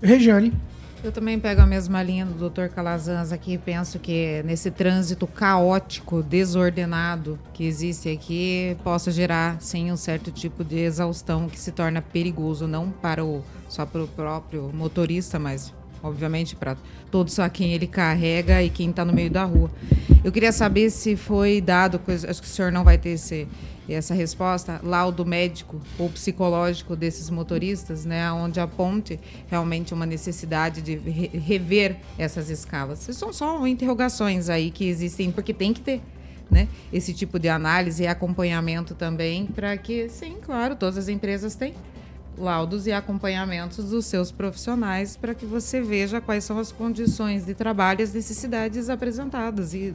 Regiane, 0.00 0.52
Eu 1.02 1.10
também 1.10 1.40
pego 1.40 1.62
a 1.62 1.66
mesma 1.66 2.02
linha 2.02 2.26
do 2.26 2.50
Dr. 2.50 2.68
Calazans 2.68 3.32
aqui 3.32 3.54
e 3.54 3.58
penso 3.58 3.98
que 3.98 4.42
nesse 4.44 4.70
trânsito 4.70 5.26
caótico, 5.26 6.22
desordenado 6.22 7.38
que 7.54 7.64
existe 7.64 8.10
aqui, 8.10 8.76
possa 8.84 9.10
gerar 9.10 9.58
sim 9.62 9.90
um 9.90 9.96
certo 9.96 10.30
tipo 10.30 10.62
de 10.62 10.78
exaustão 10.78 11.48
que 11.48 11.58
se 11.58 11.72
torna 11.72 12.02
perigoso 12.02 12.66
não 12.66 12.90
para 12.90 13.24
o 13.24 13.42
só 13.66 13.86
para 13.86 14.02
o 14.02 14.08
próprio 14.08 14.70
motorista, 14.74 15.38
mas 15.38 15.72
obviamente 16.02 16.56
para 16.56 16.76
todos 17.10 17.38
a 17.38 17.48
quem 17.48 17.72
ele 17.72 17.86
carrega 17.86 18.62
e 18.62 18.70
quem 18.70 18.90
está 18.90 19.04
no 19.04 19.12
meio 19.12 19.30
da 19.30 19.44
rua. 19.44 19.70
Eu 20.24 20.30
queria 20.32 20.52
saber 20.52 20.90
se 20.90 21.16
foi 21.16 21.60
dado, 21.60 21.98
coisa- 21.98 22.30
acho 22.30 22.40
que 22.40 22.46
o 22.48 22.50
senhor 22.50 22.70
não 22.70 22.84
vai 22.84 22.98
ter 22.98 23.10
esse, 23.10 23.48
essa 23.88 24.14
resposta, 24.14 24.80
laudo 24.82 25.24
médico 25.26 25.80
ou 25.98 26.08
psicológico 26.10 26.94
desses 26.94 27.28
motoristas, 27.30 28.04
né, 28.04 28.30
onde 28.32 28.60
aponte 28.60 29.18
realmente 29.48 29.92
uma 29.94 30.06
necessidade 30.06 30.80
de 30.82 30.96
re- 30.96 31.30
rever 31.38 31.96
essas 32.18 32.50
escalas. 32.50 33.00
São 33.12 33.32
só 33.32 33.66
interrogações 33.66 34.48
aí 34.48 34.70
que 34.70 34.84
existem, 34.88 35.30
porque 35.32 35.52
tem 35.54 35.72
que 35.72 35.80
ter. 35.80 36.00
Né? 36.50 36.66
Esse 36.92 37.14
tipo 37.14 37.38
de 37.38 37.48
análise 37.48 38.02
e 38.02 38.08
acompanhamento 38.08 38.92
também, 38.92 39.46
para 39.46 39.76
que, 39.76 40.08
sim, 40.08 40.34
claro, 40.42 40.74
todas 40.74 40.98
as 40.98 41.08
empresas 41.08 41.54
têm 41.54 41.74
laudos 42.38 42.86
e 42.86 42.92
acompanhamentos 42.92 43.90
dos 43.90 44.06
seus 44.06 44.32
profissionais 44.32 45.16
para 45.16 45.34
que 45.34 45.44
você 45.44 45.80
veja 45.80 46.20
quais 46.20 46.44
são 46.44 46.58
as 46.58 46.72
condições 46.72 47.44
de 47.44 47.54
trabalho 47.54 48.00
e 48.00 48.02
as 48.02 48.12
necessidades 48.12 48.88
apresentadas 48.88 49.74
e 49.74 49.94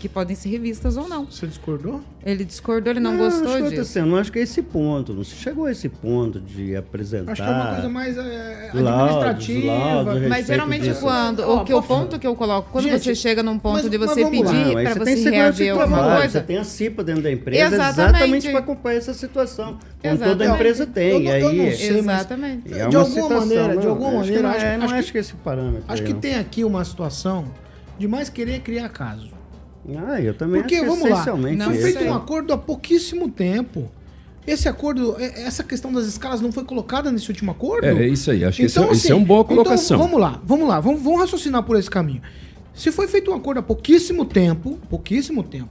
que 0.00 0.08
podem 0.08 0.34
ser 0.34 0.48
revistas 0.48 0.96
ou 0.96 1.06
não. 1.08 1.26
você 1.26 1.46
discordou? 1.46 2.00
Ele 2.24 2.44
discordou, 2.44 2.90
ele 2.92 3.00
não, 3.00 3.12
acho 3.12 3.38
gostou 3.40 3.56
que 3.62 3.68
disso. 3.70 3.80
Assim, 3.82 3.98
eu 4.00 4.06
não 4.06 4.16
acho 4.16 4.32
que 4.32 4.38
é 4.38 4.42
esse 4.42 4.60
ponto. 4.62 5.12
Não 5.14 5.22
se 5.22 5.36
chegou 5.36 5.66
a 5.66 5.70
esse 5.72 5.88
ponto 5.88 6.40
de 6.40 6.74
apresentar. 6.74 7.32
Acho 7.32 7.42
que 7.42 7.48
é 7.48 7.52
uma 7.52 7.72
coisa 7.74 7.88
mais 7.88 8.16
é, 8.18 8.70
Laudos, 8.74 9.16
administrativa. 9.16 9.72
laudos, 9.72 10.24
a 10.24 10.28
Mas 10.28 10.46
geralmente 10.46 10.82
disso. 10.82 11.00
quando 11.00 11.40
o 11.48 11.64
que 11.64 11.72
o 11.74 11.82
ponto 11.82 12.18
que 12.18 12.26
eu 12.26 12.34
coloco, 12.34 12.70
quando 12.72 12.84
gente, 12.84 13.04
você 13.04 13.14
chega 13.14 13.42
num 13.42 13.58
ponto 13.58 13.82
mas- 13.82 13.90
de 13.90 13.96
você 13.98 14.24
pedir 14.26 14.42
Não, 14.42 14.72
para 14.72 14.94
você 14.94 15.16
você 15.16 15.22
de 15.24 15.30
reaver 15.30 15.70
alguma 15.72 15.86
trabalho, 15.98 16.20
coisa, 16.20 16.40
Você 16.40 16.44
tem 16.46 16.56
a 16.58 16.64
CIPA 16.64 17.04
dentro 17.04 17.22
da 17.22 17.30
empresa 17.32 17.74
Exatamente. 17.74 18.00
exatamente 18.10 18.48
para 18.50 18.58
acompanhar 18.58 18.96
essa 18.98 19.14
situação. 19.14 19.78
Como 20.02 20.18
toda 20.18 20.46
empresa 20.46 20.86
tem. 20.86 21.10
Eu 21.10 21.20
e 21.20 21.24
não- 21.24 21.30
eu 21.32 21.48
aí, 21.48 21.56
não 21.70 21.76
sei, 21.76 21.98
Exatamente. 21.98 22.72
é 22.72 22.88
De 22.88 22.96
uma 22.96 23.04
alguma 23.04 23.04
situação, 23.06 23.40
maneira, 23.40 23.76
de 23.76 23.84
não, 23.86 23.90
alguma 23.92 24.08
acho 24.08 24.16
que 24.18 24.24
maneira, 24.26 24.42
não 24.42 24.50
acho- 24.50 24.64
é, 24.66 24.76
não 24.78 24.84
acho 24.86 24.94
acho 24.94 25.06
que- 25.06 25.12
que 25.12 25.18
esse 25.18 25.34
parâmetro. 25.34 25.84
Acho 25.88 26.02
que 26.02 26.12
não. 26.14 26.20
tem 26.20 26.34
aqui 26.36 26.64
uma 26.64 26.84
situação 26.84 27.44
de 27.98 28.08
mais 28.08 28.28
querer 28.30 28.60
criar 28.60 28.88
caso. 28.88 29.28
Ah, 29.96 30.20
eu 30.20 30.34
também 30.34 30.60
Porque, 30.62 30.80
vamos 30.84 31.08
lá, 31.08 31.22
foi 31.24 31.52
esse. 31.74 31.82
feito 31.82 32.04
um 32.04 32.14
acordo 32.14 32.52
há 32.52 32.58
pouquíssimo 32.58 33.30
tempo. 33.30 33.90
Esse 34.46 34.68
acordo, 34.68 35.16
é- 35.18 35.42
essa 35.42 35.62
questão 35.62 35.92
das 35.92 36.06
escalas 36.06 36.40
não 36.40 36.50
foi 36.50 36.64
colocada 36.64 37.12
nesse 37.12 37.28
último 37.28 37.50
acordo? 37.50 37.84
É, 37.86 37.92
é 37.92 38.08
isso 38.08 38.30
aí, 38.30 38.44
acho 38.44 38.56
que 38.56 38.64
isso 38.64 38.80
é- 38.80 38.84
assim, 38.84 38.92
isso 38.92 39.12
é 39.12 39.14
uma 39.14 39.26
boa 39.26 39.44
colocação. 39.44 39.96
Então, 39.96 40.08
vamos 40.08 40.20
lá, 40.20 40.40
vamos 40.44 40.68
lá, 40.68 40.80
vamos, 40.80 41.02
vamos 41.02 41.20
raciocinar 41.20 41.62
por 41.62 41.76
esse 41.78 41.90
caminho. 41.90 42.22
Se 42.74 42.90
foi 42.90 43.06
feito 43.06 43.30
um 43.30 43.34
acordo 43.34 43.58
há 43.58 43.62
pouquíssimo 43.62 44.24
tempo, 44.24 44.78
pouquíssimo 44.88 45.42
tempo, 45.42 45.68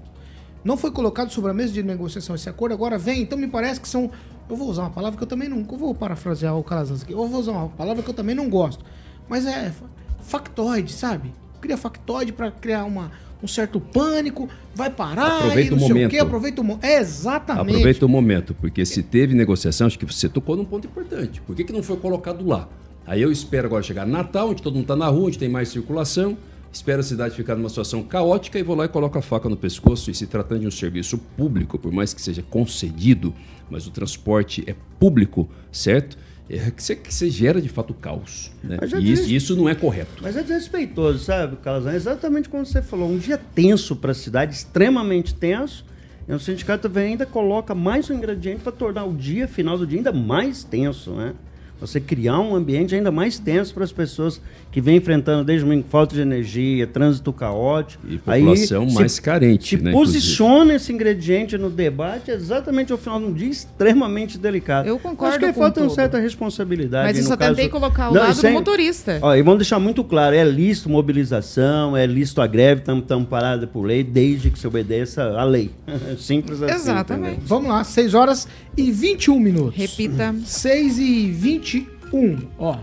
não 0.64 0.78
foi 0.78 0.92
colocado 0.92 1.32
sobre 1.32 1.50
a 1.50 1.54
mesa 1.54 1.74
de 1.74 1.82
negociação 1.82 2.36
esse 2.36 2.48
acordo, 2.48 2.74
agora 2.74 2.98
vem, 2.98 3.22
então 3.24 3.38
me 3.38 3.48
parece 3.48 3.80
que 3.82 3.88
são. 3.90 4.12
Eu 4.50 4.56
vou 4.56 4.70
usar 4.70 4.84
uma 4.84 4.90
palavra 4.92 5.18
que 5.18 5.24
eu 5.24 5.28
também 5.28 5.48
não. 5.50 5.60
Eu 5.60 5.78
vou 5.78 5.94
parafrasear 5.96 6.58
o 6.58 6.64
Calazans 6.64 7.04
aqui. 7.04 7.14
Eu 7.14 7.28
vou 7.28 7.40
usar 7.40 7.52
uma 7.52 7.70
palavra 7.70 8.02
que 8.04 8.10
eu 8.10 8.14
também 8.16 8.36
não 8.36 8.50
gosto. 8.50 8.84
Mas 9.28 9.46
é 9.46 9.70
fa- 9.72 9.86
factoide, 10.22 10.92
sabe? 10.94 11.34
Cria 11.62 11.78
factoide 11.78 12.32
para 12.32 12.50
criar 12.52 12.86
uma, 12.86 13.12
um 13.42 13.48
certo 13.48 13.80
pânico, 13.80 14.50
vai 14.76 14.90
parar 14.90 15.38
Aproveita 15.38 15.74
e 15.74 15.78
não 15.78 15.86
o 15.86 15.90
momento. 15.90 16.12
quê, 16.12 16.20
aproveita 16.20 16.62
o 16.62 16.64
momento. 16.64 16.84
Exatamente. 16.86 17.70
Aproveita 17.70 18.06
o 18.06 18.10
momento, 18.10 18.54
porque 18.54 18.86
se 18.86 19.02
teve 19.02 19.34
negociação, 19.34 19.88
acho 19.88 19.98
que 19.98 20.06
você 20.06 20.28
tocou 20.28 20.56
num 20.56 20.66
ponto 20.66 20.88
importante. 20.88 21.42
Por 21.42 21.56
que, 21.56 21.64
que 21.64 21.74
não 21.74 21.82
foi 21.82 21.98
colocado 21.98 22.46
lá? 22.46 22.68
Aí 23.06 23.22
eu 23.22 23.32
espero 23.32 23.68
agora 23.68 23.82
chegar 23.82 24.06
Natal, 24.06 24.50
onde 24.50 24.62
todo 24.62 24.74
mundo 24.74 24.84
está 24.84 24.96
na 24.96 25.08
rua, 25.08 25.28
onde 25.28 25.40
tem 25.40 25.50
mais 25.50 25.70
circulação, 25.70 26.38
espero 26.72 27.00
a 27.00 27.04
cidade 27.04 27.36
ficar 27.36 27.56
numa 27.56 27.70
situação 27.70 28.04
caótica 28.04 28.60
e 28.60 28.64
vou 28.64 28.76
lá 28.76 28.86
e 28.86 28.88
coloco 28.88 29.18
a 29.18 29.22
faca 29.22 29.50
no 29.50 29.58
pescoço. 29.58 30.12
E 30.12 30.14
se 30.14 30.28
tratando 30.28 30.62
de 30.62 30.68
um 30.68 30.72
serviço 30.72 31.18
público, 31.18 31.80
por 31.80 31.92
mais 31.92 32.14
que 32.14 32.22
seja 32.22 32.44
concedido, 32.44 33.34
mas 33.70 33.88
o 33.88 33.92
transporte 33.92 34.64
é 34.68 34.76
público, 35.00 35.50
certo? 35.72 36.18
É 36.50 36.72
que 36.72 36.82
você, 36.82 36.96
que 36.96 37.14
você 37.14 37.30
gera 37.30 37.62
de 37.62 37.70
fato 37.70 37.94
caos. 37.94 38.52
Né? 38.64 38.78
E 39.00 39.12
isso, 39.12 39.30
isso 39.30 39.56
não 39.56 39.70
é 39.70 39.76
correto. 39.76 40.22
Mas 40.22 40.36
é 40.36 40.42
desrespeitoso, 40.42 41.20
sabe, 41.20 41.58
Calazan? 41.58 41.94
Exatamente 41.94 42.50
como 42.50 42.66
você 42.66 42.82
falou. 42.82 43.08
Um 43.08 43.20
dia 43.20 43.38
tenso 43.38 43.96
para 43.96 44.12
a 44.12 44.16
cidade, 44.16 44.56
extremamente 44.56 45.36
tenso. 45.36 45.86
E 46.28 46.34
o 46.34 46.40
sindicato 46.40 46.90
vem 46.90 47.12
ainda 47.12 47.26
coloca 47.26 47.76
mais 47.76 48.10
um 48.10 48.16
ingrediente 48.16 48.62
para 48.62 48.72
tornar 48.72 49.06
o 49.06 49.16
dia 49.16 49.48
final 49.48 49.78
do 49.78 49.86
dia 49.86 50.00
ainda 50.00 50.12
mais 50.12 50.64
tenso, 50.64 51.12
né? 51.12 51.34
Você 51.80 52.00
criar 52.00 52.40
um 52.40 52.56
ambiente 52.56 52.94
ainda 52.96 53.12
mais 53.12 53.40
tenso 53.40 53.74
para 53.74 53.84
as 53.84 53.92
pessoas 53.92 54.42
que 54.72 54.82
vêm 54.82 54.98
enfrentando 54.98 55.44
desde 55.44 55.66
o 55.68 55.84
falta 55.84 56.14
de 56.16 56.22
energia, 56.22 56.86
trânsito 56.86 57.32
caótico. 57.32 58.06
E 58.08 58.18
população 58.18 58.84
Aí, 58.84 58.94
mais 58.94 59.12
se, 59.14 59.22
carente, 59.22 59.78
se 59.78 59.84
né, 59.84 59.92
posiciona 59.92 60.76
esse 60.76 60.92
ingrediente 60.92 61.58
no 61.58 61.70
debate 61.70 62.32
exatamente 62.32 62.92
ao 62.92 62.98
final 62.98 63.20
de 63.20 63.26
um 63.26 63.34
dia 63.34 63.50
extremamente 63.50 64.38
delicado. 64.38 64.88
Eu 64.88 65.00
concordo 65.00 65.36
Acho 65.38 65.40
que 65.48 65.54
com 65.54 65.62
falta 65.62 65.82
uma 65.82 65.90
certa 65.90 66.20
responsabilidade. 66.20 67.08
Mas 67.08 67.18
eu 67.18 67.24
no 67.24 67.30
só 67.30 67.38
caso- 67.38 67.56
tentei 67.56 67.70
colocar 67.70 68.06
ao 68.06 68.14
Não, 68.14 68.22
lado 68.22 68.32
isso 68.34 68.42
do 68.42 68.48
é- 68.48 68.52
motorista. 68.52 69.20
Ó, 69.22 69.34
e 69.36 69.42
vamos 69.42 69.60
deixar 69.60 69.80
muito 69.80 70.04
claro, 70.04 70.36
é 70.36 70.44
lícito 70.44 70.90
mobilização, 70.90 71.96
é 71.96 72.06
lícito 72.06 72.42
a 72.42 72.48
greve, 72.48 72.82
estamos 72.82 73.28
parados 73.28 73.70
por 73.70 73.84
lei, 73.84 74.04
desde 74.04 74.50
que 74.50 74.60
se 74.60 74.68
obedeça 74.68 75.24
à 75.40 75.44
lei. 75.44 75.72
Simples 76.18 76.62
assim. 76.62 76.74
Exatamente. 76.76 77.30
entendeu? 77.32 77.48
Vamos 77.48 77.70
lá, 77.70 77.84
6 77.84 78.14
horas 78.14 78.48
e 78.80 78.92
21 78.92 79.40
minutos. 79.40 79.76
Repita. 79.76 80.34
6 80.46 80.98
e 81.00 81.32
21. 81.32 82.48
Ó. 82.58 82.80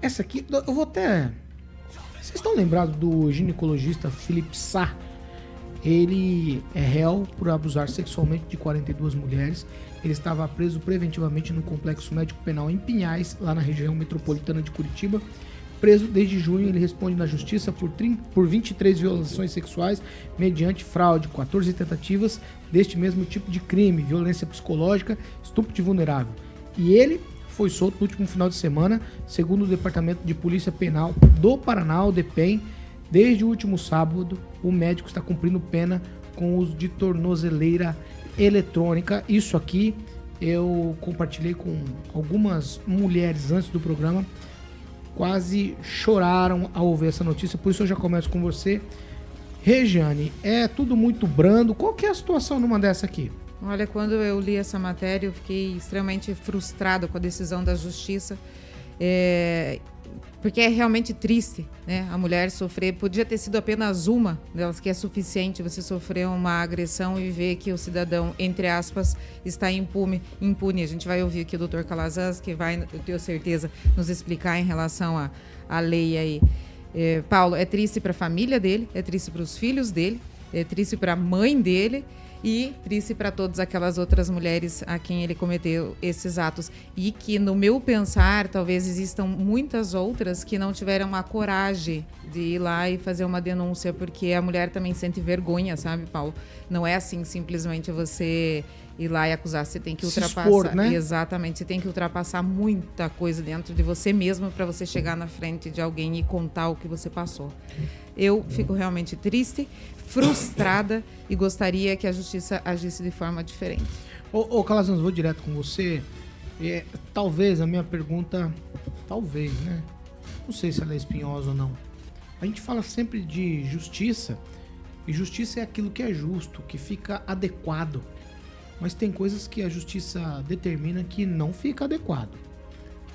Essa 0.00 0.22
aqui, 0.22 0.44
eu 0.50 0.74
vou 0.74 0.84
até. 0.84 1.30
Vocês 2.14 2.36
estão 2.36 2.56
lembrados 2.56 2.96
do 2.96 3.30
ginecologista 3.30 4.10
Felipe 4.10 4.56
Sá? 4.56 4.94
Ele 5.84 6.62
é 6.74 6.80
réu 6.80 7.28
por 7.38 7.48
abusar 7.48 7.88
sexualmente 7.88 8.44
de 8.48 8.56
42 8.56 9.14
mulheres. 9.14 9.66
Ele 10.02 10.12
estava 10.12 10.48
preso 10.48 10.80
preventivamente 10.80 11.52
no 11.52 11.62
complexo 11.62 12.14
médico 12.14 12.42
penal 12.44 12.70
em 12.70 12.78
Pinhais, 12.78 13.36
lá 13.40 13.54
na 13.54 13.60
região 13.60 13.94
metropolitana 13.94 14.62
de 14.62 14.70
Curitiba. 14.70 15.20
Preso 15.80 16.06
desde 16.06 16.38
junho, 16.38 16.68
ele 16.68 16.78
responde 16.78 17.16
na 17.16 17.26
justiça 17.26 17.70
por, 17.70 17.90
30 17.90 18.22
por 18.34 18.46
23 18.46 18.98
violações 18.98 19.50
sexuais 19.50 20.02
mediante 20.38 20.82
fraude, 20.82 21.28
14 21.28 21.72
tentativas 21.72 22.40
deste 22.72 22.98
mesmo 22.98 23.24
tipo 23.24 23.50
de 23.50 23.60
crime, 23.60 24.02
violência 24.02 24.46
psicológica, 24.46 25.18
estupro 25.42 25.72
de 25.72 25.82
vulnerável. 25.82 26.32
E 26.78 26.92
ele 26.92 27.20
foi 27.48 27.70
solto 27.70 27.96
no 28.00 28.02
último 28.02 28.26
final 28.26 28.48
de 28.48 28.54
semana, 28.54 29.00
segundo 29.26 29.64
o 29.64 29.66
Departamento 29.66 30.20
de 30.24 30.34
Polícia 30.34 30.70
Penal 30.70 31.14
do 31.40 31.56
Paraná, 31.56 32.04
o 32.04 32.12
DEPEN. 32.12 32.60
Desde 33.10 33.44
o 33.44 33.48
último 33.48 33.78
sábado, 33.78 34.38
o 34.62 34.72
médico 34.72 35.08
está 35.08 35.20
cumprindo 35.20 35.60
pena 35.60 36.02
com 36.34 36.56
uso 36.56 36.74
de 36.74 36.88
tornozeleira 36.88 37.96
eletrônica. 38.38 39.24
Isso 39.28 39.56
aqui 39.56 39.94
eu 40.40 40.96
compartilhei 41.00 41.54
com 41.54 41.82
algumas 42.14 42.80
mulheres 42.86 43.50
antes 43.50 43.70
do 43.70 43.80
programa. 43.80 44.24
Quase 45.16 45.76
choraram 45.82 46.70
ao 46.74 46.86
ouvir 46.86 47.08
essa 47.08 47.24
notícia, 47.24 47.58
por 47.58 47.70
isso 47.70 47.82
eu 47.82 47.86
já 47.86 47.96
começo 47.96 48.28
com 48.28 48.40
você. 48.40 48.80
Regiane, 49.62 50.32
é 50.42 50.68
tudo 50.68 50.96
muito 50.96 51.26
brando. 51.26 51.74
Qual 51.74 51.92
que 51.94 52.06
é 52.06 52.10
a 52.10 52.14
situação 52.14 52.60
numa 52.60 52.78
dessa 52.78 53.06
aqui? 53.06 53.32
Olha, 53.62 53.86
quando 53.86 54.12
eu 54.12 54.38
li 54.38 54.54
essa 54.54 54.78
matéria, 54.78 55.26
eu 55.26 55.32
fiquei 55.32 55.72
extremamente 55.72 56.34
frustrada 56.34 57.08
com 57.08 57.16
a 57.16 57.20
decisão 57.20 57.64
da 57.64 57.74
justiça. 57.74 58.38
É, 59.00 59.80
porque 60.42 60.60
é 60.60 60.68
realmente 60.68 61.12
triste, 61.12 61.66
né? 61.86 62.06
A 62.10 62.18
mulher 62.18 62.50
sofrer, 62.50 62.92
podia 62.94 63.24
ter 63.24 63.38
sido 63.38 63.56
apenas 63.56 64.06
uma 64.06 64.40
delas, 64.54 64.78
que 64.78 64.88
é 64.88 64.94
suficiente 64.94 65.62
você 65.62 65.82
sofrer 65.82 66.26
uma 66.28 66.62
agressão 66.62 67.18
e 67.18 67.30
ver 67.30 67.56
que 67.56 67.72
o 67.72 67.78
cidadão, 67.78 68.34
entre 68.38 68.68
aspas, 68.68 69.16
está 69.44 69.70
impune. 69.72 70.22
impune. 70.40 70.82
A 70.82 70.86
gente 70.86 71.06
vai 71.06 71.22
ouvir 71.22 71.40
aqui 71.40 71.56
o 71.56 71.58
doutor 71.58 71.84
Calazans, 71.84 72.40
que 72.40 72.54
vai, 72.54 72.76
eu 72.92 73.00
tenho 73.00 73.18
certeza, 73.18 73.70
nos 73.96 74.08
explicar 74.08 74.58
em 74.58 74.64
relação 74.64 75.18
à 75.18 75.30
à 75.68 75.80
lei 75.80 76.16
aí. 76.16 76.40
É, 76.94 77.22
Paulo, 77.28 77.54
é 77.54 77.64
triste 77.64 78.00
para 78.00 78.12
a 78.12 78.14
família 78.14 78.58
dele, 78.58 78.88
é 78.94 79.02
triste 79.02 79.30
para 79.30 79.42
os 79.42 79.58
filhos 79.58 79.90
dele, 79.90 80.20
é 80.52 80.64
triste 80.64 80.96
para 80.96 81.12
a 81.12 81.16
mãe 81.16 81.60
dele 81.60 82.04
e 82.44 82.74
triste 82.84 83.14
para 83.14 83.30
todas 83.30 83.58
aquelas 83.58 83.98
outras 83.98 84.30
mulheres 84.30 84.82
a 84.86 84.98
quem 84.98 85.24
ele 85.24 85.34
cometeu 85.34 85.96
esses 86.00 86.38
atos. 86.38 86.70
E 86.96 87.10
que, 87.12 87.38
no 87.38 87.54
meu 87.54 87.80
pensar, 87.80 88.48
talvez 88.48 88.86
existam 88.86 89.24
muitas 89.24 89.94
outras 89.94 90.44
que 90.44 90.58
não 90.58 90.72
tiveram 90.72 91.14
a 91.14 91.22
coragem 91.22 92.06
de 92.32 92.40
ir 92.40 92.58
lá 92.58 92.88
e 92.88 92.98
fazer 92.98 93.24
uma 93.24 93.40
denúncia, 93.40 93.92
porque 93.92 94.32
a 94.32 94.42
mulher 94.42 94.70
também 94.70 94.94
sente 94.94 95.20
vergonha, 95.20 95.76
sabe, 95.76 96.06
Paulo? 96.06 96.34
Não 96.68 96.86
é 96.86 96.94
assim 96.94 97.24
simplesmente 97.24 97.90
você 97.90 98.64
ir 98.98 99.08
lá 99.08 99.28
e 99.28 99.32
acusar, 99.32 99.64
você 99.66 99.78
tem 99.78 99.94
que 99.94 100.06
Se 100.06 100.18
ultrapassar. 100.18 100.48
expor, 100.48 100.74
né? 100.74 100.94
Exatamente, 100.94 101.58
você 101.58 101.64
tem 101.64 101.80
que 101.80 101.86
ultrapassar 101.86 102.42
muita 102.42 103.08
coisa 103.08 103.42
dentro 103.42 103.74
de 103.74 103.82
você 103.82 104.12
mesmo 104.12 104.50
para 104.50 104.64
você 104.64 104.86
chegar 104.86 105.16
na 105.16 105.26
frente 105.26 105.70
de 105.70 105.80
alguém 105.80 106.18
e 106.18 106.22
contar 106.22 106.68
o 106.68 106.76
que 106.76 106.88
você 106.88 107.10
passou. 107.10 107.52
Eu 108.16 108.44
fico 108.48 108.72
realmente 108.72 109.14
triste, 109.14 109.68
frustrada 110.06 111.04
e 111.28 111.34
gostaria 111.34 111.96
que 111.96 112.06
a 112.06 112.12
justiça 112.12 112.62
agisse 112.64 113.02
de 113.02 113.10
forma 113.10 113.42
diferente. 113.42 113.84
Ô, 114.32 114.58
ô 114.58 114.64
Calazans, 114.64 115.00
vou 115.00 115.10
direto 115.10 115.42
com 115.42 115.52
você. 115.52 116.02
É, 116.60 116.84
talvez 117.12 117.60
a 117.60 117.66
minha 117.66 117.84
pergunta. 117.84 118.52
Talvez, 119.06 119.52
né? 119.60 119.82
Não 120.46 120.52
sei 120.52 120.72
se 120.72 120.82
ela 120.82 120.92
é 120.94 120.96
espinhosa 120.96 121.50
ou 121.50 121.54
não. 121.54 121.76
A 122.40 122.46
gente 122.46 122.60
fala 122.60 122.82
sempre 122.82 123.20
de 123.20 123.64
justiça. 123.64 124.38
E 125.06 125.12
justiça 125.12 125.60
é 125.60 125.62
aquilo 125.62 125.90
que 125.90 126.02
é 126.02 126.12
justo, 126.12 126.62
que 126.62 126.78
fica 126.78 127.22
adequado. 127.26 128.02
Mas 128.80 128.92
tem 128.92 129.12
coisas 129.12 129.46
que 129.46 129.62
a 129.62 129.68
justiça 129.68 130.44
determina 130.46 131.02
que 131.04 131.24
não 131.24 131.52
fica 131.52 131.84
adequado. 131.84 132.36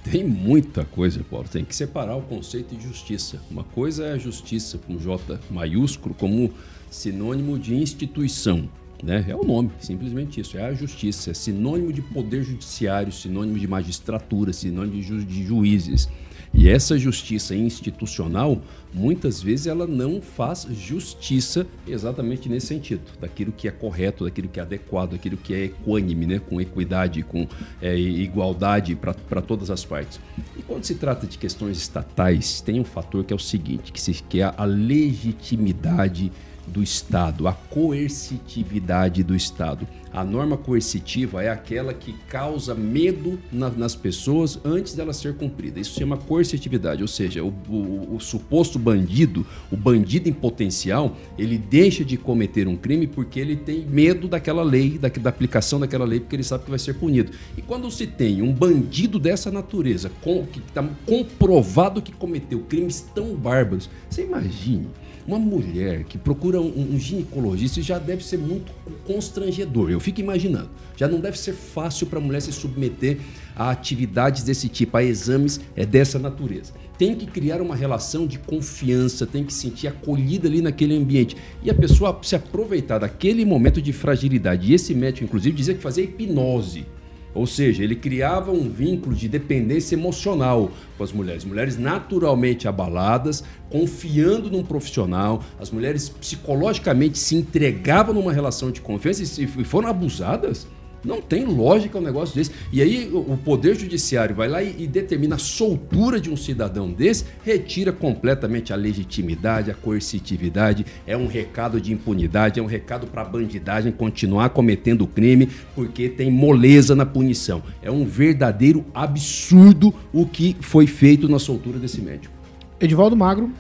Tem 0.04 0.23
muita 0.23 0.84
coisa, 0.84 1.23
Paulo. 1.23 1.47
Tem 1.47 1.63
que 1.63 1.75
separar 1.75 2.15
o 2.15 2.21
conceito 2.23 2.75
de 2.75 2.84
justiça. 2.84 3.39
Uma 3.51 3.63
coisa 3.63 4.06
é 4.06 4.13
a 4.13 4.17
justiça 4.17 4.77
com 4.80 4.97
J 4.97 5.39
maiúsculo 5.51 6.15
como 6.15 6.51
sinônimo 6.91 7.58
de 7.58 7.73
instituição. 7.73 8.69
Né? 9.01 9.25
É 9.27 9.36
o 9.36 9.43
nome, 9.43 9.71
simplesmente 9.80 10.39
isso. 10.39 10.56
É 10.60 10.65
a 10.65 10.73
justiça. 10.73 11.32
É 11.32 11.34
sinônimo 11.34 11.91
de 11.91 12.04
poder 12.04 12.43
judiciário, 12.43 13.12
sinônimo 13.12 13.58
de 13.58 13.67
magistratura, 13.67 14.54
sinônimo 14.54 14.93
de, 14.93 15.01
ju- 15.01 15.25
de 15.25 15.43
juízes. 15.43 16.08
E 16.54 16.67
essa 16.67 16.99
justiça 16.99 17.56
institucional, 17.56 18.62
muitas 18.93 19.41
vezes, 19.41 19.67
ela 19.67 19.88
não 19.88 20.21
faz 20.21 20.67
justiça 20.69 21.65
exatamente 21.88 22.49
nesse 22.49 22.67
sentido, 22.67 23.01
daquilo 23.21 23.54
que 23.54 23.69
é 23.69 23.71
correto, 23.71 24.25
daquilo 24.25 24.49
que 24.49 24.60
é 24.60 24.63
adequado, 24.63 25.12
daquilo 25.12 25.38
que 25.38 25.54
é 25.54 25.63
equânime, 25.63 26.25
né? 26.27 26.39
com 26.39 26.60
equidade, 26.60 27.23
com 27.23 27.47
é, 27.82 27.97
igualdade 27.97 28.95
para 28.95 29.41
todas 29.41 29.71
as 29.71 29.86
partes. 29.86 30.19
E 30.58 30.62
quando 30.62 30.84
se 30.84 30.95
trata 30.95 31.25
de 31.25 31.38
questões 31.38 31.77
estatais, 31.77 32.60
tem 32.60 32.82
um 32.82 32.86
fator 32.86 33.23
que 33.23 33.32
é 33.32 33.36
o 33.36 33.39
seguinte, 33.39 33.93
que, 33.93 34.01
se, 34.01 34.13
que 34.13 34.41
é 34.41 34.54
a 34.56 34.65
legitimidade 34.65 36.34
do 36.71 36.81
Estado, 36.81 37.47
a 37.47 37.53
coercitividade 37.53 39.23
do 39.23 39.36
Estado. 39.36 39.88
A 40.13 40.25
norma 40.25 40.57
coercitiva 40.57 41.41
é 41.41 41.49
aquela 41.49 41.93
que 41.93 42.13
causa 42.27 42.75
medo 42.75 43.39
na- 43.51 43.69
nas 43.69 43.95
pessoas 43.95 44.60
antes 44.65 44.93
dela 44.93 45.13
ser 45.13 45.36
cumprida. 45.36 45.79
Isso 45.79 45.93
se 45.93 45.99
chama 45.99 46.17
coercitividade, 46.17 47.01
ou 47.01 47.07
seja, 47.07 47.41
o, 47.43 47.53
o- 47.69 48.15
o 48.15 48.19
suposto 48.19 48.77
bandido, 48.77 49.45
o 49.71 49.77
bandido 49.77 50.27
em 50.27 50.34
potencial, 50.34 51.15
ele 51.38 51.57
deixa 51.57 52.03
de 52.03 52.17
cometer 52.17 52.67
um 52.67 52.75
crime 52.75 53.07
porque 53.07 53.39
ele 53.39 53.55
tem 53.55 53.86
medo 53.86 54.27
daquela 54.27 54.63
lei, 54.63 54.97
da, 54.97 55.07
da 55.07 55.29
aplicação 55.29 55.79
daquela 55.79 56.03
lei, 56.05 56.19
porque 56.19 56.36
ele 56.36 56.43
sabe 56.43 56.65
que 56.65 56.69
vai 56.69 56.79
ser 56.79 56.95
punido. 56.95 57.31
E 57.57 57.62
quando 57.62 57.89
se 57.89 58.05
tem 58.05 58.41
um 58.41 58.51
bandido 58.53 59.17
dessa 59.17 59.49
natureza, 59.49 60.12
com, 60.21 60.45
que 60.45 60.60
está 60.60 60.84
comprovado 61.05 62.01
que 62.01 62.12
cometeu 62.12 62.60
crimes 62.60 63.05
tão 63.15 63.34
bárbaros, 63.36 63.89
você 64.10 64.23
imagine 64.23 64.88
uma 65.27 65.39
mulher 65.39 66.03
que 66.03 66.17
procura 66.17 66.60
um, 66.60 66.93
um 66.93 66.99
ginecologista 66.99 67.81
já 67.81 67.99
deve 67.99 68.23
ser 68.23 68.38
muito 68.38 68.71
constrangedor. 69.05 69.89
Eu 69.89 69.99
fico 69.99 70.19
imaginando. 70.19 70.69
Já 70.97 71.07
não 71.07 71.19
deve 71.19 71.38
ser 71.38 71.53
fácil 71.53 72.07
para 72.07 72.19
a 72.19 72.21
mulher 72.21 72.41
se 72.41 72.51
submeter 72.51 73.17
a 73.55 73.71
atividades 73.71 74.43
desse 74.43 74.67
tipo, 74.67 74.97
a 74.97 75.03
exames 75.03 75.60
é 75.75 75.86
dessa 75.86 76.17
natureza. 76.17 76.73
Tem 76.97 77.15
que 77.15 77.25
criar 77.25 77.62
uma 77.62 77.75
relação 77.75 78.27
de 78.27 78.38
confiança, 78.38 79.25
tem 79.25 79.43
que 79.43 79.51
se 79.51 79.62
sentir 79.62 79.88
acolhida 79.88 80.47
ali 80.47 80.62
naquele 80.62 80.95
ambiente. 80.95 81.36
E 81.63 81.69
a 81.69 81.73
pessoa 81.73 82.19
se 82.21 82.36
aproveitar 82.36 82.99
daquele 82.99 83.43
momento 83.43 83.81
de 83.81 83.91
fragilidade. 83.91 84.71
E 84.71 84.75
esse 84.75 84.93
médico, 84.93 85.25
inclusive, 85.25 85.55
dizia 85.55 85.73
que 85.73 85.81
fazia 85.81 86.03
hipnose. 86.03 86.86
Ou 87.34 87.48
seja, 87.48 87.84
ele 87.84 87.96
criava 87.96 88.52
um 88.52 88.70
vínculo 88.70 89.15
de 89.15 89.28
dependência 89.28 89.96
emocional 89.96 90.72
com 90.98 91.04
as 91.04 91.12
mulheres. 91.12 91.46
Mulheres 91.46 91.78
naturalmente 91.78 92.67
abaladas, 92.67 93.44
confiando 93.70 94.50
num 94.50 94.63
profissional. 94.63 95.44
As 95.60 95.72
mulheres 95.72 96.10
psicologicamente 96.10 97.17
se 97.17 97.36
entregavam 97.36 98.13
numa 98.13 98.34
relação 98.34 98.72
de 98.72 98.82
confiança 98.82 99.24
e 99.41 99.48
foram 99.48 99.89
abusadas. 99.89 100.67
Não 101.04 101.22
tem 101.22 101.46
lógica 101.46 101.98
um 101.98 102.02
negócio 102.02 102.36
desse. 102.36 102.52
E 102.72 102.82
aí 102.82 103.10
o 103.12 103.38
Poder 103.38 103.76
Judiciário 103.76 104.36
vai 104.36 104.48
lá 104.48 104.62
e, 104.62 104.84
e 104.84 104.88
determina 104.88 105.36
a 105.36 105.40
soltura 105.40 106.20
de 106.20 106.30
um 106.30 106.38
cidadão 106.38 106.92
desse, 106.92 107.26
retira 107.44 107.92
completamente 107.92 108.72
a 108.72 108.76
legitimidade, 108.76 109.72
a 109.72 109.74
coercitividade. 109.74 110.86
É 111.06 111.18
um 111.18 111.28
recado 111.28 111.82
de 111.82 111.92
impunidade, 111.92 112.60
é 112.60 112.64
um 112.64 112.68
recado 112.68 113.08
para 113.08 113.22
a 113.22 113.26
bandidagem 113.26 113.92
continuar 113.92 114.50
cometendo 114.50 115.08
crime, 115.08 115.50
porque 115.76 116.10
tem 116.10 116.30
moleza 116.30 116.96
na 116.96 117.06
punição. 117.06 117.64
É 117.82 117.92
um 117.92 118.06
verdadeiro 118.06 118.86
absurdo 118.94 119.94
o 120.14 120.26
que 120.26 120.56
foi 120.62 120.88
feito 120.88 121.28
na 121.28 121.40
soltura 121.40 121.80
desse 121.80 122.02
médico. 122.02 122.34
Edivaldo 122.80 123.16
Magro. 123.16 123.52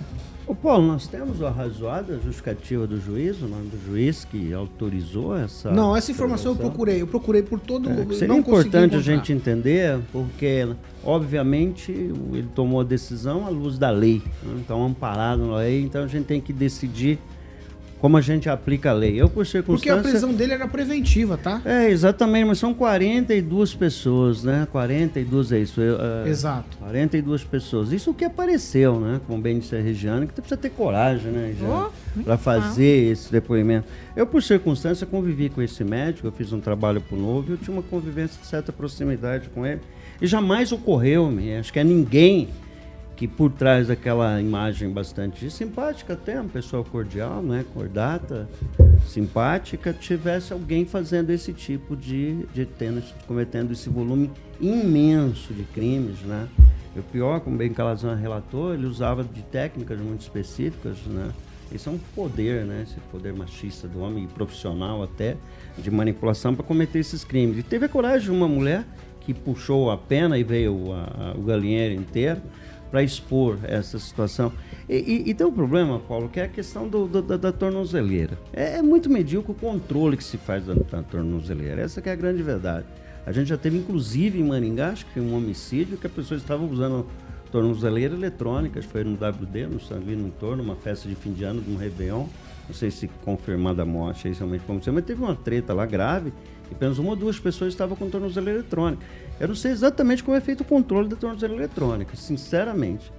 Ô 0.51 0.55
Paulo, 0.55 0.85
nós 0.85 1.07
temos 1.07 1.41
a 1.41 1.49
justificativa 2.21 2.85
do 2.85 2.99
juiz, 2.99 3.41
o 3.41 3.47
nome 3.47 3.69
do 3.69 3.79
juiz 3.89 4.25
que 4.25 4.51
autorizou 4.51 5.33
essa. 5.33 5.71
Não, 5.71 5.95
essa 5.95 6.11
informação 6.11 6.51
eu 6.51 6.57
procurei. 6.57 7.01
Eu 7.01 7.07
procurei 7.07 7.41
por 7.41 7.57
todo 7.57 7.89
É, 7.89 7.93
mundo. 7.93 8.13
seria 8.13 8.35
importante 8.35 8.93
a 8.97 8.99
gente 8.99 9.31
entender, 9.31 9.97
porque, 10.11 10.67
obviamente, 11.05 11.89
ele 11.93 12.49
tomou 12.53 12.81
a 12.81 12.83
decisão 12.83 13.45
à 13.45 13.49
luz 13.49 13.77
da 13.77 13.89
lei. 13.89 14.21
né? 14.43 14.55
Então, 14.59 14.83
amparado 14.85 15.45
na 15.45 15.55
lei, 15.59 15.83
então 15.83 16.03
a 16.03 16.07
gente 16.07 16.25
tem 16.25 16.41
que 16.41 16.51
decidir 16.51 17.17
como 18.01 18.17
a 18.17 18.21
gente 18.21 18.49
aplica 18.49 18.89
a 18.89 18.93
lei. 18.93 19.21
Eu, 19.21 19.29
por 19.29 19.45
Porque 19.45 19.59
a 19.59 19.61
circunstância... 19.61 20.01
prisão 20.01 20.33
dele 20.33 20.53
era 20.53 20.67
preventiva, 20.67 21.37
tá? 21.37 21.61
É, 21.63 21.87
exatamente, 21.87 22.45
mas 22.45 22.57
são 22.57 22.73
42 22.73 23.75
pessoas, 23.75 24.43
né? 24.43 24.67
42 24.71 25.51
é 25.51 25.59
isso. 25.59 25.79
é, 25.79 26.27
Exato. 26.27 26.77
42 26.79 27.43
pessoas. 27.43 27.91
Isso 27.91 28.11
que 28.11 28.25
apareceu, 28.25 28.99
né? 28.99 29.21
Como 29.27 29.39
bem 29.39 29.59
disse 29.59 29.75
a 29.75 29.79
Regiane, 29.79 30.25
que 30.25 30.33
precisa 30.33 30.57
ter 30.57 30.71
coragem, 30.71 31.31
né, 31.31 31.47
Regiane? 31.49 31.91
Oh, 32.17 32.23
para 32.23 32.39
fazer 32.39 33.11
esse 33.11 33.31
depoimento. 33.31 33.87
Eu, 34.15 34.25
por 34.25 34.41
circunstância, 34.41 35.05
convivi 35.05 35.49
com 35.49 35.61
esse 35.61 35.83
médico, 35.83 36.27
eu 36.27 36.31
fiz 36.31 36.51
um 36.51 36.59
trabalho 36.59 37.01
pro 37.01 37.15
Novo 37.15 37.49
e 37.49 37.51
eu 37.51 37.57
tinha 37.57 37.71
uma 37.71 37.83
convivência 37.83 38.41
de 38.41 38.47
certa 38.47 38.73
proximidade 38.73 39.47
com 39.49 39.63
ele. 39.63 39.79
E 40.19 40.25
jamais 40.25 40.71
ocorreu-me, 40.71 41.55
acho 41.55 41.71
que 41.71 41.77
é 41.77 41.83
ninguém 41.83 42.49
que 43.21 43.27
por 43.27 43.51
trás 43.51 43.89
daquela 43.89 44.41
imagem 44.41 44.89
bastante 44.89 45.47
simpática 45.51 46.13
até, 46.13 46.41
uma 46.41 46.49
pessoa 46.49 46.83
cordial, 46.83 47.39
né, 47.43 47.63
cordata, 47.71 48.49
simpática, 49.07 49.93
tivesse 49.93 50.51
alguém 50.51 50.85
fazendo 50.85 51.29
esse 51.29 51.53
tipo 51.53 51.95
de, 51.95 52.47
de 52.51 52.61
esse- 52.63 53.13
cometendo 53.27 53.73
esse 53.73 53.89
volume 53.89 54.31
imenso 54.59 55.53
de 55.53 55.61
crimes, 55.65 56.19
né? 56.21 56.47
E 56.95 56.99
o 56.99 57.03
pior, 57.03 57.41
como 57.41 57.55
bem 57.55 57.71
Calazan 57.71 58.15
relatou, 58.15 58.73
ele 58.73 58.87
usava 58.87 59.23
de 59.23 59.43
técnicas 59.43 59.99
muito 59.99 60.21
específicas, 60.21 60.97
né? 61.05 61.29
Isso 61.71 61.89
é 61.89 61.91
um 61.91 61.99
poder, 62.15 62.65
né? 62.65 62.85
Esse 62.87 62.99
poder 63.11 63.33
machista 63.35 63.87
do 63.87 63.99
homem, 63.99 64.25
profissional 64.25 65.03
até, 65.03 65.37
de 65.77 65.91
manipulação 65.91 66.55
para 66.55 66.63
cometer 66.65 66.97
esses 66.97 67.23
crimes. 67.23 67.59
E 67.59 67.61
teve 67.61 67.85
a 67.85 67.89
coragem 67.89 68.31
de 68.31 68.35
uma 68.35 68.47
mulher 68.47 68.83
que 69.19 69.31
puxou 69.31 69.91
a 69.91 69.97
pena 69.97 70.39
e 70.39 70.43
veio 70.43 70.91
a- 70.91 71.33
a- 71.33 71.37
o 71.37 71.43
galinheiro 71.43 71.93
inteiro 71.93 72.41
para 72.91 73.01
expor 73.01 73.57
essa 73.63 73.97
situação. 73.97 74.51
E, 74.89 74.97
e- 74.97 75.29
e 75.29 75.33
tem 75.33 75.47
um 75.47 75.51
problema, 75.51 75.97
Paulo, 75.99 76.27
que 76.29 76.39
é 76.39 76.43
a 76.43 76.47
questão 76.47 76.87
do- 76.87 77.07
do- 77.07 77.21
da, 77.21 77.37
da 77.37 77.51
tornozeleira. 77.51 78.37
É, 78.51 78.77
é 78.77 78.81
muito 78.81 79.09
medíocre 79.09 79.51
o 79.53 79.55
controle 79.55 80.17
que 80.17 80.23
se 80.23 80.37
faz 80.37 80.65
da, 80.65 80.73
da 80.73 81.01
tornozeleira. 81.01 81.81
Essa 81.81 82.01
é 82.01 82.11
a 82.11 82.15
grande 82.15 82.43
verdade. 82.43 82.85
A 83.25 83.31
gente 83.31 83.47
já 83.47 83.57
teve, 83.57 83.77
inclusive, 83.77 84.39
em 84.39 84.43
Maringá, 84.43 84.89
acho 84.89 85.05
que 85.07 85.19
um 85.19 85.35
homicídio 85.35 85.97
que 85.97 86.05
a 86.07 86.09
pessoa 86.09 86.37
estava 86.37 86.63
usando 86.65 87.05
tornozeleira 87.51 88.13
eletrônica, 88.15 88.79
acho 88.79 88.87
que 88.87 88.91
foi 88.91 89.03
no 89.03 89.13
WD, 89.15 89.67
no 89.67 89.79
ali 89.95 90.15
no 90.15 90.27
entorno, 90.27 90.63
uma 90.63 90.75
festa 90.75 91.07
de 91.07 91.15
fim 91.15 91.31
de 91.33 91.43
ano, 91.43 91.61
de 91.61 91.71
um 91.71 91.77
Réveillon. 91.77 92.25
Não 92.67 92.75
sei 92.75 92.89
se 92.89 93.07
confirmada 93.25 93.81
a 93.81 93.85
morte, 93.85 94.27
aí 94.27 94.33
realmente 94.33 94.63
como 94.65 94.79
mas 94.93 95.03
teve 95.05 95.21
uma 95.21 95.35
treta 95.35 95.73
lá 95.73 95.85
grave 95.85 96.31
e 96.69 96.73
apenas 96.73 96.97
uma 96.99 97.09
ou 97.09 97.15
duas 97.15 97.37
pessoas 97.37 97.73
estavam 97.73 97.97
com 97.97 98.09
tornozeleira 98.09 98.59
eletrônica. 98.59 99.03
Eu 99.41 99.47
não 99.47 99.55
sei 99.55 99.71
exatamente 99.71 100.23
como 100.23 100.37
é 100.37 100.39
feito 100.39 100.61
o 100.61 100.63
controle 100.63 101.09
da 101.09 101.15
tornozeleira 101.15 101.63
eletrônica, 101.63 102.15
sinceramente. 102.15 103.11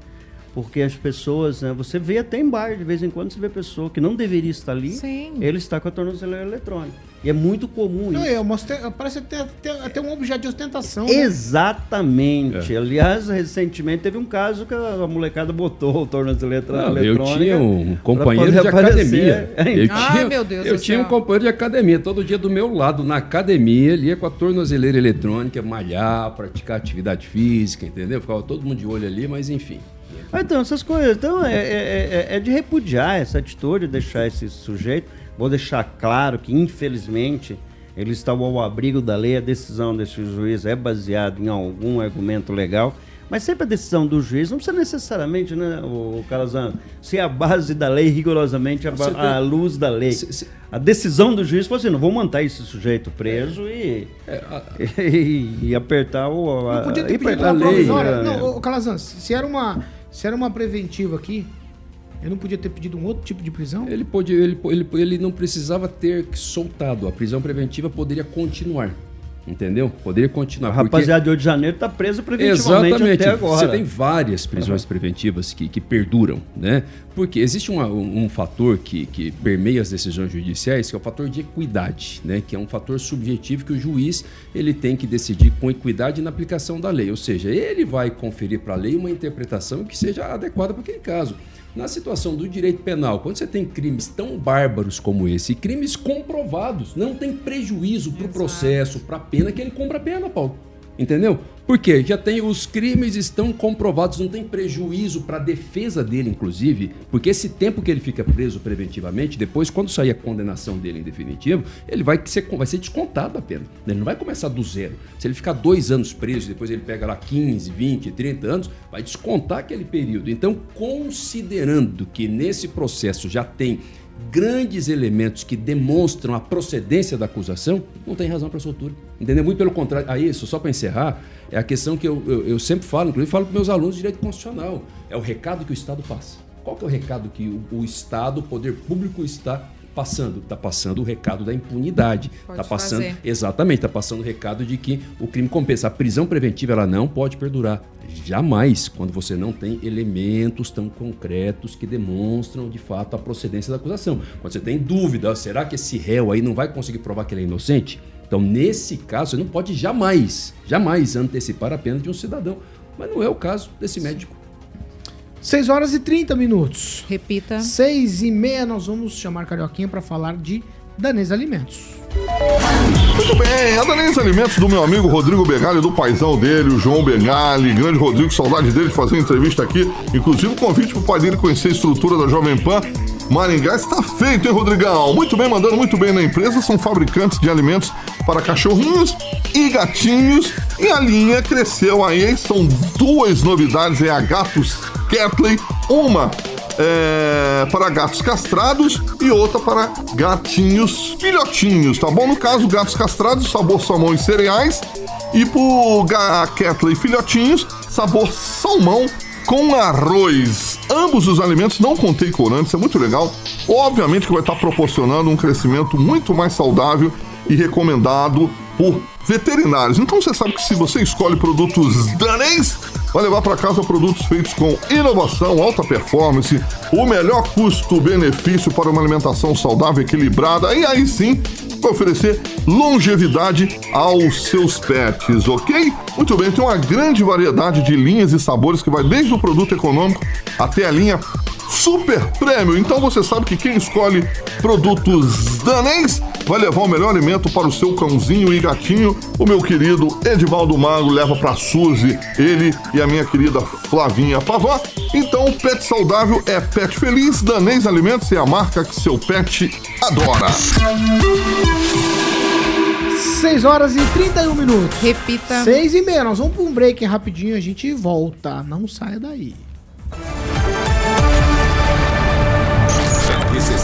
Porque 0.54 0.82
as 0.82 0.94
pessoas, 0.94 1.62
né, 1.62 1.72
você 1.72 1.98
vê 1.98 2.18
até 2.18 2.38
em 2.38 2.48
bar, 2.48 2.76
de 2.76 2.84
vez 2.84 3.02
em 3.02 3.08
quando 3.08 3.32
você 3.32 3.40
vê 3.40 3.48
pessoa 3.48 3.88
que 3.88 4.02
não 4.02 4.14
deveria 4.14 4.50
estar 4.50 4.72
ali, 4.72 4.92
Sim. 4.92 5.32
ele 5.40 5.56
está 5.56 5.80
com 5.80 5.88
a 5.88 5.90
tornozeleira 5.90 6.44
eletrônica. 6.46 6.92
E 7.24 7.30
é 7.30 7.32
muito 7.32 7.66
comum 7.68 8.10
Não, 8.10 8.20
isso. 8.20 8.30
eu 8.30 8.42
mostrei, 8.44 8.78
parece 8.98 9.18
até, 9.18 9.40
até, 9.42 9.70
até 9.70 10.00
um 10.00 10.12
objeto 10.12 10.40
de 10.42 10.48
ostentação. 10.48 11.06
né? 11.06 11.12
Exatamente. 11.14 12.76
Aliás, 12.76 13.28
recentemente 13.28 14.02
teve 14.02 14.18
um 14.18 14.24
caso 14.24 14.66
que 14.66 14.74
a 14.74 15.06
molecada 15.06 15.52
botou 15.52 16.02
o 16.02 16.06
tornozeleira 16.06 16.64
Não, 16.68 16.98
eu 16.98 17.14
eletrônica. 17.14 17.38
tinha 17.38 17.58
um 17.58 17.96
companheiro 18.02 18.50
de 18.52 18.58
academia. 18.58 19.50
Eu 19.56 19.86
Ai, 19.90 20.12
tinha, 20.12 20.28
meu 20.28 20.44
Deus 20.44 20.66
eu 20.66 20.78
tinha 20.78 20.98
um 20.98 21.02
céu. 21.02 21.08
companheiro 21.10 21.44
de 21.44 21.48
academia, 21.48 21.98
todo 21.98 22.24
dia 22.24 22.36
do 22.38 22.50
meu 22.50 22.74
lado, 22.74 23.02
na 23.04 23.16
academia, 23.16 23.92
ele 23.92 24.08
ia 24.08 24.16
com 24.16 24.26
a 24.26 24.30
tornozeleira 24.30 24.98
eletrônica, 24.98 25.62
malhar, 25.62 26.30
praticar 26.32 26.76
atividade 26.76 27.26
física, 27.26 27.86
entendeu? 27.86 28.20
Ficava 28.20 28.42
todo 28.42 28.62
mundo 28.62 28.76
de 28.78 28.86
olho 28.86 29.06
ali, 29.06 29.26
mas 29.28 29.48
enfim. 29.48 29.78
Ah, 30.32 30.40
Então, 30.40 30.60
essas 30.60 30.82
coisas. 30.82 31.16
Então, 31.16 31.44
é, 31.44 31.54
é- 31.54 32.26
é- 32.30 32.36
é 32.36 32.40
de 32.40 32.50
repudiar 32.50 33.20
essa 33.20 33.38
atitude, 33.38 33.86
deixar 33.86 34.26
esse 34.26 34.48
sujeito. 34.48 35.08
Vou 35.36 35.48
deixar 35.48 35.84
claro 36.00 36.38
que, 36.38 36.52
infelizmente, 36.54 37.58
ele 37.96 38.12
está 38.12 38.32
ao 38.32 38.60
abrigo 38.60 39.00
da 39.00 39.16
lei. 39.16 39.36
A 39.36 39.40
decisão 39.40 39.94
desse 39.96 40.24
juiz 40.24 40.64
é 40.64 40.74
baseada 40.74 41.40
em 41.40 41.48
algum 41.48 42.00
argumento 42.00 42.52
legal. 42.52 42.94
Mas 43.30 43.44
sempre 43.44 43.62
a 43.64 43.66
decisão 43.66 44.06
do 44.06 44.20
juiz 44.20 44.50
não 44.50 44.58
precisa 44.58 44.76
necessariamente, 44.76 45.54
né, 45.56 45.80
o 45.82 46.22
Calazano, 46.28 46.74
ser 47.00 47.18
a 47.18 47.28
base 47.28 47.72
da 47.74 47.88
lei, 47.88 48.08
rigorosamente 48.08 48.86
a, 48.86 48.92
a 49.36 49.38
luz 49.38 49.78
da 49.78 49.88
lei. 49.88 50.12
Se- 50.12 50.30
se- 50.32 50.48
A 50.70 50.76
decisão 50.78 51.34
do 51.34 51.42
juiz 51.42 51.66
foi 51.66 51.78
assim: 51.78 51.88
não 51.88 51.98
vou 51.98 52.12
manter 52.12 52.44
esse 52.44 52.62
sujeito 52.62 53.10
preso 53.10 53.62
e, 53.68 54.06
É, 54.26 54.36
a- 54.50 54.62
e, 55.02 55.58
e 55.62 55.74
apertar 55.74 56.28
o. 56.28 56.68
A, 56.68 56.76
Não 56.76 56.82
podia 56.84 57.04
ter 57.04 57.14
e 57.14 57.18
pedido 57.18 57.46
a 57.46 57.52
lei, 57.52 57.60
provisória. 57.68 58.22
né? 58.22 58.36
Não, 58.36 58.56
ô, 58.56 58.60
Calazans, 58.60 59.00
se 59.00 59.32
era 59.32 59.46
uma, 59.46 59.82
se 60.12 60.26
era 60.26 60.36
uma 60.36 60.50
preventiva 60.50 61.16
aqui, 61.16 61.46
eu 62.22 62.30
não 62.30 62.36
podia 62.36 62.58
ter 62.58 62.68
pedido 62.68 62.96
um 62.96 63.04
outro 63.04 63.24
tipo 63.24 63.42
de 63.42 63.50
prisão? 63.50 63.88
Ele, 63.88 64.04
pode, 64.04 64.32
ele, 64.32 64.56
ele, 64.64 64.86
ele 64.92 65.18
não 65.18 65.32
precisava 65.32 65.88
ter 65.88 66.26
soltado. 66.34 67.08
A 67.08 67.12
prisão 67.12 67.42
preventiva 67.42 67.90
poderia 67.90 68.22
continuar. 68.22 68.94
Entendeu? 69.44 69.90
Poderia 70.04 70.28
continuar. 70.28 70.68
A 70.70 70.72
porque- 70.74 70.84
rapaziada 70.96 71.24
de 71.24 71.30
8 71.30 71.38
de 71.40 71.44
janeiro 71.44 71.76
tá 71.76 71.88
presa 71.88 72.22
preventivamente 72.22 72.86
Exatamente. 72.94 73.22
até 73.22 73.30
agora. 73.32 73.58
Você 73.66 73.72
tem 73.72 73.82
várias 73.82 74.46
prisões 74.46 74.84
preventivas 74.84 75.52
que, 75.52 75.68
que 75.68 75.80
perduram, 75.80 76.40
né? 76.56 76.84
Porque 77.12 77.40
existe 77.40 77.68
uma- 77.68 77.88
um, 77.88 78.24
um 78.24 78.28
fator 78.28 78.78
que, 78.78 79.04
que 79.06 79.32
permeia 79.32 79.82
as 79.82 79.90
decisões 79.90 80.30
judiciais, 80.30 80.88
que 80.88 80.94
é 80.94 80.98
o 80.98 81.02
fator 81.02 81.28
de 81.28 81.40
equidade, 81.40 82.20
né? 82.24 82.40
Que 82.46 82.54
é 82.54 82.58
um 82.58 82.68
fator 82.68 83.00
subjetivo 83.00 83.64
que 83.64 83.72
o 83.72 83.78
juiz 83.80 84.24
ele 84.54 84.72
tem 84.72 84.96
que 84.96 85.08
decidir 85.08 85.52
com 85.60 85.68
equidade 85.68 86.22
na 86.22 86.30
aplicação 86.30 86.80
da 86.80 86.90
lei. 86.90 87.10
Ou 87.10 87.16
seja, 87.16 87.50
ele 87.50 87.84
vai 87.84 88.10
conferir 88.12 88.60
para 88.60 88.74
a 88.74 88.76
lei 88.76 88.94
uma 88.94 89.10
interpretação 89.10 89.82
que 89.84 89.98
seja 89.98 90.24
adequada 90.26 90.72
para 90.72 90.82
aquele 90.82 90.98
caso. 91.00 91.34
Na 91.74 91.88
situação 91.88 92.36
do 92.36 92.46
direito 92.46 92.82
penal, 92.82 93.20
quando 93.20 93.38
você 93.38 93.46
tem 93.46 93.64
crimes 93.64 94.06
tão 94.06 94.36
bárbaros 94.36 95.00
como 95.00 95.26
esse, 95.26 95.54
crimes 95.54 95.96
comprovados, 95.96 96.94
não 96.94 97.14
tem 97.14 97.34
prejuízo 97.34 98.12
para 98.12 98.26
o 98.26 98.28
processo, 98.28 99.00
para 99.00 99.16
a 99.16 99.20
pena, 99.20 99.50
que 99.50 99.60
ele 99.60 99.70
cumpra 99.70 99.96
a 99.96 100.00
pena, 100.00 100.28
Paulo. 100.28 100.54
Entendeu? 100.98 101.38
Porque 101.66 102.02
já 102.02 102.18
tem 102.18 102.42
os 102.42 102.66
crimes 102.66 103.14
estão 103.14 103.52
comprovados, 103.52 104.18
não 104.18 104.28
tem 104.28 104.44
prejuízo 104.44 105.22
para 105.22 105.36
a 105.36 105.40
defesa 105.40 106.02
dele, 106.02 106.28
inclusive, 106.28 106.90
porque 107.10 107.30
esse 107.30 107.50
tempo 107.50 107.80
que 107.80 107.90
ele 107.90 108.00
fica 108.00 108.24
preso 108.24 108.58
preventivamente, 108.60 109.38
depois, 109.38 109.70
quando 109.70 109.88
sair 109.88 110.10
a 110.10 110.14
condenação 110.14 110.76
dele 110.76 110.98
em 110.98 111.02
definitivo, 111.02 111.64
ele 111.88 112.02
vai 112.02 112.20
ser, 112.24 112.46
vai 112.48 112.66
ser 112.66 112.78
descontado 112.78 113.38
a 113.38 113.42
pena. 113.42 113.62
Ele 113.86 113.98
não 113.98 114.04
vai 114.04 114.16
começar 114.16 114.48
do 114.48 114.62
zero. 114.62 114.94
Se 115.18 115.26
ele 115.26 115.34
ficar 115.34 115.52
dois 115.52 115.92
anos 115.92 116.12
preso, 116.12 116.48
depois 116.48 116.68
ele 116.68 116.82
pega 116.82 117.06
lá 117.06 117.16
15, 117.16 117.70
20, 117.70 118.10
30 118.10 118.46
anos, 118.46 118.70
vai 118.90 119.02
descontar 119.02 119.58
aquele 119.58 119.84
período. 119.84 120.30
Então, 120.30 120.58
considerando 120.74 122.06
que 122.12 122.26
nesse 122.26 122.68
processo 122.68 123.28
já 123.28 123.44
tem 123.44 123.80
grandes 124.30 124.88
elementos 124.88 125.44
que 125.44 125.56
demonstram 125.56 126.34
a 126.34 126.40
procedência 126.40 127.18
da 127.18 127.26
acusação, 127.26 127.82
não 128.06 128.14
tem 128.14 128.28
razão 128.28 128.48
para 128.48 128.60
soltura. 128.60 128.94
Entendeu? 129.20 129.44
Muito 129.44 129.58
pelo 129.58 129.70
contrário. 129.70 130.10
Aí, 130.10 130.28
isso, 130.28 130.46
só 130.46 130.58
para 130.58 130.70
encerrar, 130.70 131.22
é 131.50 131.58
a 131.58 131.62
questão 131.62 131.96
que 131.96 132.06
eu, 132.06 132.22
eu, 132.26 132.46
eu 132.46 132.58
sempre 132.58 132.86
falo, 132.86 133.10
inclusive 133.10 133.30
falo 133.30 133.46
para 133.46 133.54
meus 133.54 133.68
alunos 133.68 133.94
de 133.94 134.02
direito 134.02 134.18
constitucional. 134.18 134.82
É 135.10 135.16
o 135.16 135.20
recado 135.20 135.64
que 135.64 135.72
o 135.72 135.74
Estado 135.74 136.02
passa. 136.02 136.38
Qual 136.64 136.76
que 136.76 136.84
é 136.84 136.86
o 136.86 136.90
recado 136.90 137.28
que 137.28 137.48
o, 137.48 137.78
o 137.78 137.84
Estado, 137.84 138.40
o 138.40 138.42
poder 138.42 138.74
público 138.74 139.24
está 139.24 139.68
passando? 139.94 140.38
Está 140.38 140.56
passando 140.56 141.00
o 141.00 141.04
recado 141.04 141.44
da 141.44 141.52
impunidade. 141.52 142.30
Está 142.48 142.64
passando, 142.64 143.02
fazer. 143.02 143.18
exatamente, 143.24 143.78
está 143.78 143.88
passando 143.88 144.20
o 144.20 144.22
recado 144.22 144.64
de 144.64 144.76
que 144.76 145.00
o 145.20 145.26
crime 145.26 145.48
compensa. 145.48 145.86
A 145.86 145.90
prisão 145.90 146.26
preventiva 146.26 146.72
ela 146.72 146.86
não 146.86 147.06
pode 147.06 147.36
perdurar. 147.36 147.82
Jamais, 148.24 148.88
quando 148.88 149.12
você 149.12 149.36
não 149.36 149.52
tem 149.52 149.78
elementos 149.82 150.70
tão 150.70 150.88
concretos 150.88 151.74
que 151.74 151.86
demonstram 151.86 152.68
de 152.68 152.78
fato 152.78 153.14
a 153.14 153.18
procedência 153.18 153.70
da 153.70 153.76
acusação. 153.76 154.20
Quando 154.40 154.52
você 154.52 154.60
tem 154.60 154.78
dúvida, 154.78 155.34
será 155.34 155.64
que 155.64 155.76
esse 155.76 155.96
réu 155.96 156.32
aí 156.32 156.42
não 156.42 156.54
vai 156.54 156.72
conseguir 156.72 156.98
provar 156.98 157.24
que 157.24 157.34
ele 157.34 157.42
é 157.42 157.44
inocente? 157.44 158.00
Então, 158.26 158.40
nesse 158.40 158.96
caso, 158.96 159.32
você 159.32 159.36
não 159.36 159.46
pode 159.46 159.74
jamais, 159.74 160.54
jamais 160.66 161.16
antecipar 161.16 161.72
a 161.72 161.78
pena 161.78 161.98
de 161.98 162.08
um 162.08 162.14
cidadão. 162.14 162.58
Mas 162.98 163.10
não 163.10 163.22
é 163.22 163.28
o 163.28 163.34
caso 163.34 163.70
desse 163.78 164.00
médico. 164.00 164.41
6 165.42 165.68
horas 165.68 165.92
e 165.92 165.98
30 165.98 166.36
minutos. 166.36 167.04
Repita. 167.08 167.60
6 167.60 168.22
e 168.22 168.30
meia 168.30 168.64
nós 168.64 168.86
vamos 168.86 169.14
chamar 169.14 169.44
Carioquinha 169.44 169.88
para 169.88 170.00
falar 170.00 170.36
de 170.36 170.62
Danês 170.96 171.32
Alimentos. 171.32 171.80
Muito 173.16 173.36
bem, 173.36 173.76
a 173.76 173.82
Danês 173.82 174.16
Alimentos 174.16 174.56
do 174.58 174.68
meu 174.68 174.84
amigo 174.84 175.08
Rodrigo 175.08 175.44
Begali, 175.44 175.80
do 175.80 175.90
paizão 175.90 176.38
dele, 176.38 176.74
o 176.74 176.78
João 176.78 177.02
Begali, 177.02 177.74
grande 177.74 177.98
Rodrigo, 177.98 178.32
saudade 178.32 178.70
dele 178.70 178.88
de 178.88 178.94
fazer 178.94 179.18
entrevista 179.18 179.64
aqui. 179.64 179.90
Inclusive, 180.14 180.54
convite 180.54 180.92
pro 180.92 181.02
pai 181.02 181.18
dele 181.18 181.36
conhecer 181.36 181.68
a 181.68 181.72
estrutura 181.72 182.16
da 182.18 182.28
Jovem 182.28 182.56
Pan. 182.56 182.80
Maringá 183.28 183.74
está 183.74 184.00
feito, 184.00 184.46
hein, 184.46 184.54
Rodrigão? 184.54 185.14
Muito 185.14 185.36
bem, 185.36 185.48
mandando 185.48 185.76
muito 185.76 185.96
bem 185.96 186.12
na 186.12 186.22
empresa. 186.22 186.62
São 186.62 186.78
fabricantes 186.78 187.40
de 187.40 187.50
alimentos 187.50 187.92
para 188.24 188.40
cachorrinhos 188.40 189.16
e 189.54 189.70
gatinhos. 189.70 190.52
E 190.78 190.86
a 190.86 191.00
linha 191.00 191.42
cresceu 191.42 192.04
aí, 192.04 192.36
são 192.36 192.66
duas 192.96 193.42
novidades, 193.42 194.00
é 194.02 194.10
a 194.10 194.20
Gatos 194.20 195.01
Catley, 195.16 195.58
uma 195.90 196.30
é, 196.78 197.66
para 197.70 197.90
gatos 197.90 198.22
castrados 198.22 199.00
e 199.20 199.30
outra 199.30 199.60
para 199.60 199.92
gatinhos 200.14 201.16
filhotinhos, 201.20 201.98
tá 201.98 202.10
bom? 202.10 202.26
No 202.26 202.36
caso, 202.36 202.66
gatos 202.66 202.94
castrados, 202.94 203.50
sabor 203.50 203.80
salmão 203.82 204.14
e 204.14 204.18
cereais. 204.18 204.80
E 205.34 205.44
pro 205.46 206.04
ga- 206.04 206.46
Ketley 206.56 206.94
filhotinhos, 206.94 207.66
sabor 207.88 208.30
salmão 208.32 209.06
com 209.46 209.74
arroz. 209.74 210.78
Ambos 210.90 211.26
os 211.28 211.40
alimentos 211.40 211.78
não 211.80 211.96
contêm 211.96 212.30
corantes, 212.30 212.72
é 212.72 212.76
muito 212.76 212.98
legal. 212.98 213.32
Obviamente 213.68 214.26
que 214.26 214.32
vai 214.32 214.40
estar 214.42 214.56
proporcionando 214.56 215.28
um 215.30 215.36
crescimento 215.36 215.98
muito 215.98 216.34
mais 216.34 216.52
saudável 216.52 217.12
e 217.48 217.54
recomendado 217.54 218.48
por 218.78 219.00
veterinários. 219.26 219.98
Então 219.98 220.20
você 220.20 220.32
sabe 220.34 220.52
que 220.52 220.62
se 220.62 220.74
você 220.74 221.02
escolhe 221.02 221.36
produtos 221.36 222.06
danês, 222.16 222.76
vai 223.12 223.22
levar 223.22 223.42
para 223.42 223.56
casa 223.56 223.82
produtos 223.82 224.26
feitos 224.26 224.54
com 224.54 224.76
inovação, 224.90 225.62
alta 225.62 225.82
performance, 225.82 226.62
o 226.92 227.06
melhor 227.06 227.42
custo-benefício 227.54 228.72
para 228.72 228.90
uma 228.90 229.00
alimentação 229.00 229.54
saudável 229.54 230.02
equilibrada. 230.02 230.74
E 230.74 230.84
aí 230.84 231.06
sim, 231.06 231.42
oferecer 231.88 232.40
longevidade 232.66 233.80
aos 233.92 234.44
seus 234.44 234.78
pets, 234.78 235.48
ok? 235.48 235.92
Muito 236.16 236.36
bem, 236.36 236.50
tem 236.50 236.64
uma 236.64 236.76
grande 236.76 237.22
variedade 237.22 237.82
de 237.82 237.96
linhas 237.96 238.32
e 238.32 238.40
sabores 238.40 238.82
que 238.82 238.90
vai 238.90 239.04
desde 239.04 239.34
o 239.34 239.38
produto 239.38 239.74
econômico 239.74 240.24
até 240.58 240.86
a 240.86 240.90
linha 240.90 241.18
super 241.72 242.20
prêmio. 242.38 242.76
Então 242.76 243.00
você 243.00 243.22
sabe 243.22 243.46
que 243.46 243.56
quem 243.56 243.76
escolhe 243.76 244.22
produtos 244.60 245.58
danês 245.58 246.20
vai 246.46 246.60
levar 246.60 246.82
o 246.82 246.88
melhor 246.88 247.10
alimento 247.10 247.50
para 247.50 247.66
o 247.66 247.72
seu 247.72 247.94
cãozinho 247.94 248.52
e 248.52 248.60
gatinho. 248.60 249.18
O 249.38 249.46
meu 249.46 249.60
querido 249.60 250.08
Edivaldo 250.24 250.76
Mago 250.76 251.10
leva 251.10 251.34
para 251.36 251.56
Suzy, 251.56 252.18
ele 252.38 252.74
e 252.92 253.00
a 253.00 253.06
minha 253.06 253.24
querida 253.24 253.60
Flavinha 253.60 254.40
Pavó. 254.40 254.80
Então, 255.14 255.50
pet 255.52 255.82
saudável 255.82 256.42
é 256.46 256.60
pet 256.60 256.98
feliz. 256.98 257.42
Danês 257.42 257.86
Alimentos 257.86 258.30
é 258.32 258.36
a 258.36 258.46
marca 258.46 258.84
que 258.84 258.94
seu 258.94 259.18
pet 259.18 259.70
adora. 260.02 260.50
6 263.40 263.64
horas 263.64 263.96
e 263.96 264.00
31 264.14 264.54
minutos. 264.54 264.98
Repita. 265.00 265.64
6 265.64 265.94
e 265.94 266.02
meia. 266.02 266.22
Nós 266.22 266.38
vamos 266.38 266.54
para 266.54 266.62
um 266.62 266.72
break 266.72 267.04
rapidinho, 267.04 267.56
a 267.56 267.60
gente 267.60 267.92
volta. 267.92 268.62
Não 268.62 268.86
saia 268.86 269.18
daí. 269.18 269.54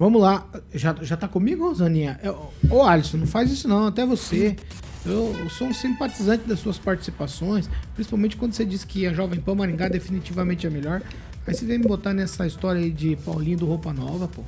Vamos 0.00 0.22
lá. 0.22 0.46
Já, 0.74 0.96
já 1.02 1.14
tá 1.14 1.28
comigo, 1.28 1.68
Rosaninha? 1.68 2.18
Eu- 2.22 2.50
Ô, 2.70 2.82
Alisson, 2.82 3.18
não 3.18 3.26
faz 3.26 3.50
isso 3.52 3.68
não, 3.68 3.86
até 3.88 4.06
você. 4.06 4.56
Eu, 5.04 5.36
eu 5.38 5.50
sou 5.50 5.66
um 5.68 5.74
simpatizante 5.74 6.48
das 6.48 6.58
suas 6.58 6.78
participações, 6.78 7.68
principalmente 7.94 8.34
quando 8.34 8.54
você 8.54 8.64
disse 8.64 8.86
que 8.86 9.06
a 9.06 9.12
Jovem 9.12 9.38
Pan 9.38 9.54
Maringá 9.56 9.88
definitivamente 9.88 10.66
é 10.66 10.70
melhor. 10.70 11.02
Aí 11.46 11.54
você 11.54 11.66
vem 11.66 11.78
me 11.78 11.86
botar 11.86 12.14
nessa 12.14 12.46
história 12.46 12.80
aí 12.80 12.90
de 12.90 13.14
Paulinho 13.16 13.58
do 13.58 13.66
Roupa 13.66 13.92
Nova, 13.92 14.26
pô. 14.26 14.42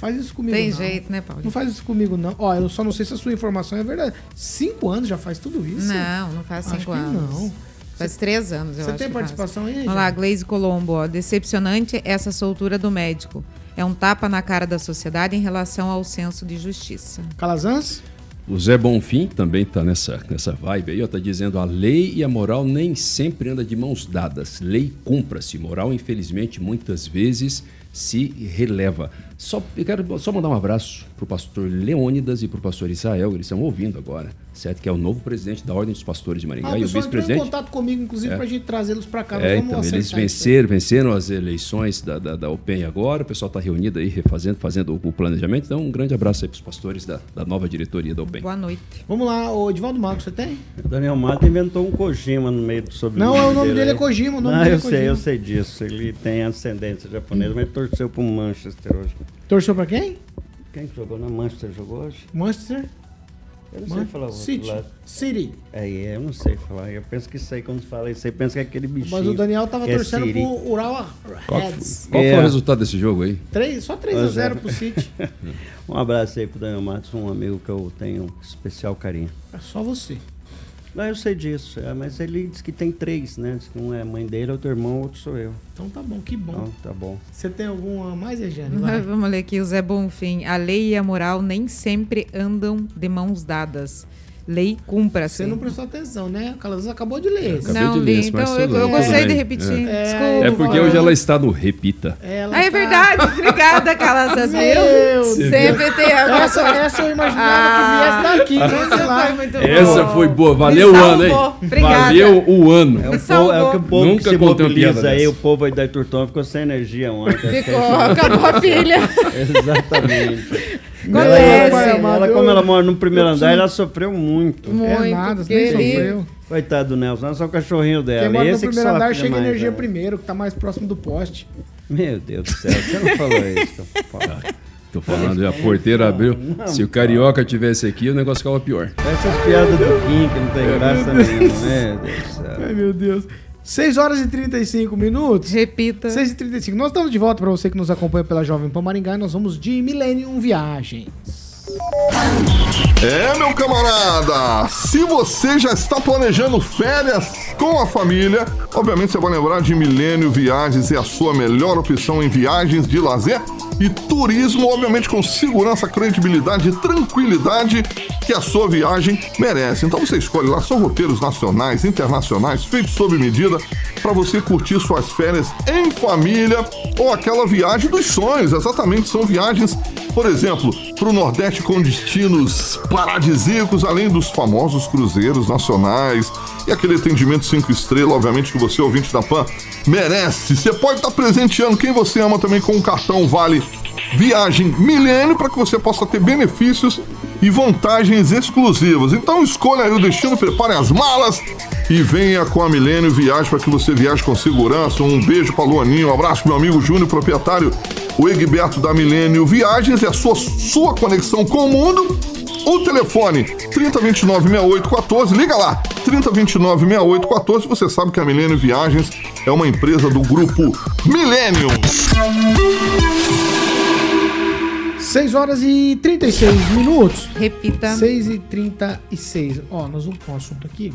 Faz 0.00 0.16
isso 0.16 0.34
comigo 0.34 0.56
Tem 0.56 0.70
não. 0.70 0.76
jeito, 0.76 1.12
né, 1.12 1.20
Paulinho? 1.20 1.44
Não 1.44 1.50
faz 1.52 1.70
isso 1.70 1.84
comigo 1.84 2.16
não. 2.16 2.34
Ó, 2.36 2.52
eu 2.56 2.68
só 2.68 2.82
não 2.82 2.90
sei 2.90 3.06
se 3.06 3.14
a 3.14 3.16
sua 3.16 3.32
informação 3.32 3.78
é 3.78 3.84
verdade. 3.84 4.16
Cinco 4.34 4.88
anos 4.90 5.08
já 5.08 5.16
faz 5.18 5.38
tudo 5.38 5.64
isso? 5.64 5.86
Não, 5.86 6.32
não 6.32 6.42
faz 6.44 6.66
Acho 6.66 6.78
cinco 6.78 6.90
que 6.92 6.98
anos. 6.98 7.30
não. 7.40 7.52
Faz 7.96 8.16
três 8.16 8.52
anos, 8.52 8.78
eu 8.78 8.84
Você 8.84 8.90
acho 8.90 8.98
tem 8.98 9.10
participação 9.10 9.66
aí, 9.66 9.74
Vamos 9.80 9.94
lá? 9.94 10.10
Glaze 10.10 10.44
Colombo, 10.44 10.92
ó. 10.92 11.06
Decepcionante 11.06 12.00
essa 12.04 12.32
soltura 12.32 12.78
do 12.78 12.90
médico. 12.90 13.44
É 13.78 13.84
um 13.84 13.94
tapa 13.94 14.28
na 14.28 14.42
cara 14.42 14.66
da 14.66 14.76
sociedade 14.76 15.36
em 15.36 15.40
relação 15.40 15.88
ao 15.88 16.02
senso 16.02 16.44
de 16.44 16.58
justiça. 16.58 17.22
Calazans? 17.36 18.02
O 18.48 18.58
Zé 18.58 18.76
Bonfim 18.76 19.28
também 19.28 19.62
está 19.62 19.84
nessa, 19.84 20.20
nessa 20.28 20.50
vibe 20.50 20.90
aí, 20.90 21.00
ó, 21.00 21.06
tá 21.06 21.16
dizendo 21.20 21.60
a 21.60 21.64
lei 21.64 22.12
e 22.12 22.24
a 22.24 22.28
moral 22.28 22.64
nem 22.64 22.96
sempre 22.96 23.50
anda 23.50 23.64
de 23.64 23.76
mãos 23.76 24.04
dadas. 24.04 24.60
Lei 24.60 24.92
cumpra-se, 25.04 25.56
moral 25.58 25.92
infelizmente 25.92 26.60
muitas 26.60 27.06
vezes 27.06 27.62
se 27.92 28.24
releva. 28.52 29.12
Só, 29.36 29.62
eu 29.76 29.84
quero 29.84 30.18
só 30.18 30.32
mandar 30.32 30.48
um 30.48 30.54
abraço 30.54 31.06
pro 31.16 31.24
pastor 31.24 31.70
Leônidas 31.70 32.42
e 32.42 32.48
pro 32.48 32.60
pastor 32.60 32.90
Israel, 32.90 33.30
eles 33.30 33.46
estão 33.46 33.60
ouvindo 33.60 33.96
agora, 33.96 34.30
certo? 34.58 34.80
Que 34.82 34.88
é 34.88 34.92
o 34.92 34.96
novo 34.96 35.20
presidente 35.20 35.64
da 35.66 35.72
Ordem 35.74 35.92
dos 35.92 36.02
Pastores 36.02 36.40
de 36.40 36.46
Maringá 36.46 36.68
Ah, 36.68 36.72
o 36.72 36.76
e 36.76 36.82
o 36.82 36.84
entrou 36.84 36.90
em 36.90 37.02
vice-presidente. 37.02 37.38
contato 37.40 37.70
comigo, 37.70 38.02
inclusive, 38.02 38.32
É. 38.34 38.36
pra 38.36 38.46
gente 38.46 38.64
trazê-los 38.64 39.06
pra 39.06 39.24
cá. 39.24 39.40
É, 39.40 39.56
então, 39.58 39.82
eles 39.82 40.10
venceram, 40.12 40.68
venceram 40.68 41.12
as 41.12 41.30
eleições 41.30 42.00
da, 42.02 42.18
da, 42.18 42.36
da 42.36 42.50
UPEN 42.50 42.84
agora, 42.84 43.22
o 43.22 43.26
pessoal 43.26 43.46
está 43.48 43.60
reunido 43.60 43.98
aí, 43.98 44.08
refazendo, 44.08 44.58
fazendo 44.58 44.92
o, 44.94 45.08
o 45.08 45.12
planejamento. 45.12 45.64
Então, 45.66 45.80
um 45.80 45.90
grande 45.90 46.14
abraço 46.14 46.44
aí 46.44 46.48
para 46.48 46.56
os 46.56 46.60
pastores 46.60 47.04
da, 47.06 47.20
da 47.34 47.44
nova 47.44 47.68
diretoria 47.68 48.14
da 48.14 48.22
UPEN. 48.22 48.42
Boa 48.42 48.56
noite. 48.56 48.82
Vamos 49.08 49.26
lá, 49.26 49.52
ô 49.52 49.70
Edivaldo 49.70 49.98
Marcos, 49.98 50.24
você 50.24 50.30
tem? 50.30 50.58
O 50.84 50.88
Daniel 50.88 51.16
Mata 51.16 51.46
inventou 51.46 51.86
um 51.86 51.90
Kojima 51.90 52.50
no 52.50 52.62
meio 52.62 52.82
do 52.82 52.92
sobrenome 52.92 53.36
Não, 53.36 53.42
é 53.42 53.46
o 53.46 53.54
nome 53.54 53.68
dele 53.74 53.90
é 53.90 53.92
aí. 53.92 53.98
Kojima, 53.98 54.38
o 54.38 54.40
nome 54.40 54.56
Não, 54.56 54.62
dele 54.64 54.74
é 54.74 54.76
eu 54.76 54.80
sei, 54.80 54.90
Kojima. 54.90 55.06
eu 55.10 55.16
sei 55.16 55.38
disso. 55.38 55.84
Ele 55.84 56.12
tem 56.12 56.42
ascendência 56.42 57.08
japonesa, 57.10 57.54
mas 57.54 57.68
torceu 57.70 58.08
pro 58.08 58.22
Manchester 58.22 58.96
hoje. 58.96 59.14
Torceu 59.48 59.74
pra 59.74 59.86
quem? 59.86 60.16
Quem 60.72 60.86
que 60.86 60.94
jogou 60.94 61.18
na 61.18 61.28
Manchester 61.28 61.70
jogou 61.72 62.00
hoje? 62.04 62.18
Manchester 62.32 62.84
Eu 63.72 63.82
não 63.82 63.88
sei 63.96 64.04
falar 64.06 64.24
o 64.24 64.28
outro 64.28 64.42
City. 64.42 64.66
lado. 64.66 64.86
City. 65.04 65.52
É, 65.72 65.88
eu 66.16 66.20
não 66.20 66.32
sei 66.32 66.56
falar. 66.56 66.90
Eu 66.90 67.02
penso 67.02 67.28
que 67.28 67.38
sei 67.38 67.60
quando 67.60 67.82
fala 67.82 68.10
isso 68.10 68.26
aí. 68.26 68.32
Penso 68.32 68.54
que 68.54 68.58
é 68.60 68.62
aquele 68.62 68.86
bichinho. 68.86 69.16
Mas 69.18 69.26
o 69.26 69.34
Daniel 69.34 69.66
tava 69.66 69.88
é 69.88 69.94
torcendo 69.96 70.24
Siri. 70.26 70.40
pro 70.40 70.70
Ural 70.70 71.10
Qual, 71.46 71.60
Reds. 71.60 72.08
qual 72.10 72.22
foi 72.22 72.32
É. 72.32 72.38
o 72.38 72.42
resultado 72.42 72.78
desse 72.78 72.98
jogo 72.98 73.22
aí? 73.24 73.36
Três, 73.52 73.84
só 73.84 73.96
3 73.96 74.16
a 74.16 74.20
Pois 74.22 74.30
é. 74.36 74.42
0 74.42 74.56
pro 74.56 74.72
City. 74.72 75.10
Um 75.88 75.96
abraço 75.96 76.38
aí 76.38 76.46
pro 76.46 76.58
Daniel 76.60 76.82
Matos, 76.82 77.14
um 77.14 77.30
amigo 77.30 77.58
que 77.64 77.70
eu 77.70 77.90
tenho 77.98 78.24
um 78.24 78.28
especial 78.42 78.94
carinho. 78.94 79.30
É 79.54 79.58
só 79.58 79.82
você. 79.82 80.18
Não, 80.98 81.04
eu 81.04 81.14
sei 81.14 81.32
disso, 81.32 81.78
é, 81.78 81.94
mas 81.94 82.18
ele 82.18 82.48
diz 82.48 82.60
que 82.60 82.72
tem 82.72 82.90
três, 82.90 83.36
né? 83.36 83.54
Diz 83.56 83.68
que 83.68 83.78
um 83.78 83.94
é 83.94 84.02
a 84.02 84.04
mãe 84.04 84.26
dele, 84.26 84.50
outro 84.50 84.68
irmão, 84.68 85.02
outro 85.02 85.16
sou 85.16 85.38
eu. 85.38 85.54
Então 85.72 85.88
tá 85.88 86.02
bom, 86.02 86.20
que 86.20 86.36
bom. 86.36 86.50
Então, 86.50 86.72
tá 86.82 86.92
bom. 86.92 87.16
Você 87.30 87.48
tem 87.48 87.66
alguma 87.66 88.16
mais, 88.16 88.40
Regiane? 88.40 88.76
Vai. 88.78 89.00
Vamos 89.00 89.30
ler 89.30 89.38
aqui 89.38 89.60
o 89.60 89.64
Zé 89.64 89.80
Bonfim. 89.80 90.44
A 90.44 90.56
lei 90.56 90.88
e 90.88 90.96
a 90.96 91.02
moral 91.04 91.40
nem 91.40 91.68
sempre 91.68 92.26
andam 92.34 92.84
de 92.96 93.08
mãos 93.08 93.44
dadas. 93.44 94.08
Lei 94.50 94.78
cumpra-se. 94.86 95.36
Você 95.36 95.46
não 95.46 95.58
prestou 95.58 95.84
atenção, 95.84 96.26
né? 96.30 96.54
A 96.56 96.58
Calazans 96.58 96.88
acabou 96.88 97.20
de 97.20 97.28
ler. 97.28 97.58
Acabei 97.62 97.82
Não 97.82 97.92
de 97.92 97.98
ler 98.00 98.14
li, 98.22 98.28
então 98.28 98.58
eu, 98.58 98.74
eu 98.76 98.88
gostei 98.88 99.26
de 99.26 99.34
repetir. 99.34 99.86
É. 99.86 100.02
Desculpa. 100.04 100.46
É 100.46 100.50
porque 100.52 100.80
hoje 100.80 100.96
ela 100.96 101.12
está 101.12 101.38
no 101.38 101.50
Repita. 101.50 102.16
Ela 102.22 102.56
Ah, 102.56 102.60
é 102.60 102.70
tá- 102.70 102.78
verdade. 102.78 103.22
Obrigada, 103.38 103.94
Calazans, 103.94 104.50
Meu. 104.52 105.24
Sempre 105.24 105.90
tem 105.92 106.12
a 106.14 106.38
Essa, 106.44 106.62
essa 106.62 107.02
eu 107.02 107.12
imaginava 107.12 108.44
que 108.44 108.58
viesse 108.58 108.58
daqui. 108.58 108.62
Essa 108.62 108.96
sei 108.96 109.06
lá. 109.06 109.26
foi 109.26 109.34
muito 109.36 109.56
Essa 109.58 109.92
boa. 110.02 110.08
foi 110.14 110.28
boa, 110.28 110.54
valeu 110.54 110.92
o 110.92 110.96
ano, 110.96 111.26
hein? 111.26 111.32
Obrigada. 111.62 111.98
Valeu 112.04 112.44
o 112.46 112.70
ano. 112.72 113.00
É 113.04 113.08
o, 113.10 113.20
povo, 113.20 113.52
é 113.52 113.62
o 113.62 113.70
que 113.70 113.76
o 113.76 113.80
povo 113.82 114.04
Nunca 114.06 114.22
piada 114.30 114.38
mobiliza 114.46 115.08
aí, 115.10 115.18
dessa. 115.18 115.30
o 115.30 115.34
povo 115.34 115.64
aí 115.66 115.72
da 115.72 115.86
Turton 115.86 116.26
ficou 116.26 116.42
sem 116.42 116.62
energia 116.62 117.12
ontem. 117.12 117.36
Ficou, 117.62 117.94
acabou 118.00 118.46
a 118.46 118.58
pilha. 118.60 118.96
Exatamente. 119.38 120.77
Acontece. 121.10 121.70
Pai 121.70 121.88
Ela, 121.90 121.98
amado, 121.98 122.32
como 122.32 122.50
ela 122.50 122.62
mora 122.62 122.82
no 122.82 122.96
primeiro 122.96 123.28
andar, 123.28 123.52
ela 123.52 123.68
sofreu 123.68 124.12
muito. 124.12 124.70
Muito. 124.70 124.90
É 124.92 125.10
nada, 125.10 125.44
nem 125.48 125.58
ele- 125.58 125.92
sofreu. 125.92 126.26
Coitado 126.48 126.88
do 126.90 126.96
Nelson, 126.96 127.20
somos 127.34 127.40
o 127.42 127.48
cachorrinho 127.48 128.02
dela. 128.02 128.22
Quem 128.22 128.32
mora 128.32 128.44
no 128.44 128.50
Esse 128.50 128.60
que 128.60 128.66
primeiro 128.68 128.90
andar 128.90 129.00
sofre 129.08 129.14
chega 129.16 129.28
demais, 129.28 129.46
energia 129.46 129.70
né? 129.70 129.76
primeiro, 129.76 130.18
que 130.18 130.24
tá 130.24 130.32
mais 130.34 130.54
próximo 130.54 130.86
do 130.86 130.96
poste. 130.96 131.46
Meu 131.90 132.18
Deus 132.18 132.44
do 132.44 132.52
céu, 132.52 132.72
você 132.72 132.98
não 132.98 133.16
falou 133.16 133.38
isso. 133.38 133.86
pô. 134.10 134.18
Tô 134.90 135.02
falando, 135.02 135.46
a 135.46 135.52
porteira 135.52 136.08
abriu. 136.08 136.34
Se 136.66 136.82
o 136.82 136.88
carioca 136.88 137.44
tivesse 137.44 137.86
aqui, 137.86 138.08
o 138.08 138.14
negócio 138.14 138.38
ficava 138.38 138.58
pior. 138.58 138.90
Essas 138.96 139.44
piadas 139.44 139.78
do 139.78 139.84
Kim 140.06 140.28
que 140.30 140.40
não 140.40 140.48
tem 140.54 140.78
graça 140.78 141.12
nenhuma, 141.12 141.60
né? 141.66 141.98
Deus 142.02 142.22
do 142.22 142.32
céu. 142.34 142.56
Ai, 142.66 142.72
meu 142.74 142.92
Deus. 142.94 143.24
6 143.68 143.98
horas 143.98 144.18
e 144.18 144.26
35 144.26 144.96
minutos. 144.96 145.50
Repita. 145.50 146.08
6 146.08 146.30
e 146.30 146.34
35 146.36 146.74
Nós 146.74 146.86
estamos 146.86 147.10
de 147.10 147.18
volta 147.18 147.42
para 147.42 147.50
você 147.50 147.68
que 147.68 147.76
nos 147.76 147.90
acompanha 147.90 148.24
pela 148.24 148.42
Jovem 148.42 148.70
Pan 148.70 148.80
Maringá 148.80 149.14
e 149.14 149.18
nós 149.18 149.34
vamos 149.34 149.60
de 149.60 149.82
Millennium 149.82 150.40
Viagens. 150.40 151.06
É, 153.00 153.38
meu 153.38 153.54
camarada, 153.54 154.68
se 154.68 155.04
você 155.04 155.56
já 155.56 155.70
está 155.70 156.00
planejando 156.00 156.60
férias 156.60 157.28
com 157.56 157.80
a 157.80 157.86
família, 157.86 158.44
obviamente 158.74 159.12
você 159.12 159.18
vai 159.18 159.30
lembrar 159.30 159.62
de 159.62 159.72
Milênio 159.72 160.32
Viagens, 160.32 160.90
é 160.90 160.96
a 160.96 161.04
sua 161.04 161.32
melhor 161.32 161.78
opção 161.78 162.20
em 162.20 162.28
viagens 162.28 162.88
de 162.88 162.98
lazer 162.98 163.40
e 163.78 163.88
turismo, 163.88 164.66
obviamente 164.66 165.08
com 165.08 165.22
segurança, 165.22 165.86
credibilidade 165.86 166.70
e 166.70 166.72
tranquilidade 166.72 167.84
que 168.26 168.32
a 168.32 168.40
sua 168.40 168.68
viagem 168.68 169.16
merece. 169.38 169.86
Então 169.86 170.00
você 170.00 170.16
escolhe 170.16 170.48
lá, 170.48 170.60
são 170.60 170.80
roteiros 170.82 171.20
nacionais, 171.20 171.84
internacionais, 171.84 172.64
feitos 172.64 172.94
sob 172.94 173.16
medida 173.16 173.58
para 174.02 174.12
você 174.12 174.40
curtir 174.40 174.80
suas 174.80 175.08
férias 175.12 175.46
em 175.68 175.88
família 175.92 176.68
ou 176.98 177.12
aquela 177.12 177.46
viagem 177.46 177.88
dos 177.88 178.06
sonhos. 178.06 178.52
Exatamente, 178.52 179.08
são 179.08 179.22
viagens 179.22 179.78
por 180.18 180.26
exemplo, 180.26 180.74
para 180.96 181.08
o 181.08 181.12
Nordeste 181.12 181.62
com 181.62 181.80
destinos 181.80 182.80
paradisíacos, 182.88 183.84
além 183.84 184.08
dos 184.08 184.30
famosos 184.30 184.86
cruzeiros 184.86 185.48
nacionais 185.48 186.32
e 186.66 186.72
aquele 186.72 186.96
atendimento 186.96 187.44
cinco 187.44 187.70
estrelas, 187.70 188.12
obviamente 188.12 188.52
que 188.52 188.58
você, 188.58 188.80
ouvinte 188.80 189.12
da 189.12 189.22
PAN, 189.22 189.44
merece. 189.86 190.56
Você 190.56 190.72
pode 190.72 190.98
estar 190.98 191.10
presenteando 191.10 191.76
quem 191.76 191.92
você 191.92 192.20
ama 192.20 192.38
também 192.38 192.60
com 192.60 192.72
um 192.72 192.82
cartão 192.82 193.26
Vale 193.26 193.62
Viagem 194.16 194.74
Milênio 194.78 195.36
para 195.36 195.50
que 195.50 195.58
você 195.58 195.78
possa 195.78 196.06
ter 196.06 196.20
benefícios 196.20 197.00
e 197.42 197.50
vantagens 197.50 198.32
exclusivas. 198.32 199.12
Então 199.12 199.42
escolha 199.42 199.92
o 199.94 200.00
destino, 200.00 200.36
prepare 200.36 200.74
as 200.74 200.90
malas 200.90 201.40
e 201.90 202.02
venha 202.02 202.44
com 202.44 202.62
a 202.62 202.68
Milênio 202.68 203.10
Viagem 203.10 203.50
para 203.50 203.58
que 203.58 203.70
você 203.70 203.94
viaje 203.94 204.22
com 204.22 204.34
segurança. 204.34 205.02
Um 205.02 205.20
beijo 205.24 205.52
para 205.52 205.64
Luaninho, 205.64 206.08
um 206.08 206.14
abraço 206.14 206.46
meu 206.46 206.56
amigo 206.56 206.80
Júnior, 206.80 207.08
proprietário, 207.08 207.70
o 208.18 208.28
Egberto 208.28 208.80
da 208.80 208.92
Milênio 208.92 209.46
Viagens, 209.46 210.02
é 210.02 210.08
a 210.08 210.12
sua, 210.12 210.34
sua 210.34 210.94
conexão 210.94 211.44
com 211.44 211.66
o 211.66 211.68
mundo. 211.68 212.18
O 212.70 212.80
telefone 212.80 213.44
3029 213.44 214.46
6814, 214.46 215.34
liga 215.34 215.56
lá, 215.56 215.76
3029 216.04 216.86
6814. 216.86 217.66
Você 217.66 217.88
sabe 217.88 218.10
que 218.12 218.20
a 218.20 218.26
Milênio 218.26 218.58
Viagens 218.58 219.08
é 219.46 219.50
uma 219.50 219.66
empresa 219.66 220.10
do 220.10 220.20
grupo 220.20 220.76
Millennium. 221.06 221.70
6 224.98 225.34
horas 225.34 225.62
e 225.62 225.98
36 226.02 226.70
minutos. 226.72 227.30
Repita. 227.38 227.96
6 227.96 228.28
e 228.28 228.38
36. 228.38 229.62
Ó, 229.70 229.88
nós 229.88 230.04
vamos 230.04 230.18
para 230.18 230.34
um 230.34 230.36
assunto 230.36 230.66
aqui. 230.66 230.92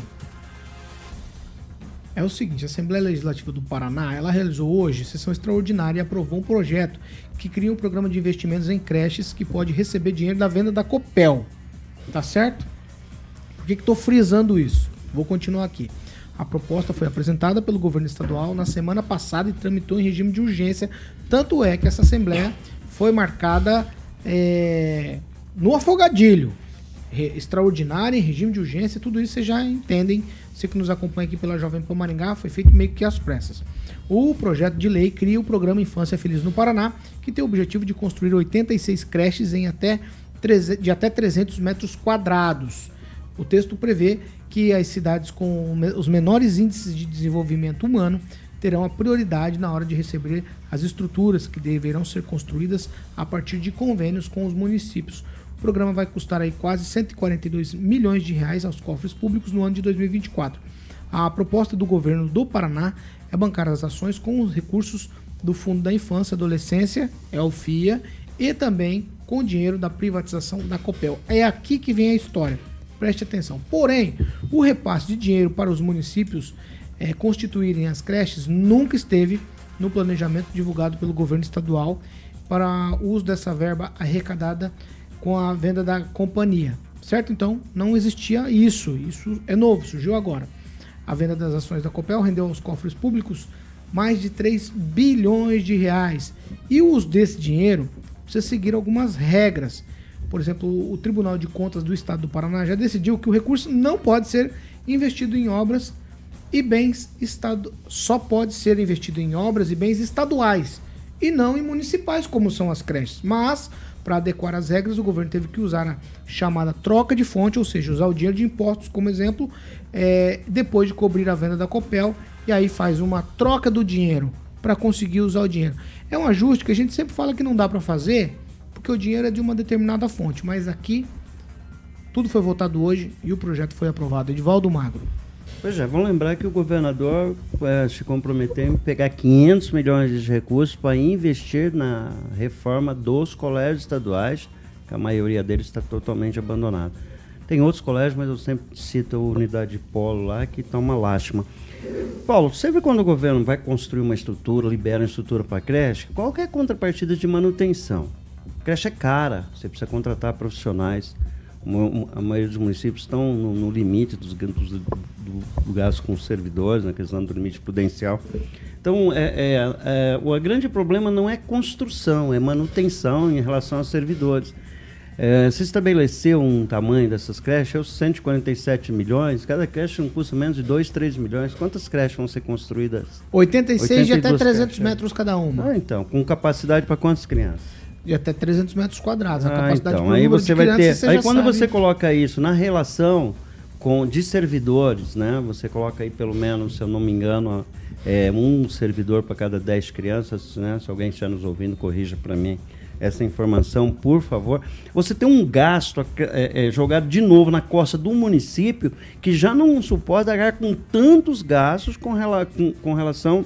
É 2.14 2.22
o 2.22 2.30
seguinte, 2.30 2.64
a 2.64 2.66
Assembleia 2.66 3.02
Legislativa 3.02 3.50
do 3.50 3.60
Paraná, 3.60 4.14
ela 4.14 4.30
realizou 4.30 4.72
hoje 4.72 5.04
sessão 5.04 5.32
extraordinária 5.32 5.98
e 5.98 6.02
aprovou 6.02 6.38
um 6.38 6.42
projeto 6.42 7.00
que 7.36 7.48
cria 7.48 7.72
um 7.72 7.76
programa 7.76 8.08
de 8.08 8.16
investimentos 8.16 8.70
em 8.70 8.78
creches 8.78 9.32
que 9.32 9.44
pode 9.44 9.72
receber 9.72 10.12
dinheiro 10.12 10.38
da 10.38 10.46
venda 10.46 10.70
da 10.70 10.84
Copel. 10.84 11.44
Tá 12.12 12.22
certo? 12.22 12.64
Por 13.56 13.66
que 13.66 13.76
tô 13.76 13.94
frisando 13.94 14.58
isso? 14.58 14.90
Vou 15.12 15.24
continuar 15.24 15.64
aqui. 15.64 15.90
A 16.36 16.44
proposta 16.44 16.92
foi 16.92 17.06
apresentada 17.06 17.62
pelo 17.62 17.78
governo 17.78 18.06
estadual 18.06 18.54
na 18.54 18.66
semana 18.66 19.02
passada 19.02 19.48
e 19.48 19.52
tramitou 19.52 20.00
em 20.00 20.02
regime 20.02 20.32
de 20.32 20.40
urgência. 20.40 20.90
Tanto 21.30 21.62
é 21.62 21.76
que 21.76 21.86
essa 21.86 22.02
Assembleia 22.02 22.52
foi 22.90 23.12
marcada 23.12 23.86
é, 24.24 25.18
no 25.56 25.74
afogadilho. 25.74 26.52
Re- 27.10 27.32
extraordinária, 27.36 28.16
em 28.16 28.20
regime 28.20 28.50
de 28.50 28.58
urgência, 28.58 29.00
tudo 29.00 29.20
isso 29.20 29.34
vocês 29.34 29.46
já 29.46 29.62
entendem. 29.62 30.24
Você 30.52 30.66
que 30.66 30.76
nos 30.76 30.90
acompanha 30.90 31.28
aqui 31.28 31.36
pela 31.36 31.56
Jovem 31.56 31.80
Pan 31.80 31.94
Maringá, 31.94 32.34
foi 32.34 32.50
feito 32.50 32.74
meio 32.74 32.90
que 32.90 33.04
às 33.04 33.18
pressas. 33.18 33.62
O 34.08 34.34
projeto 34.34 34.74
de 34.76 34.88
lei 34.88 35.10
cria 35.12 35.38
o 35.38 35.44
programa 35.44 35.80
Infância 35.80 36.18
Feliz 36.18 36.42
no 36.42 36.50
Paraná, 36.50 36.92
que 37.22 37.30
tem 37.30 37.42
o 37.42 37.46
objetivo 37.46 37.84
de 37.84 37.94
construir 37.94 38.34
86 38.34 39.04
creches 39.04 39.54
em 39.54 39.68
até, 39.68 40.00
de 40.80 40.90
até 40.90 41.08
300 41.08 41.58
metros 41.58 41.96
quadrados. 41.96 42.90
O 43.36 43.44
texto 43.44 43.76
prevê 43.76 44.20
que 44.48 44.72
as 44.72 44.86
cidades 44.86 45.30
com 45.30 45.72
os 45.96 46.06
menores 46.06 46.58
índices 46.58 46.94
de 46.94 47.04
desenvolvimento 47.04 47.86
humano 47.86 48.20
terão 48.60 48.84
a 48.84 48.88
prioridade 48.88 49.58
na 49.58 49.70
hora 49.72 49.84
de 49.84 49.94
receber 49.94 50.44
as 50.70 50.82
estruturas 50.82 51.46
que 51.46 51.60
deverão 51.60 52.04
ser 52.04 52.22
construídas 52.22 52.88
a 53.16 53.26
partir 53.26 53.58
de 53.58 53.70
convênios 53.72 54.28
com 54.28 54.46
os 54.46 54.54
municípios. 54.54 55.24
O 55.58 55.60
programa 55.60 55.92
vai 55.92 56.06
custar 56.06 56.40
aí 56.40 56.52
quase 56.52 56.84
142 56.84 57.74
milhões 57.74 58.22
de 58.22 58.32
reais 58.32 58.64
aos 58.64 58.80
cofres 58.80 59.12
públicos 59.12 59.50
no 59.50 59.62
ano 59.62 59.74
de 59.74 59.82
2024. 59.82 60.60
A 61.10 61.28
proposta 61.30 61.76
do 61.76 61.86
governo 61.86 62.28
do 62.28 62.44
Paraná 62.46 62.94
é 63.30 63.36
bancar 63.36 63.68
as 63.68 63.84
ações 63.84 64.18
com 64.18 64.40
os 64.40 64.52
recursos 64.52 65.10
do 65.42 65.52
Fundo 65.52 65.82
da 65.82 65.92
Infância 65.92 66.34
e 66.34 66.36
Adolescência, 66.36 67.10
é 67.30 67.40
o 67.40 67.50
FIA, 67.50 68.02
e 68.38 68.54
também 68.54 69.08
com 69.26 69.42
dinheiro 69.42 69.78
da 69.78 69.90
privatização 69.90 70.58
da 70.66 70.78
Copel. 70.78 71.18
É 71.28 71.44
aqui 71.44 71.78
que 71.78 71.92
vem 71.92 72.10
a 72.10 72.14
história. 72.14 72.58
Preste 72.98 73.24
atenção. 73.24 73.60
Porém, 73.70 74.14
o 74.50 74.60
repasse 74.60 75.06
de 75.06 75.16
dinheiro 75.16 75.50
para 75.50 75.70
os 75.70 75.80
municípios 75.80 76.54
eh, 76.98 77.12
constituírem 77.12 77.86
as 77.86 78.00
creches 78.00 78.46
nunca 78.46 78.96
esteve 78.96 79.40
no 79.78 79.90
planejamento 79.90 80.46
divulgado 80.54 80.96
pelo 80.96 81.12
governo 81.12 81.42
estadual 81.42 82.00
para 82.48 82.96
uso 83.00 83.24
dessa 83.24 83.54
verba 83.54 83.92
arrecadada 83.98 84.72
com 85.20 85.36
a 85.36 85.52
venda 85.54 85.82
da 85.82 86.00
companhia. 86.00 86.78
Certo? 87.02 87.32
Então, 87.32 87.60
não 87.74 87.96
existia 87.96 88.50
isso. 88.50 88.96
Isso 88.96 89.40
é 89.46 89.54
novo, 89.54 89.86
surgiu 89.86 90.14
agora. 90.14 90.48
A 91.06 91.14
venda 91.14 91.36
das 91.36 91.52
ações 91.52 91.82
da 91.82 91.90
Copel 91.90 92.20
rendeu 92.22 92.46
aos 92.46 92.60
cofres 92.60 92.94
públicos 92.94 93.46
mais 93.92 94.20
de 94.20 94.30
3 94.30 94.70
bilhões 94.70 95.64
de 95.64 95.76
reais. 95.76 96.32
E 96.70 96.80
o 96.80 96.90
uso 96.90 97.08
desse 97.08 97.38
dinheiro 97.38 97.88
precisa 98.34 98.48
seguir 98.48 98.74
algumas 98.74 99.14
regras. 99.14 99.84
Por 100.28 100.40
exemplo, 100.40 100.92
o 100.92 100.96
Tribunal 100.96 101.38
de 101.38 101.46
Contas 101.46 101.84
do 101.84 101.94
Estado 101.94 102.22
do 102.22 102.28
Paraná 102.28 102.64
já 102.64 102.74
decidiu 102.74 103.18
que 103.18 103.28
o 103.28 103.32
recurso 103.32 103.70
não 103.70 103.96
pode 103.96 104.28
ser 104.28 104.52
investido 104.86 105.36
em 105.36 105.48
obras 105.48 105.92
e 106.52 106.60
bens 106.60 107.10
estado 107.20 107.72
só 107.88 108.18
pode 108.18 108.54
ser 108.54 108.78
investido 108.78 109.20
em 109.20 109.34
obras 109.34 109.70
e 109.70 109.74
bens 109.74 109.98
estaduais 109.98 110.80
e 111.20 111.30
não 111.30 111.56
em 111.56 111.62
municipais 111.62 112.26
como 112.26 112.50
são 112.50 112.70
as 112.70 112.82
creches. 112.82 113.20
Mas 113.22 113.70
para 114.02 114.16
adequar 114.16 114.54
as 114.54 114.68
regras, 114.68 114.98
o 114.98 115.02
governo 115.02 115.30
teve 115.30 115.48
que 115.48 115.60
usar 115.60 115.88
a 115.88 115.96
chamada 116.26 116.72
troca 116.72 117.14
de 117.16 117.24
fonte, 117.24 117.58
ou 117.58 117.64
seja, 117.64 117.92
usar 117.92 118.06
o 118.06 118.12
dinheiro 118.12 118.36
de 118.36 118.44
impostos 118.44 118.88
como 118.88 119.08
exemplo, 119.08 119.48
é, 119.92 120.40
depois 120.46 120.88
de 120.88 120.94
cobrir 120.94 121.28
a 121.30 121.34
venda 121.34 121.56
da 121.56 121.66
Copel, 121.66 122.14
e 122.46 122.52
aí 122.52 122.68
faz 122.68 123.00
uma 123.00 123.22
troca 123.22 123.70
do 123.70 123.82
dinheiro 123.82 124.30
para 124.60 124.76
conseguir 124.76 125.22
usar 125.22 125.42
o 125.42 125.48
dinheiro. 125.48 125.74
É 126.14 126.18
um 126.18 126.28
ajuste 126.28 126.64
que 126.64 126.70
a 126.70 126.74
gente 126.76 126.94
sempre 126.94 127.12
fala 127.12 127.34
que 127.34 127.42
não 127.42 127.56
dá 127.56 127.68
para 127.68 127.80
fazer, 127.80 128.38
porque 128.72 128.92
o 128.92 128.96
dinheiro 128.96 129.26
é 129.26 129.32
de 129.32 129.40
uma 129.40 129.52
determinada 129.52 130.08
fonte, 130.08 130.46
mas 130.46 130.68
aqui 130.68 131.04
tudo 132.12 132.28
foi 132.28 132.40
votado 132.40 132.80
hoje 132.80 133.10
e 133.24 133.32
o 133.32 133.36
projeto 133.36 133.74
foi 133.74 133.88
aprovado. 133.88 134.30
Edivaldo 134.30 134.70
Magro. 134.70 135.00
Pois 135.60 135.76
é, 135.76 135.84
vamos 135.84 136.06
lembrar 136.06 136.36
que 136.36 136.46
o 136.46 136.52
governador 136.52 137.34
eh, 137.60 137.88
se 137.88 138.04
comprometeu 138.04 138.74
em 138.74 138.76
pegar 138.76 139.08
500 139.08 139.72
milhões 139.72 140.22
de 140.22 140.30
recursos 140.30 140.76
para 140.76 140.94
investir 140.94 141.74
na 141.74 142.12
reforma 142.38 142.94
dos 142.94 143.34
colégios 143.34 143.80
estaduais, 143.80 144.48
que 144.86 144.94
a 144.94 144.98
maioria 144.98 145.42
deles 145.42 145.66
está 145.66 145.80
totalmente 145.80 146.38
abandonada. 146.38 146.92
Tem 147.48 147.60
outros 147.60 147.80
colégios, 147.80 148.14
mas 148.14 148.28
eu 148.28 148.38
sempre 148.38 148.78
cito 148.78 149.16
a 149.16 149.18
unidade 149.18 149.72
de 149.72 149.78
polo 149.78 150.26
lá, 150.26 150.46
que 150.46 150.60
está 150.60 150.78
uma 150.78 150.96
lástima. 150.96 151.44
Paulo, 152.26 152.54
sempre 152.54 152.80
quando 152.80 153.00
o 153.00 153.04
governo 153.04 153.44
vai 153.44 153.56
construir 153.56 154.00
uma 154.00 154.14
estrutura, 154.14 154.68
libera 154.68 155.00
uma 155.00 155.06
estrutura 155.06 155.44
para 155.44 155.60
creche, 155.60 156.06
qual 156.14 156.32
é 156.38 156.42
a 156.42 156.48
contrapartida 156.48 157.14
de 157.14 157.26
manutenção? 157.26 158.08
creche 158.64 158.88
é 158.88 158.90
cara, 158.90 159.44
você 159.54 159.68
precisa 159.68 159.88
contratar 159.88 160.32
profissionais. 160.32 161.14
A 162.14 162.20
maioria 162.20 162.48
dos 162.48 162.56
municípios 162.56 163.02
estão 163.02 163.34
no, 163.34 163.54
no 163.54 163.70
limite 163.70 164.16
dos, 164.16 164.34
dos, 164.34 164.70
do, 164.70 164.80
do 165.64 165.72
gasto 165.72 166.02
com 166.02 166.12
os 166.12 166.24
servidores, 166.24 166.84
na 166.84 166.92
questão 166.92 167.24
do 167.24 167.32
limite 167.32 167.60
prudencial. 167.60 168.20
Então, 168.80 169.12
é, 169.12 169.32
é, 169.34 169.76
é, 169.84 170.20
o 170.22 170.38
grande 170.40 170.68
problema 170.68 171.10
não 171.10 171.28
é 171.28 171.38
construção, 171.38 172.34
é 172.34 172.38
manutenção 172.38 173.30
em 173.30 173.40
relação 173.40 173.78
aos 173.78 173.88
servidores. 173.88 174.54
É, 175.16 175.48
se 175.50 175.62
estabeleceu 175.62 176.42
um 176.42 176.66
tamanho 176.66 177.08
dessas 177.08 177.38
creches, 177.38 177.74
é 177.74 177.78
os 177.78 177.92
147 177.96 178.90
milhões, 178.90 179.46
cada 179.46 179.66
creche 179.66 180.02
não 180.02 180.08
custa 180.08 180.34
menos 180.34 180.56
de 180.56 180.62
2, 180.62 180.90
3 180.90 181.16
milhões. 181.16 181.54
Quantas 181.54 181.86
creches 181.88 182.16
vão 182.16 182.26
ser 182.26 182.40
construídas? 182.40 183.22
86 183.30 184.06
de 184.06 184.12
até 184.12 184.32
82 184.32 184.40
300 184.40 184.64
creches, 184.64 184.80
é. 184.80 184.84
metros 184.84 185.12
cada 185.12 185.36
uma. 185.36 185.70
Ah, 185.70 185.76
então, 185.76 186.04
com 186.04 186.24
capacidade 186.24 186.84
para 186.86 186.96
quantas 186.96 187.26
crianças? 187.26 187.60
De 188.04 188.12
até 188.12 188.32
300 188.32 188.74
metros 188.74 189.00
quadrados. 189.00 189.46
A 189.46 189.50
Ah, 189.50 189.52
capacidade 189.52 189.96
então, 189.96 190.12
aí 190.12 190.26
você 190.26 190.46
de 190.46 190.54
vai 190.54 190.74
crianças, 190.74 191.00
ter. 191.00 191.08
Aí 191.08 191.16
já 191.16 191.22
quando 191.22 191.38
sabe. 191.38 191.52
você 191.52 191.68
coloca 191.68 192.12
isso 192.12 192.40
na 192.40 192.52
relação 192.52 193.34
com 193.78 194.06
de 194.06 194.22
servidores, 194.22 195.14
né? 195.14 195.42
Você 195.46 195.68
coloca 195.68 196.02
aí 196.02 196.10
pelo 196.10 196.34
menos, 196.34 196.76
se 196.76 196.82
eu 196.82 196.88
não 196.88 196.98
me 197.00 197.12
engano, 197.12 197.64
é, 198.04 198.30
um 198.32 198.68
servidor 198.68 199.22
para 199.22 199.36
cada 199.36 199.60
10 199.60 199.90
crianças, 199.92 200.56
né? 200.56 200.78
Se 200.82 200.90
alguém 200.90 201.08
está 201.08 201.28
nos 201.28 201.44
ouvindo, 201.44 201.76
corrija 201.76 202.16
para 202.20 202.34
mim 202.34 202.58
essa 203.00 203.24
informação, 203.24 203.90
por 203.90 204.22
favor. 204.22 204.60
Você 204.92 205.14
tem 205.14 205.28
um 205.28 205.44
gasto 205.46 206.04
é, 206.18 206.66
é, 206.66 206.70
jogado 206.70 207.06
de 207.08 207.20
novo 207.20 207.50
na 207.50 207.60
costa 207.60 207.98
do 207.98 208.12
município 208.12 208.92
que 209.20 209.32
já 209.32 209.54
não 209.54 209.80
suporta 209.82 210.34
com 210.52 210.74
tantos 210.74 211.42
gastos 211.42 211.96
com, 211.96 212.12
rela 212.12 212.46
com, 212.46 212.72
com 212.72 212.94
relação 212.94 213.44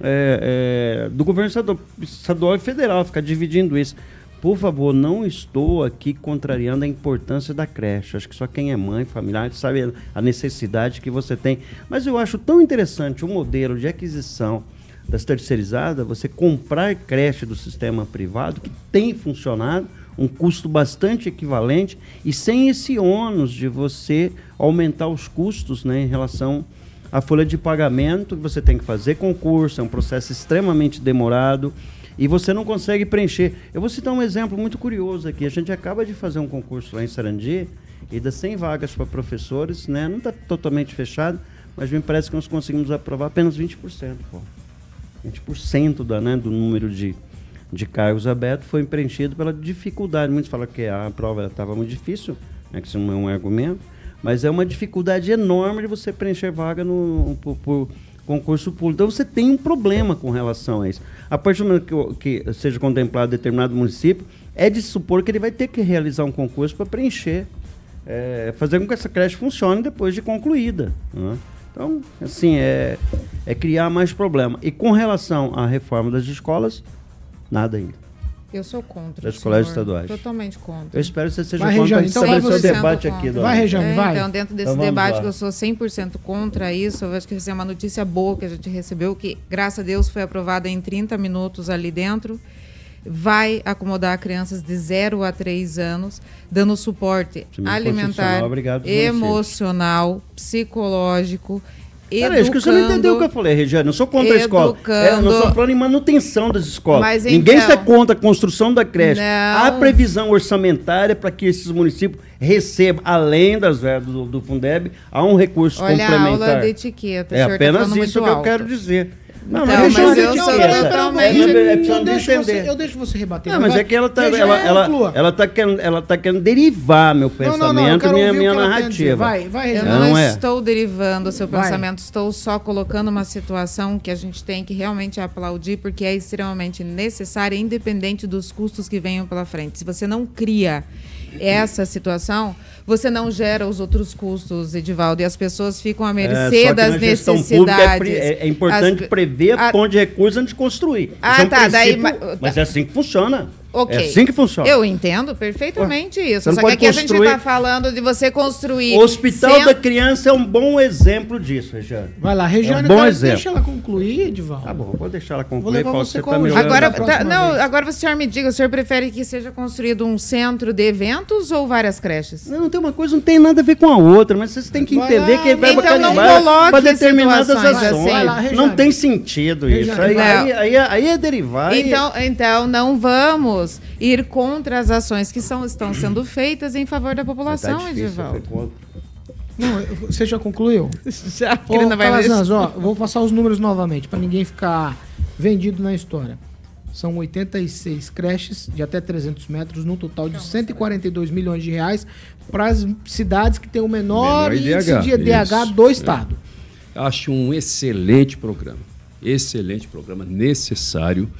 é, 0.00 1.08
do 1.12 1.24
governo 1.24 1.48
estadual, 1.48 1.78
estadual 2.00 2.54
e 2.54 2.58
federal, 2.58 3.04
ficar 3.04 3.22
dividindo 3.22 3.78
isso. 3.78 3.96
Por 4.40 4.56
favor, 4.56 4.92
não 4.92 5.24
estou 5.24 5.82
aqui 5.82 6.12
contrariando 6.12 6.84
a 6.84 6.88
importância 6.88 7.54
da 7.54 7.66
creche. 7.66 8.16
Acho 8.16 8.28
que 8.28 8.36
só 8.36 8.46
quem 8.46 8.70
é 8.70 8.76
mãe, 8.76 9.04
familiar, 9.04 9.50
sabe 9.52 9.92
a 10.14 10.22
necessidade 10.22 11.00
que 11.00 11.10
você 11.10 11.36
tem. 11.36 11.58
Mas 11.88 12.06
eu 12.06 12.18
acho 12.18 12.38
tão 12.38 12.60
interessante 12.60 13.24
o 13.24 13.28
modelo 13.28 13.78
de 13.78 13.88
aquisição 13.88 14.62
das 15.08 15.24
terceirizadas, 15.24 16.06
você 16.06 16.28
comprar 16.28 16.94
creche 16.94 17.46
do 17.46 17.54
sistema 17.54 18.04
privado, 18.04 18.60
que 18.60 18.70
tem 18.90 19.14
funcionado, 19.14 19.86
um 20.18 20.26
custo 20.26 20.68
bastante 20.68 21.28
equivalente, 21.28 21.98
e 22.24 22.32
sem 22.32 22.68
esse 22.68 22.98
ônus 22.98 23.52
de 23.52 23.68
você 23.68 24.32
aumentar 24.58 25.08
os 25.08 25.28
custos 25.28 25.84
né, 25.84 26.00
em 26.00 26.06
relação 26.06 26.64
a 27.10 27.20
folha 27.20 27.44
de 27.44 27.56
pagamento 27.56 28.36
que 28.36 28.42
você 28.42 28.60
tem 28.60 28.76
que 28.76 28.84
fazer 28.84 29.14
concurso, 29.14 29.80
é 29.80 29.84
um 29.84 29.88
processo 29.88 30.32
extremamente 30.32 31.00
demorado 31.00 31.72
e 32.18 32.26
você 32.26 32.52
não 32.52 32.64
consegue 32.64 33.04
preencher. 33.04 33.54
Eu 33.72 33.80
vou 33.80 33.90
citar 33.90 34.12
um 34.12 34.22
exemplo 34.22 34.58
muito 34.58 34.76
curioso 34.76 35.28
aqui. 35.28 35.46
A 35.46 35.50
gente 35.50 35.70
acaba 35.70 36.04
de 36.04 36.14
fazer 36.14 36.38
um 36.38 36.48
concurso 36.48 36.96
lá 36.96 37.04
em 37.04 37.06
Sarandi 37.06 37.68
e 38.10 38.18
das 38.18 38.34
100 38.34 38.56
vagas 38.56 38.92
para 38.92 39.06
professores, 39.06 39.86
né? 39.86 40.08
Não 40.08 40.18
está 40.18 40.32
totalmente 40.32 40.94
fechado, 40.94 41.38
mas 41.76 41.90
me 41.90 42.00
parece 42.00 42.28
que 42.28 42.36
nós 42.36 42.48
conseguimos 42.48 42.90
aprovar 42.90 43.26
apenas 43.26 43.56
20%. 43.56 43.76
Pô. 44.30 44.40
20% 45.24 46.04
da, 46.04 46.20
né, 46.20 46.36
do 46.36 46.50
número 46.50 46.90
de, 46.90 47.14
de 47.72 47.86
cargos 47.86 48.26
abertos 48.26 48.68
foi 48.68 48.84
preenchido 48.84 49.36
pela 49.36 49.52
dificuldade. 49.52 50.32
Muitos 50.32 50.50
falam 50.50 50.66
que 50.66 50.86
a 50.86 51.10
prova 51.14 51.46
estava 51.46 51.74
muito 51.74 51.90
difícil, 51.90 52.36
né, 52.72 52.80
que 52.80 52.88
isso 52.88 52.98
não 52.98 53.12
é 53.12 53.16
um 53.16 53.28
argumento, 53.28 53.80
mas 54.22 54.44
é 54.44 54.50
uma 54.50 54.66
dificuldade 54.66 55.30
enorme 55.30 55.82
de 55.82 55.86
você 55.86 56.12
preencher 56.12 56.50
vaga 56.50 56.82
no, 56.84 57.36
por, 57.40 57.56
por 57.56 57.88
concurso 58.26 58.72
público. 58.72 58.94
Então 58.94 59.10
você 59.10 59.24
tem 59.24 59.50
um 59.50 59.56
problema 59.56 60.16
com 60.16 60.30
relação 60.30 60.82
a 60.82 60.88
isso. 60.88 61.00
A 61.30 61.38
partir 61.38 61.62
do 61.62 61.68
momento 61.68 62.16
que, 62.18 62.44
que 62.44 62.52
seja 62.52 62.78
contemplado 62.78 63.30
determinado 63.30 63.74
município, 63.74 64.26
é 64.54 64.68
de 64.68 64.82
supor 64.82 65.22
que 65.22 65.30
ele 65.30 65.38
vai 65.38 65.50
ter 65.50 65.68
que 65.68 65.80
realizar 65.80 66.24
um 66.24 66.32
concurso 66.32 66.74
para 66.74 66.86
preencher, 66.86 67.46
é, 68.06 68.52
fazer 68.58 68.80
com 68.80 68.86
que 68.86 68.94
essa 68.94 69.08
creche 69.08 69.36
funcione 69.36 69.82
depois 69.82 70.14
de 70.14 70.20
concluída. 70.20 70.92
Né? 71.14 71.36
Então, 71.76 72.00
assim, 72.22 72.56
é, 72.56 72.96
é 73.44 73.54
criar 73.54 73.90
mais 73.90 74.10
problema. 74.10 74.58
E 74.62 74.70
com 74.70 74.92
relação 74.92 75.52
à 75.54 75.66
reforma 75.66 76.10
das 76.10 76.24
escolas, 76.24 76.82
nada 77.50 77.76
ainda. 77.76 77.92
Eu 78.50 78.64
sou 78.64 78.82
contra. 78.82 79.20
Das 79.30 79.36
colégios 79.38 79.68
estaduais. 79.68 80.06
Totalmente 80.08 80.56
contra. 80.58 80.96
Eu 80.98 81.00
espero 81.02 81.28
que 81.28 81.34
você 81.34 81.44
seja 81.44 81.62
Vai, 81.64 81.76
contra 81.76 82.02
então 82.06 82.24
vai 82.26 82.40
você. 82.40 82.72
debate 82.72 83.06
100% 83.06 83.10
aqui. 83.10 83.16
contra. 83.26 83.32
Dona. 83.32 83.46
Vai, 83.48 83.58
Rejane, 83.58 83.84
É, 83.84 83.94
vai. 83.94 84.16
Então, 84.16 84.30
dentro 84.30 84.54
desse 84.54 84.72
Então, 84.72 84.82
debate 84.84 85.14
lá. 85.16 85.20
que 85.20 85.26
eu 85.26 85.32
sou 85.34 85.48
100% 85.50 86.12
contra 86.24 86.72
isso, 86.72 87.04
eu 87.04 87.12
acho 87.12 87.28
que 87.28 87.34
essa 87.34 87.50
é 87.50 87.54
uma 87.54 87.64
notícia 87.66 88.02
boa 88.06 88.34
que 88.38 88.46
a 88.46 88.48
gente 88.48 88.70
recebeu, 88.70 89.14
que 89.14 89.36
graças 89.50 89.80
a 89.80 89.82
Deus 89.82 90.08
foi 90.08 90.22
aprovada 90.22 90.70
em 90.70 90.80
30 90.80 91.18
minutos 91.18 91.68
ali 91.68 91.90
dentro. 91.90 92.40
Vai 93.08 93.62
acomodar 93.64 94.18
crianças 94.18 94.62
de 94.62 94.76
0 94.76 95.22
a 95.22 95.32
3 95.32 95.78
anos, 95.78 96.20
dando 96.50 96.76
suporte 96.76 97.46
alimentar, 97.64 98.44
obrigado 98.44 98.86
emocional, 98.86 100.20
psicológico, 100.34 101.62
Peraí, 102.08 102.40
acho 102.40 102.52
que 102.52 102.60
você 102.60 102.70
não 102.70 102.84
entendeu 102.84 103.14
o 103.14 103.18
que 103.18 103.24
eu 103.24 103.28
falei, 103.28 103.54
Regiane. 103.54 103.88
Eu 103.88 103.92
sou 103.92 104.06
contra 104.06 104.32
a 104.34 104.36
escola. 104.36 104.76
É, 104.86 105.08
eu 105.08 105.12
não 105.14 105.18
educando. 105.22 105.42
sou 105.42 105.54
falando 105.54 105.70
em 105.70 105.74
manutenção 105.74 106.50
das 106.50 106.64
escolas. 106.64 107.00
Mas 107.00 107.24
Ninguém 107.24 107.56
então- 107.56 107.68
está 107.68 107.76
contra 107.76 108.14
a 108.14 108.18
construção 108.18 108.72
da 108.72 108.84
creche. 108.84 109.20
Não. 109.20 109.66
Há 109.66 109.72
previsão 109.72 110.30
orçamentária 110.30 111.16
para 111.16 111.32
que 111.32 111.46
esses 111.46 111.66
municípios 111.66 112.22
recebam, 112.40 113.02
além 113.04 113.58
das 113.58 113.80
verbas 113.80 114.12
do, 114.14 114.24
do 114.24 114.40
Fundeb, 114.40 114.92
há 115.10 115.24
um 115.24 115.34
recurso 115.34 115.82
Olha 115.82 115.94
a 115.94 115.98
complementar. 115.98 116.48
aula 116.50 116.60
de 116.60 116.68
etiqueta. 116.68 117.34
É 117.34 117.44
tá 117.46 117.54
apenas 117.54 117.82
falando 117.88 118.04
isso 118.04 118.22
que 118.22 118.28
eu 118.28 118.32
alto. 118.32 118.44
quero 118.44 118.64
dizer. 118.66 119.10
Não, 119.48 119.62
Então, 119.62 119.66
não 119.76 119.82
mas 119.84 119.94
questão 119.94 120.14
de 120.14 120.20
eu 120.20 120.36
sou 120.36 120.52
totalmente- 120.52 121.40
É, 121.40 121.74
eu, 121.74 122.04
deixo 122.04 122.24
você, 122.26 122.32
entender. 122.34 122.68
eu 122.68 122.74
deixo 122.74 122.98
você 122.98 123.18
rebater. 123.18 123.52
Não, 123.52 123.60
mas 123.60 123.72
Vai. 123.72 123.80
é 123.80 123.84
que 123.84 123.94
ela 123.94 124.08
tá, 124.08 124.22
Regiane, 124.22 124.42
ela, 124.50 124.86
ela, 124.86 125.12
ela 125.14 125.32
tá 125.32 125.46
querendo, 125.46 125.80
ela 125.80 126.02
tá 126.02 126.16
querendo 126.16 126.40
derivar 126.40 127.14
meu 127.14 127.28
Não, 127.28 127.46
não, 127.46 127.52
pensamento, 127.52 127.74
não, 127.74 127.88
eu 127.88 127.98
quero 128.00 128.14
minha, 128.14 128.32
minha 128.32 128.50
dizer. 128.52 128.62
narrativa. 128.68 129.16
Vai, 129.24 129.48
vai, 129.48 129.78
Eu 129.78 129.84
não, 129.84 130.00
Não 130.00 130.18
é. 130.18 130.30
estou 130.30 130.60
derivando 130.60 131.28
o 131.28 131.32
seu 131.32 131.46
Vai. 131.46 131.62
pensamento, 131.62 131.98
estou 132.00 132.32
só 132.32 132.58
colocando 132.58 133.08
uma 133.08 133.24
situação 133.24 133.98
que 133.98 134.10
a 134.10 134.16
gente 134.16 134.42
tem 134.42 134.64
que 134.64 134.74
realmente 134.74 135.20
aplaudir, 135.20 135.76
porque 135.76 136.04
é 136.04 136.14
extremamente 136.14 136.82
necessária, 136.82 137.56
independente 137.56 138.26
dos 138.26 138.50
custos 138.50 138.88
que 138.88 138.98
venham 138.98 139.26
pela 139.26 139.44
frente. 139.44 139.78
Se 139.78 139.84
você 139.84 140.06
não 140.06 140.26
cria 140.26 140.82
essa 141.38 141.84
situação, 141.86 142.56
você 142.86 143.10
não 143.10 143.30
gera 143.30 143.66
os 143.66 143.80
outros 143.80 144.14
custos, 144.14 144.74
Edivaldo, 144.74 145.20
e 145.20 145.24
as 145.24 145.36
pessoas 145.36 145.80
ficam 145.80 146.06
à 146.06 146.10
É, 146.10 146.12
mercê 146.12 146.66
que 146.68 146.72
das 146.74 146.94
é 146.94 146.98
necessidades. 146.98 147.98
pre- 147.98 148.12
É, 148.14 148.38
é 148.42 148.46
importante 148.46 149.02
As- 149.02 149.08
prever 149.08 149.58
a- 149.58 149.72
ponto 149.72 149.88
de 149.90 149.98
recurso 149.98 150.38
antes 150.38 150.50
de 150.50 150.54
construir. 150.54 151.12
Ah, 151.20 151.32
Isso 151.32 151.40
é 151.40 151.44
um 151.44 151.48
tá, 151.48 151.68
daí- 151.68 151.96
princípio, 151.96 152.26
ma- 152.28 152.38
Mas 152.40 152.56
é 152.56 152.60
assim 152.62 152.84
que 152.84 152.92
funciona. 152.92 153.50
Ok. 153.76 153.96
É 153.96 154.00
assim 154.00 154.24
que 154.24 154.32
funciona. 154.32 154.68
Eu 154.68 154.84
entendo 154.84 155.34
perfeitamente 155.34 156.20
isso. 156.20 156.42
você 156.42 156.48
não 156.50 156.54
Só 156.56 156.66
que 156.68 156.72
aqui 156.72 156.86
a 156.86 156.92
gente 156.92 157.12
está 157.12 157.38
falando 157.38 157.92
de 157.92 158.00
você 158.00 158.30
construir. 158.30 158.96
O 158.96 159.00
Hospital 159.00 159.64
da 159.64 159.74
Criança 159.74 160.30
é 160.30 160.32
um 160.32 160.44
bom 160.44 160.80
exemplo 160.80 161.38
disso, 161.38 161.74
Regiane. 161.74 162.08
Vai 162.18 162.34
lá, 162.34 162.46
Regiane, 162.46 162.82
É 162.82 162.84
um 162.84 162.88
bom 162.88 162.96
cara, 162.96 163.08
exemplo. 163.08 163.34
deixa 163.36 163.48
ela 163.50 163.60
concluir, 163.60 164.20
Edivaldo. 164.28 164.64
Tá 164.64 164.72
bom, 164.74 164.94
vou 164.98 165.08
deixar 165.08 165.34
ela 165.34 165.42
Vou 165.42 165.50
concluir. 165.58 165.76
levar 165.78 165.92
pode 165.92 166.08
você. 166.08 166.18
Eugênia 166.18 166.58
Agora, 166.58 166.90
tá- 166.90 167.24
não, 167.24 167.50
vez. 167.50 167.60
agora 167.62 167.88
o 167.88 167.92
senhor 167.92 168.16
me 168.16 168.26
diga, 168.26 168.48
o 168.48 168.52
senhor 168.52 168.68
prefere 168.68 169.10
que 169.10 169.24
seja 169.24 169.50
construído 169.50 170.06
um 170.06 170.16
centro 170.18 170.72
de 170.72 170.82
eventos 170.88 171.50
ou 171.50 171.66
várias 171.66 172.00
creches? 172.00 172.46
Não, 172.46 172.60
não 172.62 172.70
tem 172.70 172.80
uma 172.80 172.92
coisa, 172.92 173.14
não 173.14 173.22
tem 173.22 173.38
nada 173.38 173.60
a 173.60 173.64
ver 173.64 173.76
com 173.76 173.86
a 173.86 173.96
outra, 173.96 174.36
mas 174.36 174.50
vocês 174.52 174.70
têm 174.70 174.84
que 174.84 174.96
Vai 174.96 175.06
entender 175.14 175.36
lá, 175.36 175.42
que 175.42 175.54
vai 175.54 175.72
então 175.72 175.98
não 175.98 176.14
para 176.14 176.80
determinadas 176.80 177.50
ações. 177.50 177.76
assim. 177.82 178.04
Vai 178.10 178.24
lá, 178.24 178.42
não 178.52 178.70
tem 178.70 178.90
sentido 178.90 179.68
isso. 179.68 179.92
Aí, 180.00 180.16
aí, 180.18 180.52
aí, 180.52 180.76
aí 180.76 181.08
é 181.08 181.18
derivar. 181.18 181.74
e- 181.74 181.82
Então, 181.82 182.12
então 182.16 182.66
não 182.66 182.98
vamos 182.98 183.65
ir 184.00 184.24
contra 184.26 184.78
as 184.78 184.90
ações 184.90 185.30
que 185.30 185.40
são, 185.40 185.64
estão 185.64 185.92
sendo 185.94 186.24
feitas 186.24 186.74
em 186.74 186.86
favor 186.86 187.14
da 187.14 187.22
tá 187.22 187.26
população, 187.26 187.78
difícil, 187.78 188.06
Edivaldo. 188.06 188.72
Não, 189.58 189.80
você 190.06 190.26
já 190.26 190.38
concluiu? 190.38 190.90
Já 191.38 191.56
que 191.56 191.72
Ô, 191.72 191.88
Calazans, 191.88 192.50
ó, 192.50 192.68
vou 192.68 192.94
passar 192.94 193.22
os 193.22 193.32
números 193.32 193.58
novamente, 193.58 194.06
para 194.06 194.18
ninguém 194.18 194.44
ficar 194.44 194.94
vendido 195.38 195.82
na 195.82 195.94
história. 195.94 196.38
São 196.92 197.16
86 197.16 198.10
creches 198.10 198.70
de 198.74 198.82
até 198.82 199.00
300 199.00 199.48
metros, 199.48 199.84
num 199.84 199.96
total 199.96 200.28
de 200.28 200.42
142 200.42 201.30
milhões 201.30 201.62
de 201.62 201.70
reais 201.70 202.06
para 202.50 202.68
as 202.68 202.86
cidades 203.04 203.58
que 203.58 203.68
têm 203.68 203.82
o 203.82 203.88
menor, 203.88 204.50
Menor 204.50 204.54
índice 204.54 205.00
de 205.00 205.10
isso, 205.10 205.74
do 205.74 205.88
é. 205.88 205.92
estado. 205.92 206.36
Acho 206.94 207.32
um 207.32 207.52
excelente 207.52 208.36
programa. 208.38 208.78
Excelente 209.22 209.86
programa, 209.88 210.24
necessário, 210.24 211.30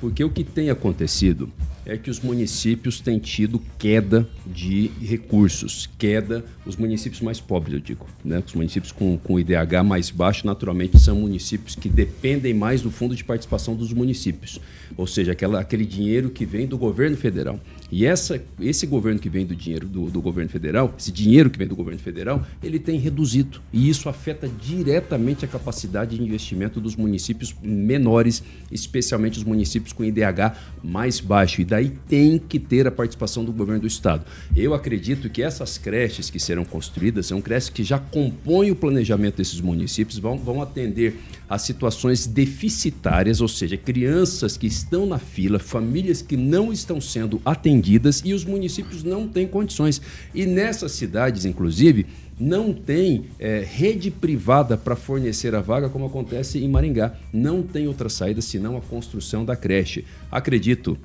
porque 0.00 0.24
o 0.24 0.30
que 0.30 0.44
tem 0.44 0.70
acontecido 0.70 1.50
é 1.88 1.96
que 1.96 2.10
os 2.10 2.20
municípios 2.20 3.00
têm 3.00 3.18
tido 3.18 3.60
queda 3.78 4.28
de 4.46 4.90
recursos, 5.00 5.88
queda, 5.98 6.44
os 6.66 6.76
municípios 6.76 7.22
mais 7.22 7.40
pobres, 7.40 7.74
eu 7.74 7.80
digo. 7.80 8.06
Né? 8.22 8.42
Os 8.46 8.52
municípios 8.52 8.92
com, 8.92 9.16
com 9.16 9.40
IDH 9.40 9.82
mais 9.82 10.10
baixo, 10.10 10.46
naturalmente, 10.46 11.00
são 11.00 11.16
municípios 11.16 11.74
que 11.74 11.88
dependem 11.88 12.52
mais 12.52 12.82
do 12.82 12.90
fundo 12.90 13.16
de 13.16 13.24
participação 13.24 13.74
dos 13.74 13.90
municípios, 13.94 14.60
ou 14.98 15.06
seja, 15.06 15.32
aquela, 15.32 15.60
aquele 15.60 15.86
dinheiro 15.86 16.28
que 16.28 16.44
vem 16.44 16.66
do 16.66 16.76
governo 16.76 17.16
federal. 17.16 17.58
E 17.90 18.04
essa, 18.04 18.42
esse 18.60 18.86
governo 18.86 19.18
que 19.18 19.30
vem 19.30 19.46
do 19.46 19.56
dinheiro 19.56 19.86
do, 19.86 20.10
do 20.10 20.20
governo 20.20 20.50
federal, 20.50 20.94
esse 20.98 21.10
dinheiro 21.10 21.48
que 21.48 21.58
vem 21.58 21.66
do 21.66 21.74
governo 21.74 21.98
federal, 21.98 22.46
ele 22.62 22.78
tem 22.78 22.98
reduzido. 22.98 23.62
E 23.72 23.88
isso 23.88 24.10
afeta 24.10 24.46
diretamente 24.46 25.46
a 25.46 25.48
capacidade 25.48 26.16
de 26.16 26.22
investimento 26.22 26.82
dos 26.82 26.94
municípios 26.94 27.54
menores, 27.62 28.42
especialmente 28.70 29.38
os 29.38 29.44
municípios 29.44 29.94
com 29.94 30.04
IDH 30.04 30.54
mais 30.84 31.18
baixo. 31.18 31.62
E 31.62 31.64
daí 31.78 31.90
tem 32.08 32.38
que 32.38 32.58
ter 32.58 32.86
a 32.86 32.90
participação 32.90 33.44
do 33.44 33.52
governo 33.52 33.82
do 33.82 33.86
estado. 33.86 34.24
Eu 34.56 34.74
acredito 34.74 35.30
que 35.30 35.42
essas 35.42 35.78
creches 35.78 36.28
que 36.28 36.40
serão 36.40 36.64
construídas 36.64 37.26
são 37.26 37.40
creches 37.40 37.70
que 37.70 37.84
já 37.84 37.98
compõem 37.98 38.70
o 38.70 38.76
planejamento 38.76 39.36
desses 39.36 39.60
municípios, 39.60 40.18
vão, 40.18 40.36
vão 40.36 40.60
atender 40.60 41.16
a 41.48 41.56
situações 41.56 42.26
deficitárias, 42.26 43.40
ou 43.40 43.48
seja, 43.48 43.76
crianças 43.76 44.56
que 44.56 44.66
estão 44.66 45.06
na 45.06 45.18
fila, 45.18 45.58
famílias 45.58 46.20
que 46.20 46.36
não 46.36 46.72
estão 46.72 47.00
sendo 47.00 47.40
atendidas 47.44 48.22
e 48.24 48.34
os 48.34 48.44
municípios 48.44 49.04
não 49.04 49.28
têm 49.28 49.46
condições. 49.46 50.02
E 50.34 50.44
nessas 50.44 50.92
cidades, 50.92 51.44
inclusive, 51.44 52.06
não 52.38 52.72
tem 52.72 53.24
eh, 53.38 53.66
rede 53.68 54.10
privada 54.10 54.76
para 54.76 54.94
fornecer 54.94 55.54
a 55.54 55.60
vaga, 55.60 55.88
como 55.88 56.06
acontece 56.06 56.62
em 56.62 56.68
Maringá. 56.68 57.14
Não 57.32 57.62
tem 57.62 57.88
outra 57.88 58.08
saída 58.08 58.40
senão 58.40 58.76
a 58.76 58.80
construção 58.80 59.44
da 59.44 59.56
creche. 59.56 60.04
Acredito 60.30 60.96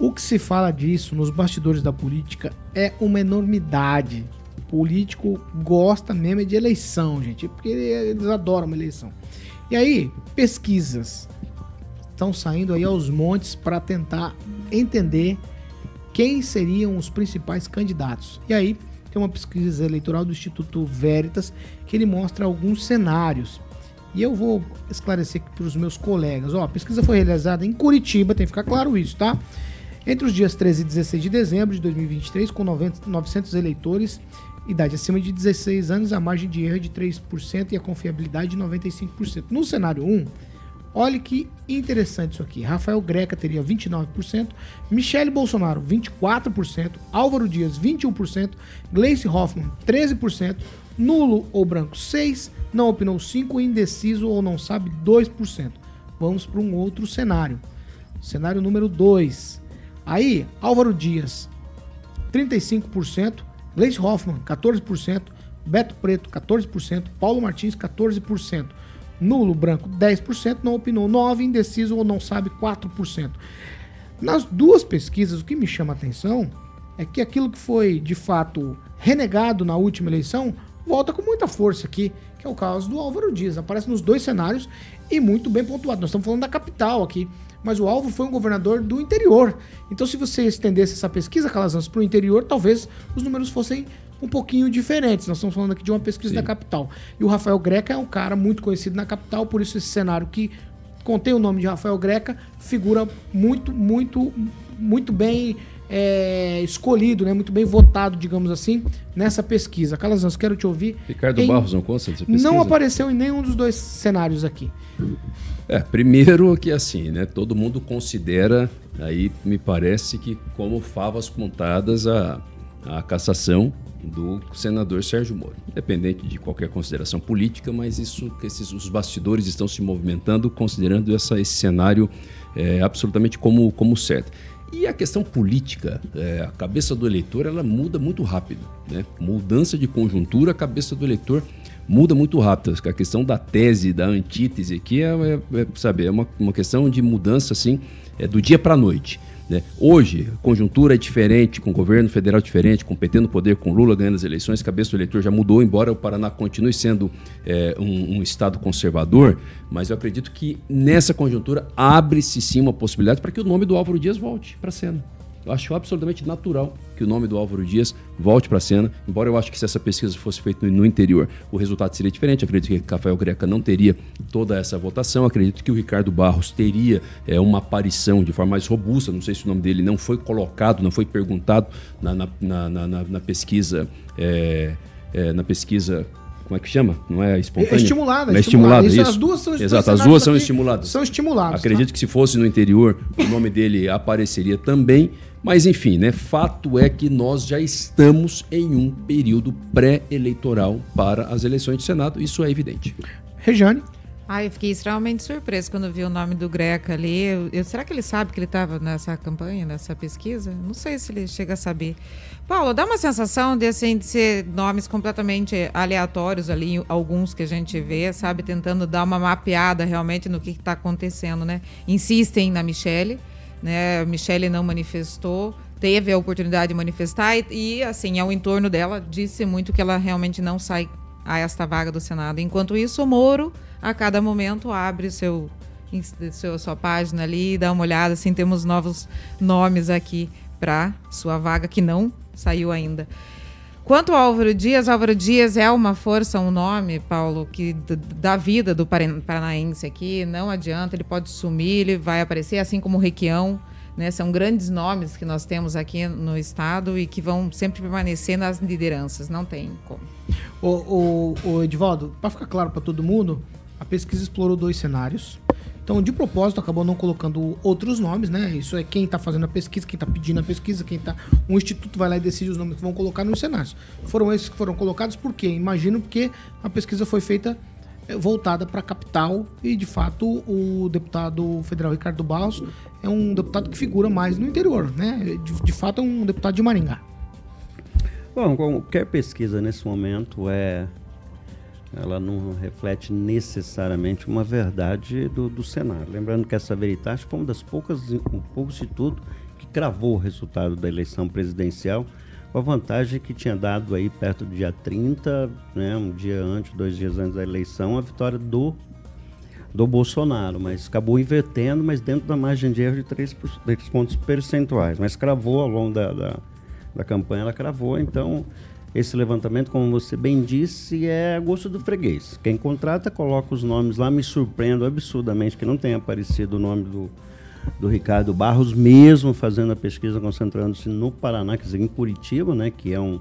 O 0.00 0.10
que 0.10 0.22
se 0.22 0.38
fala 0.38 0.70
disso 0.70 1.14
nos 1.14 1.28
bastidores 1.28 1.82
da 1.82 1.92
política 1.92 2.50
é 2.74 2.94
uma 2.98 3.20
enormidade. 3.20 4.24
O 4.56 4.62
político 4.62 5.38
gosta 5.62 6.14
mesmo 6.14 6.40
é 6.40 6.44
de 6.44 6.56
eleição, 6.56 7.22
gente, 7.22 7.46
porque 7.48 7.68
eles 7.68 8.26
adoram 8.28 8.66
uma 8.66 8.76
eleição. 8.76 9.12
E 9.70 9.76
aí, 9.76 10.10
pesquisas 10.34 11.28
estão 12.08 12.32
saindo 12.32 12.72
aí 12.72 12.82
aos 12.82 13.10
montes 13.10 13.54
para 13.54 13.78
tentar 13.78 14.34
entender 14.72 15.36
quem 16.18 16.42
seriam 16.42 16.96
os 16.96 17.08
principais 17.08 17.68
candidatos. 17.68 18.40
E 18.48 18.52
aí, 18.52 18.76
tem 19.08 19.22
uma 19.22 19.28
pesquisa 19.28 19.84
eleitoral 19.84 20.24
do 20.24 20.32
Instituto 20.32 20.84
Veritas 20.84 21.52
que 21.86 21.96
ele 21.96 22.04
mostra 22.04 22.44
alguns 22.44 22.84
cenários. 22.84 23.60
E 24.12 24.20
eu 24.20 24.34
vou 24.34 24.60
esclarecer 24.90 25.40
para 25.54 25.62
os 25.62 25.76
meus 25.76 25.96
colegas. 25.96 26.54
Ó, 26.54 26.64
a 26.64 26.68
pesquisa 26.68 27.04
foi 27.04 27.18
realizada 27.18 27.64
em 27.64 27.72
Curitiba, 27.72 28.34
tem 28.34 28.46
que 28.46 28.50
ficar 28.50 28.64
claro 28.64 28.98
isso, 28.98 29.14
tá? 29.14 29.38
Entre 30.04 30.26
os 30.26 30.34
dias 30.34 30.56
13 30.56 30.82
e 30.82 30.84
16 30.86 31.22
de 31.22 31.28
dezembro 31.28 31.76
de 31.76 31.80
2023, 31.82 32.50
com 32.50 32.64
90, 32.64 33.08
900 33.08 33.54
eleitores, 33.54 34.20
idade 34.66 34.96
acima 34.96 35.20
de 35.20 35.30
16 35.30 35.88
anos, 35.92 36.12
a 36.12 36.18
margem 36.18 36.50
de 36.50 36.64
erro 36.64 36.74
é 36.74 36.80
de 36.80 36.88
3% 36.88 37.70
e 37.70 37.76
a 37.76 37.80
confiabilidade 37.80 38.56
de 38.56 38.56
95%. 38.56 39.44
No 39.52 39.62
cenário 39.62 40.04
1, 40.04 40.24
olha 40.98 41.18
que 41.20 41.48
interessante 41.68 42.32
isso 42.32 42.42
aqui. 42.42 42.62
Rafael 42.62 43.00
Greca 43.00 43.36
teria 43.36 43.62
29%, 43.62 44.48
Michele 44.90 45.30
Bolsonaro 45.30 45.80
24%, 45.80 46.92
Álvaro 47.12 47.48
Dias 47.48 47.78
21%, 47.78 48.50
Gleice 48.92 49.28
Hoffmann 49.28 49.70
13%, 49.86 50.56
nulo 50.98 51.46
ou 51.52 51.64
branco 51.64 51.94
6%, 51.94 52.50
não 52.72 52.88
opinou 52.88 53.16
5%, 53.16 53.62
indeciso 53.62 54.28
ou 54.28 54.42
não 54.42 54.58
sabe 54.58 54.90
2%. 55.04 55.70
Vamos 56.18 56.44
para 56.44 56.60
um 56.60 56.74
outro 56.74 57.06
cenário. 57.06 57.60
Cenário 58.20 58.60
número 58.60 58.88
2. 58.88 59.62
Aí, 60.04 60.44
Álvaro 60.60 60.92
Dias 60.92 61.48
35%, 62.32 63.44
Gleice 63.76 64.00
Hoffmann 64.00 64.40
14%, 64.40 65.22
Beto 65.64 65.94
Preto 65.94 66.28
14%, 66.28 67.04
Paulo 67.20 67.40
Martins 67.40 67.76
14%, 67.76 68.66
nulo 69.20 69.54
branco 69.54 69.88
10%, 69.88 70.58
não 70.62 70.74
opinou 70.74 71.08
9%, 71.08 71.40
indeciso 71.40 71.96
ou 71.96 72.04
não 72.04 72.20
sabe 72.20 72.50
4%. 72.50 73.30
Nas 74.20 74.44
duas 74.44 74.82
pesquisas, 74.82 75.40
o 75.40 75.44
que 75.44 75.54
me 75.54 75.66
chama 75.66 75.92
a 75.92 75.96
atenção 75.96 76.50
é 76.96 77.04
que 77.04 77.20
aquilo 77.20 77.50
que 77.50 77.58
foi 77.58 78.00
de 78.00 78.14
fato 78.14 78.76
renegado 78.98 79.64
na 79.64 79.76
última 79.76 80.10
eleição 80.10 80.54
volta 80.84 81.12
com 81.12 81.22
muita 81.22 81.46
força 81.46 81.86
aqui, 81.86 82.12
que 82.38 82.46
é 82.46 82.50
o 82.50 82.54
caso 82.54 82.88
do 82.88 82.98
Álvaro 82.98 83.32
Dias. 83.32 83.56
Aparece 83.56 83.88
nos 83.88 84.00
dois 84.00 84.22
cenários 84.22 84.68
e 85.10 85.20
muito 85.20 85.48
bem 85.48 85.64
pontuado. 85.64 86.00
Nós 86.00 86.10
estamos 86.10 86.24
falando 86.24 86.40
da 86.40 86.48
capital 86.48 87.02
aqui, 87.02 87.28
mas 87.62 87.78
o 87.78 87.86
Alvo 87.86 88.10
foi 88.10 88.26
um 88.26 88.30
governador 88.30 88.80
do 88.80 89.00
interior. 89.00 89.56
Então, 89.90 90.06
se 90.06 90.16
você 90.16 90.44
estendesse 90.44 90.94
essa 90.94 91.08
pesquisa, 91.08 91.50
Calazans, 91.50 91.86
para 91.86 92.00
o 92.00 92.02
interior, 92.02 92.44
talvez 92.44 92.88
os 93.14 93.22
números 93.22 93.50
fossem 93.50 93.86
um 94.20 94.28
pouquinho 94.28 94.68
diferentes. 94.70 95.26
Nós 95.26 95.38
estamos 95.38 95.54
falando 95.54 95.72
aqui 95.72 95.82
de 95.82 95.90
uma 95.90 96.00
pesquisa 96.00 96.34
da 96.34 96.42
capital. 96.42 96.90
E 97.18 97.24
o 97.24 97.26
Rafael 97.26 97.58
Greca 97.58 97.92
é 97.92 97.96
um 97.96 98.06
cara 98.06 98.34
muito 98.36 98.62
conhecido 98.62 98.96
na 98.96 99.06
capital, 99.06 99.46
por 99.46 99.60
isso 99.60 99.78
esse 99.78 99.86
cenário 99.88 100.26
que 100.30 100.50
contém 101.04 101.32
o 101.32 101.38
nome 101.38 101.60
de 101.60 101.66
Rafael 101.66 101.96
Greca 101.96 102.36
figura 102.58 103.08
muito, 103.32 103.72
muito 103.72 104.32
muito 104.78 105.12
bem 105.12 105.56
é, 105.90 106.60
escolhido, 106.62 107.24
né? 107.24 107.32
Muito 107.32 107.50
bem 107.50 107.64
votado, 107.64 108.16
digamos 108.16 108.50
assim, 108.50 108.84
nessa 109.16 109.42
pesquisa. 109.42 109.96
Calazans, 109.96 110.36
quero 110.36 110.54
te 110.54 110.66
ouvir. 110.66 110.96
Ricardo 111.08 111.40
Em- 111.40 111.46
Barros 111.46 111.72
não 111.72 111.80
consta 111.80 112.10
dessa 112.10 112.24
pesquisa? 112.24 112.48
Não 112.48 112.60
apareceu 112.60 113.10
em 113.10 113.14
nenhum 113.14 113.42
dos 113.42 113.56
dois 113.56 113.74
cenários 113.74 114.44
aqui. 114.44 114.70
É, 115.68 115.80
primeiro 115.80 116.56
que 116.56 116.70
assim, 116.70 117.10
né? 117.10 117.26
Todo 117.26 117.54
mundo 117.54 117.80
considera, 117.80 118.70
aí 118.98 119.32
me 119.44 119.58
parece 119.58 120.18
que 120.18 120.38
como 120.56 120.80
favas 120.80 121.28
contadas 121.28 122.06
a, 122.06 122.40
a 122.84 123.02
cassação 123.02 123.72
do 124.08 124.40
senador 124.52 125.04
Sérgio 125.04 125.36
Moro. 125.36 125.54
Independente 125.70 126.26
de 126.26 126.38
qualquer 126.38 126.68
consideração 126.68 127.20
política, 127.20 127.72
mas 127.72 127.98
isso 127.98 128.30
que 128.40 128.46
esses 128.46 128.72
os 128.72 128.88
bastidores 128.88 129.46
estão 129.46 129.68
se 129.68 129.82
movimentando 129.82 130.50
considerando 130.50 131.14
essa, 131.14 131.40
esse 131.40 131.52
cenário 131.52 132.08
é, 132.56 132.80
absolutamente 132.80 133.38
como, 133.38 133.70
como 133.72 133.96
certo. 133.96 134.32
E 134.72 134.86
a 134.86 134.92
questão 134.92 135.22
política, 135.22 136.00
é, 136.14 136.42
a 136.42 136.50
cabeça 136.50 136.94
do 136.94 137.06
eleitor, 137.06 137.46
ela 137.46 137.62
muda 137.62 137.98
muito 137.98 138.22
rápido. 138.22 138.60
Né? 138.90 139.04
Mudança 139.18 139.78
de 139.78 139.86
conjuntura, 139.86 140.50
a 140.50 140.54
cabeça 140.54 140.94
do 140.94 141.04
eleitor 141.06 141.42
muda 141.88 142.14
muito 142.14 142.38
rápido. 142.38 142.76
A 142.84 142.92
questão 142.92 143.24
da 143.24 143.38
tese, 143.38 143.94
da 143.94 144.06
antítese 144.06 144.74
aqui 144.74 145.02
é, 145.02 145.06
é, 145.06 145.60
é, 145.60 145.66
sabe, 145.74 146.04
é 146.04 146.10
uma, 146.10 146.28
uma 146.38 146.52
questão 146.52 146.90
de 146.90 147.00
mudança 147.00 147.54
assim, 147.54 147.80
é, 148.18 148.28
do 148.28 148.42
dia 148.42 148.58
para 148.58 148.74
a 148.74 148.76
noite. 148.76 149.18
Né? 149.48 149.62
Hoje, 149.80 150.28
a 150.32 150.36
conjuntura 150.42 150.94
é 150.94 150.98
diferente, 150.98 151.60
com 151.60 151.70
o 151.70 151.72
governo 151.72 152.08
federal 152.08 152.40
diferente, 152.40 152.84
com 152.84 152.94
o 152.94 152.96
PT 152.96 153.20
no 153.20 153.28
poder, 153.28 153.56
com 153.56 153.72
Lula 153.72 153.96
ganhando 153.96 154.16
as 154.16 154.24
eleições, 154.24 154.62
cabeça 154.62 154.90
do 154.90 154.96
eleitor 154.96 155.22
já 155.22 155.30
mudou, 155.30 155.62
embora 155.62 155.90
o 155.90 155.96
Paraná 155.96 156.28
continue 156.30 156.72
sendo 156.72 157.10
é, 157.46 157.74
um, 157.78 158.18
um 158.18 158.22
estado 158.22 158.58
conservador, 158.58 159.38
mas 159.70 159.88
eu 159.88 159.96
acredito 159.96 160.30
que 160.32 160.58
nessa 160.68 161.14
conjuntura 161.14 161.66
abre-se 161.76 162.40
sim 162.40 162.60
uma 162.60 162.72
possibilidade 162.72 163.20
para 163.20 163.30
que 163.30 163.40
o 163.40 163.44
nome 163.44 163.64
do 163.64 163.76
Álvaro 163.76 163.98
Dias 163.98 164.18
volte 164.18 164.56
para 164.60 164.68
a 164.68 164.72
cena. 164.72 165.17
Eu 165.48 165.54
acho 165.54 165.74
absolutamente 165.74 166.26
natural 166.28 166.74
que 166.94 167.02
o 167.02 167.06
nome 167.06 167.26
do 167.26 167.38
Álvaro 167.38 167.64
Dias 167.64 167.94
volte 168.18 168.50
para 168.50 168.58
a 168.58 168.60
cena, 168.60 168.92
embora 169.08 169.30
eu 169.30 169.36
acho 169.38 169.50
que 169.50 169.58
se 169.58 169.64
essa 169.64 169.80
pesquisa 169.80 170.14
fosse 170.18 170.42
feita 170.42 170.66
no 170.66 170.84
interior, 170.84 171.26
o 171.50 171.56
resultado 171.56 171.94
seria 171.94 172.12
diferente. 172.12 172.44
Acredito 172.44 172.82
que 172.84 172.92
Rafael 172.92 173.16
Greca 173.16 173.46
não 173.46 173.58
teria 173.58 173.96
toda 174.30 174.58
essa 174.58 174.76
votação. 174.76 175.24
Acredito 175.24 175.64
que 175.64 175.70
o 175.70 175.74
Ricardo 175.74 176.12
Barros 176.12 176.50
teria 176.50 177.00
é, 177.26 177.40
uma 177.40 177.58
aparição 177.58 178.22
de 178.22 178.30
forma 178.30 178.50
mais 178.50 178.66
robusta. 178.66 179.10
Não 179.10 179.22
sei 179.22 179.34
se 179.34 179.46
o 179.46 179.48
nome 179.48 179.62
dele 179.62 179.82
não 179.82 179.96
foi 179.96 180.18
colocado, 180.18 180.82
não 180.82 180.90
foi 180.90 181.06
perguntado 181.06 181.68
na, 182.02 182.14
na, 182.14 182.28
na, 182.42 182.68
na- 182.68 183.04
na 183.04 183.20
pesquisa. 183.20 183.88
é, 184.18 184.74
é, 185.14 185.32
na 185.32 185.42
pesquisa. 185.42 186.06
Como 186.44 186.56
é 186.56 186.60
que 186.60 186.68
chama? 186.68 186.96
Não 187.10 187.22
é 187.22 187.38
espontânea? 187.38 187.74
É 187.74 187.76
estimulada, 187.76 188.30
Não 188.32 188.36
é 188.38 188.40
estimulada. 188.40 188.86
estimulada, 188.86 188.86
Isso, 188.86 189.00
isso. 189.02 189.10
as 189.10 189.16
duas 189.18 189.40
são- 189.40 189.54
Exato, 189.54 189.90
as 189.90 190.00
duas 190.00 190.22
são 190.22 190.34
estimuladas. 190.34 190.88
são 190.88 191.02
estimulados, 191.02 191.60
Acredito 191.60 191.92
que 191.92 191.98
se 191.98 192.06
fosse 192.06 192.38
no 192.38 192.46
interior, 192.46 192.96
o 193.18 193.24
nome 193.24 193.50
dele 193.50 193.86
apareceria 193.88 194.56
também. 194.56 195.10
Mas 195.42 195.66
enfim, 195.66 195.98
né? 195.98 196.12
Fato 196.12 196.78
é 196.78 196.88
que 196.88 197.08
nós 197.08 197.46
já 197.46 197.60
estamos 197.60 198.44
em 198.50 198.74
um 198.74 198.90
período 198.90 199.52
pré-eleitoral 199.72 200.80
para 200.94 201.26
as 201.28 201.44
eleições 201.44 201.78
de 201.78 201.84
Senado. 201.84 202.20
Isso 202.20 202.42
é 202.44 202.50
evidente. 202.50 202.94
Rejane. 203.38 203.82
Ah, 204.30 204.44
eu 204.44 204.50
fiquei 204.50 204.70
extremamente 204.70 205.22
surpresa 205.22 205.70
quando 205.70 205.90
vi 205.90 206.04
o 206.04 206.10
nome 206.10 206.34
do 206.34 206.50
Greca 206.50 206.92
ali. 206.92 207.22
Eu- 207.22 207.48
eu- 207.50 207.64
será 207.64 207.82
que 207.82 207.90
ele 207.94 208.02
sabe 208.02 208.30
que 208.30 208.38
ele 208.38 208.44
estava 208.44 208.78
nessa 208.78 209.16
campanha, 209.16 209.64
nessa 209.64 209.96
pesquisa? 209.96 210.52
Não 210.52 210.74
sei 210.74 210.98
se 210.98 211.10
ele 211.10 211.26
chega 211.26 211.54
a 211.54 211.56
saber. 211.56 211.96
Paulo, 212.46 212.74
dá 212.74 212.84
uma 212.84 212.98
sensação 212.98 213.56
de, 213.56 213.66
assim, 213.66 213.96
de 213.96 214.04
ser 214.04 214.44
nomes 214.44 214.86
completamente 214.86 215.70
aleatórios 215.72 216.50
ali, 216.50 216.82
alguns 216.90 217.32
que 217.32 217.42
a 217.42 217.46
gente 217.46 217.80
vê, 217.80 218.12
sabe? 218.12 218.42
Tentando 218.42 218.86
dar 218.86 219.02
uma 219.04 219.18
mapeada 219.18 219.86
realmente 219.86 220.28
no 220.28 220.38
que 220.40 220.50
está 220.50 220.72
acontecendo, 220.72 221.46
né? 221.46 221.62
Insistem 221.86 222.50
na 222.52 222.62
Michelle, 222.62 223.18
né? 223.62 224.00
A 224.00 224.04
Michelle 224.04 224.48
não 224.48 224.62
manifestou, 224.62 225.54
teve 225.80 226.12
a 226.12 226.18
oportunidade 226.18 226.68
de 226.68 226.74
manifestar 226.74 227.36
e, 227.36 227.46
e, 227.50 227.82
assim, 227.82 228.18
ao 228.18 228.30
entorno 228.32 228.68
dela, 228.68 229.00
disse 229.00 229.44
muito 229.44 229.72
que 229.72 229.80
ela 229.80 229.96
realmente 229.96 230.42
não 230.42 230.58
sai 230.58 230.88
a 231.24 231.38
esta 231.38 231.66
vaga 231.66 231.92
do 231.92 232.00
Senado. 232.00 232.40
Enquanto 232.40 232.76
isso, 232.76 233.02
o 233.02 233.06
Moro, 233.06 233.52
a 233.80 233.92
cada 233.92 234.20
momento, 234.20 234.72
abre 234.72 235.10
seu, 235.10 235.50
seu 236.32 236.58
sua 236.58 236.74
página 236.74 237.22
ali, 237.22 237.58
dá 237.58 237.70
uma 237.70 237.82
olhada, 237.82 238.14
assim, 238.14 238.32
temos 238.32 238.64
novos 238.64 239.08
nomes 239.40 239.90
aqui 239.90 240.28
para 240.58 240.92
sua 241.10 241.38
vaga 241.38 241.68
que 241.68 241.80
não 241.80 242.12
saiu 242.34 242.72
ainda. 242.72 243.06
Quanto 243.88 244.12
ao 244.12 244.18
Álvaro 244.18 244.52
Dias, 244.52 244.86
Álvaro 244.86 245.14
Dias 245.14 245.56
é 245.56 245.70
uma 245.70 245.94
força, 245.94 246.38
um 246.38 246.50
nome, 246.50 247.00
Paulo, 247.00 247.48
que 247.50 247.74
da 248.16 248.36
vida 248.36 248.74
do 248.74 248.86
paranaense 248.86 249.86
aqui, 249.86 250.26
não 250.26 250.50
adianta, 250.50 250.94
ele 250.94 251.02
pode 251.02 251.30
sumir, 251.30 251.80
ele 251.80 251.96
vai 251.96 252.20
aparecer, 252.20 252.58
assim 252.58 252.80
como 252.80 252.98
o 252.98 253.00
Requião, 253.00 253.58
né? 253.96 254.10
São 254.10 254.30
grandes 254.30 254.68
nomes 254.68 255.16
que 255.16 255.24
nós 255.24 255.46
temos 255.46 255.74
aqui 255.74 256.06
no 256.06 256.36
estado 256.36 256.98
e 256.98 257.06
que 257.06 257.22
vão 257.22 257.50
sempre 257.50 257.80
permanecer 257.80 258.36
nas 258.36 258.58
lideranças, 258.58 259.30
não 259.30 259.42
tem 259.42 259.70
como. 259.86 260.00
O 260.60 261.62
Edivaldo, 261.62 262.14
para 262.20 262.28
ficar 262.28 262.44
claro 262.44 262.68
para 262.68 262.82
todo 262.82 263.02
mundo, 263.02 263.42
a 263.80 263.86
pesquisa 263.86 264.22
explorou 264.22 264.54
dois 264.54 264.76
cenários. 264.76 265.38
Então, 265.88 266.02
de 266.02 266.12
propósito, 266.12 266.60
acabou 266.60 266.84
não 266.84 266.94
colocando 266.94 267.58
outros 267.62 267.98
nomes, 267.98 268.28
né? 268.28 268.50
Isso 268.50 268.76
é 268.76 268.84
quem 268.84 269.06
tá 269.06 269.18
fazendo 269.18 269.46
a 269.46 269.48
pesquisa, 269.48 269.86
quem 269.86 269.98
tá 269.98 270.04
pedindo 270.04 270.38
a 270.38 270.42
pesquisa, 270.42 270.84
quem 270.84 270.98
tá. 270.98 271.16
Um 271.48 271.56
instituto 271.56 271.98
vai 271.98 272.10
lá 272.10 272.18
e 272.18 272.20
decide 272.20 272.50
os 272.50 272.58
nomes 272.58 272.76
que 272.76 272.82
vão 272.82 272.92
colocar 272.92 273.24
nos 273.24 273.40
cenários. 273.40 273.74
Foram 274.04 274.30
esses 274.30 274.50
que 274.50 274.54
foram 274.54 274.74
colocados 274.74 275.16
por 275.16 275.32
quê? 275.32 275.48
Imagino 275.48 275.98
porque 275.98 276.30
a 276.62 276.68
pesquisa 276.68 277.06
foi 277.06 277.22
feita 277.22 277.56
eh, 278.06 278.14
voltada 278.14 278.66
para 278.66 278.80
a 278.80 278.82
capital 278.82 279.46
e, 279.62 279.74
de 279.74 279.86
fato, 279.86 280.42
o 280.46 280.90
deputado 280.90 281.62
federal 281.62 281.90
Ricardo 281.90 282.22
Barros 282.22 282.62
é 283.02 283.08
um 283.08 283.32
deputado 283.32 283.70
que 283.70 283.78
figura 283.78 284.10
mais 284.10 284.36
no 284.36 284.46
interior, 284.46 284.92
né? 284.94 285.38
De, 285.42 285.62
de 285.62 285.72
fato, 285.72 286.02
é 286.02 286.04
um 286.04 286.26
deputado 286.26 286.54
de 286.54 286.60
Maringá. 286.60 287.00
Bom, 288.34 288.54
qualquer 288.54 289.06
pesquisa 289.06 289.62
nesse 289.62 289.86
momento 289.86 290.50
é. 290.50 290.86
Ela 291.96 292.20
não 292.20 292.54
reflete 292.54 293.12
necessariamente 293.12 294.28
uma 294.28 294.44
verdade 294.44 295.28
do, 295.28 295.48
do 295.48 295.62
cenário. 295.62 296.12
Lembrando 296.12 296.46
que 296.46 296.54
essa 296.54 296.76
Veritas 296.76 297.22
foi 297.22 297.38
uma 297.38 297.46
das 297.46 297.62
poucas, 297.62 298.12
um 298.12 298.40
pouco 298.54 298.70
instituto 298.70 299.22
que 299.58 299.66
cravou 299.66 300.14
o 300.14 300.18
resultado 300.18 300.76
da 300.76 300.86
eleição 300.86 301.28
presidencial, 301.28 302.04
com 302.52 302.58
a 302.58 302.62
vantagem 302.62 303.18
que 303.18 303.34
tinha 303.34 303.56
dado 303.56 303.94
aí 303.94 304.08
perto 304.08 304.44
do 304.44 304.54
dia 304.54 304.72
30, 304.72 305.50
né, 305.74 305.96
um 305.96 306.10
dia 306.10 306.42
antes, 306.42 306.72
dois 306.72 306.96
dias 306.96 307.18
antes 307.18 307.34
da 307.34 307.42
eleição, 307.42 307.98
a 307.98 308.00
vitória 308.00 308.38
do 308.38 308.74
do 309.74 309.86
Bolsonaro, 309.86 310.58
mas 310.58 310.88
acabou 310.88 311.18
invertendo, 311.18 311.84
mas 311.84 312.00
dentro 312.00 312.26
da 312.26 312.36
margem 312.36 312.72
de 312.72 312.82
erro 312.82 312.96
de 312.96 313.02
3, 313.02 313.36
pontos 313.92 314.16
percentuais. 314.16 314.98
Mas 314.98 315.14
cravou 315.14 315.60
ao 315.60 315.68
longo 315.68 315.92
da, 315.94 316.12
da, 316.12 316.38
da 316.94 317.04
campanha, 317.04 317.42
ela 317.42 317.52
cravou. 317.52 317.98
Então, 317.98 318.44
esse 318.94 319.16
levantamento, 319.16 319.70
como 319.70 319.90
você 319.90 320.16
bem 320.16 320.42
disse, 320.42 321.06
é 321.06 321.36
a 321.36 321.40
gosto 321.40 321.68
do 321.68 321.78
freguês. 321.78 322.38
Quem 322.42 322.56
contrata, 322.56 323.10
coloca 323.10 323.54
os 323.54 323.62
nomes 323.62 323.98
lá. 323.98 324.10
Me 324.10 324.22
surpreendo 324.22 324.84
absurdamente 324.84 325.56
que 325.56 325.66
não 325.66 325.76
tenha 325.76 325.96
aparecido 325.98 326.56
o 326.56 326.58
nome 326.58 326.84
do, 326.84 327.10
do 327.78 327.88
Ricardo 327.88 328.32
Barros, 328.32 328.72
mesmo 328.72 329.34
fazendo 329.34 329.72
a 329.72 329.76
pesquisa, 329.76 330.18
concentrando-se 330.20 330.88
no 330.88 331.10
Paraná, 331.10 331.56
quer 331.56 331.64
dizer, 331.64 331.80
em 331.80 331.86
Curitiba, 331.86 332.54
né, 332.54 332.70
que 332.70 332.92
é 332.92 333.00
um, 333.00 333.20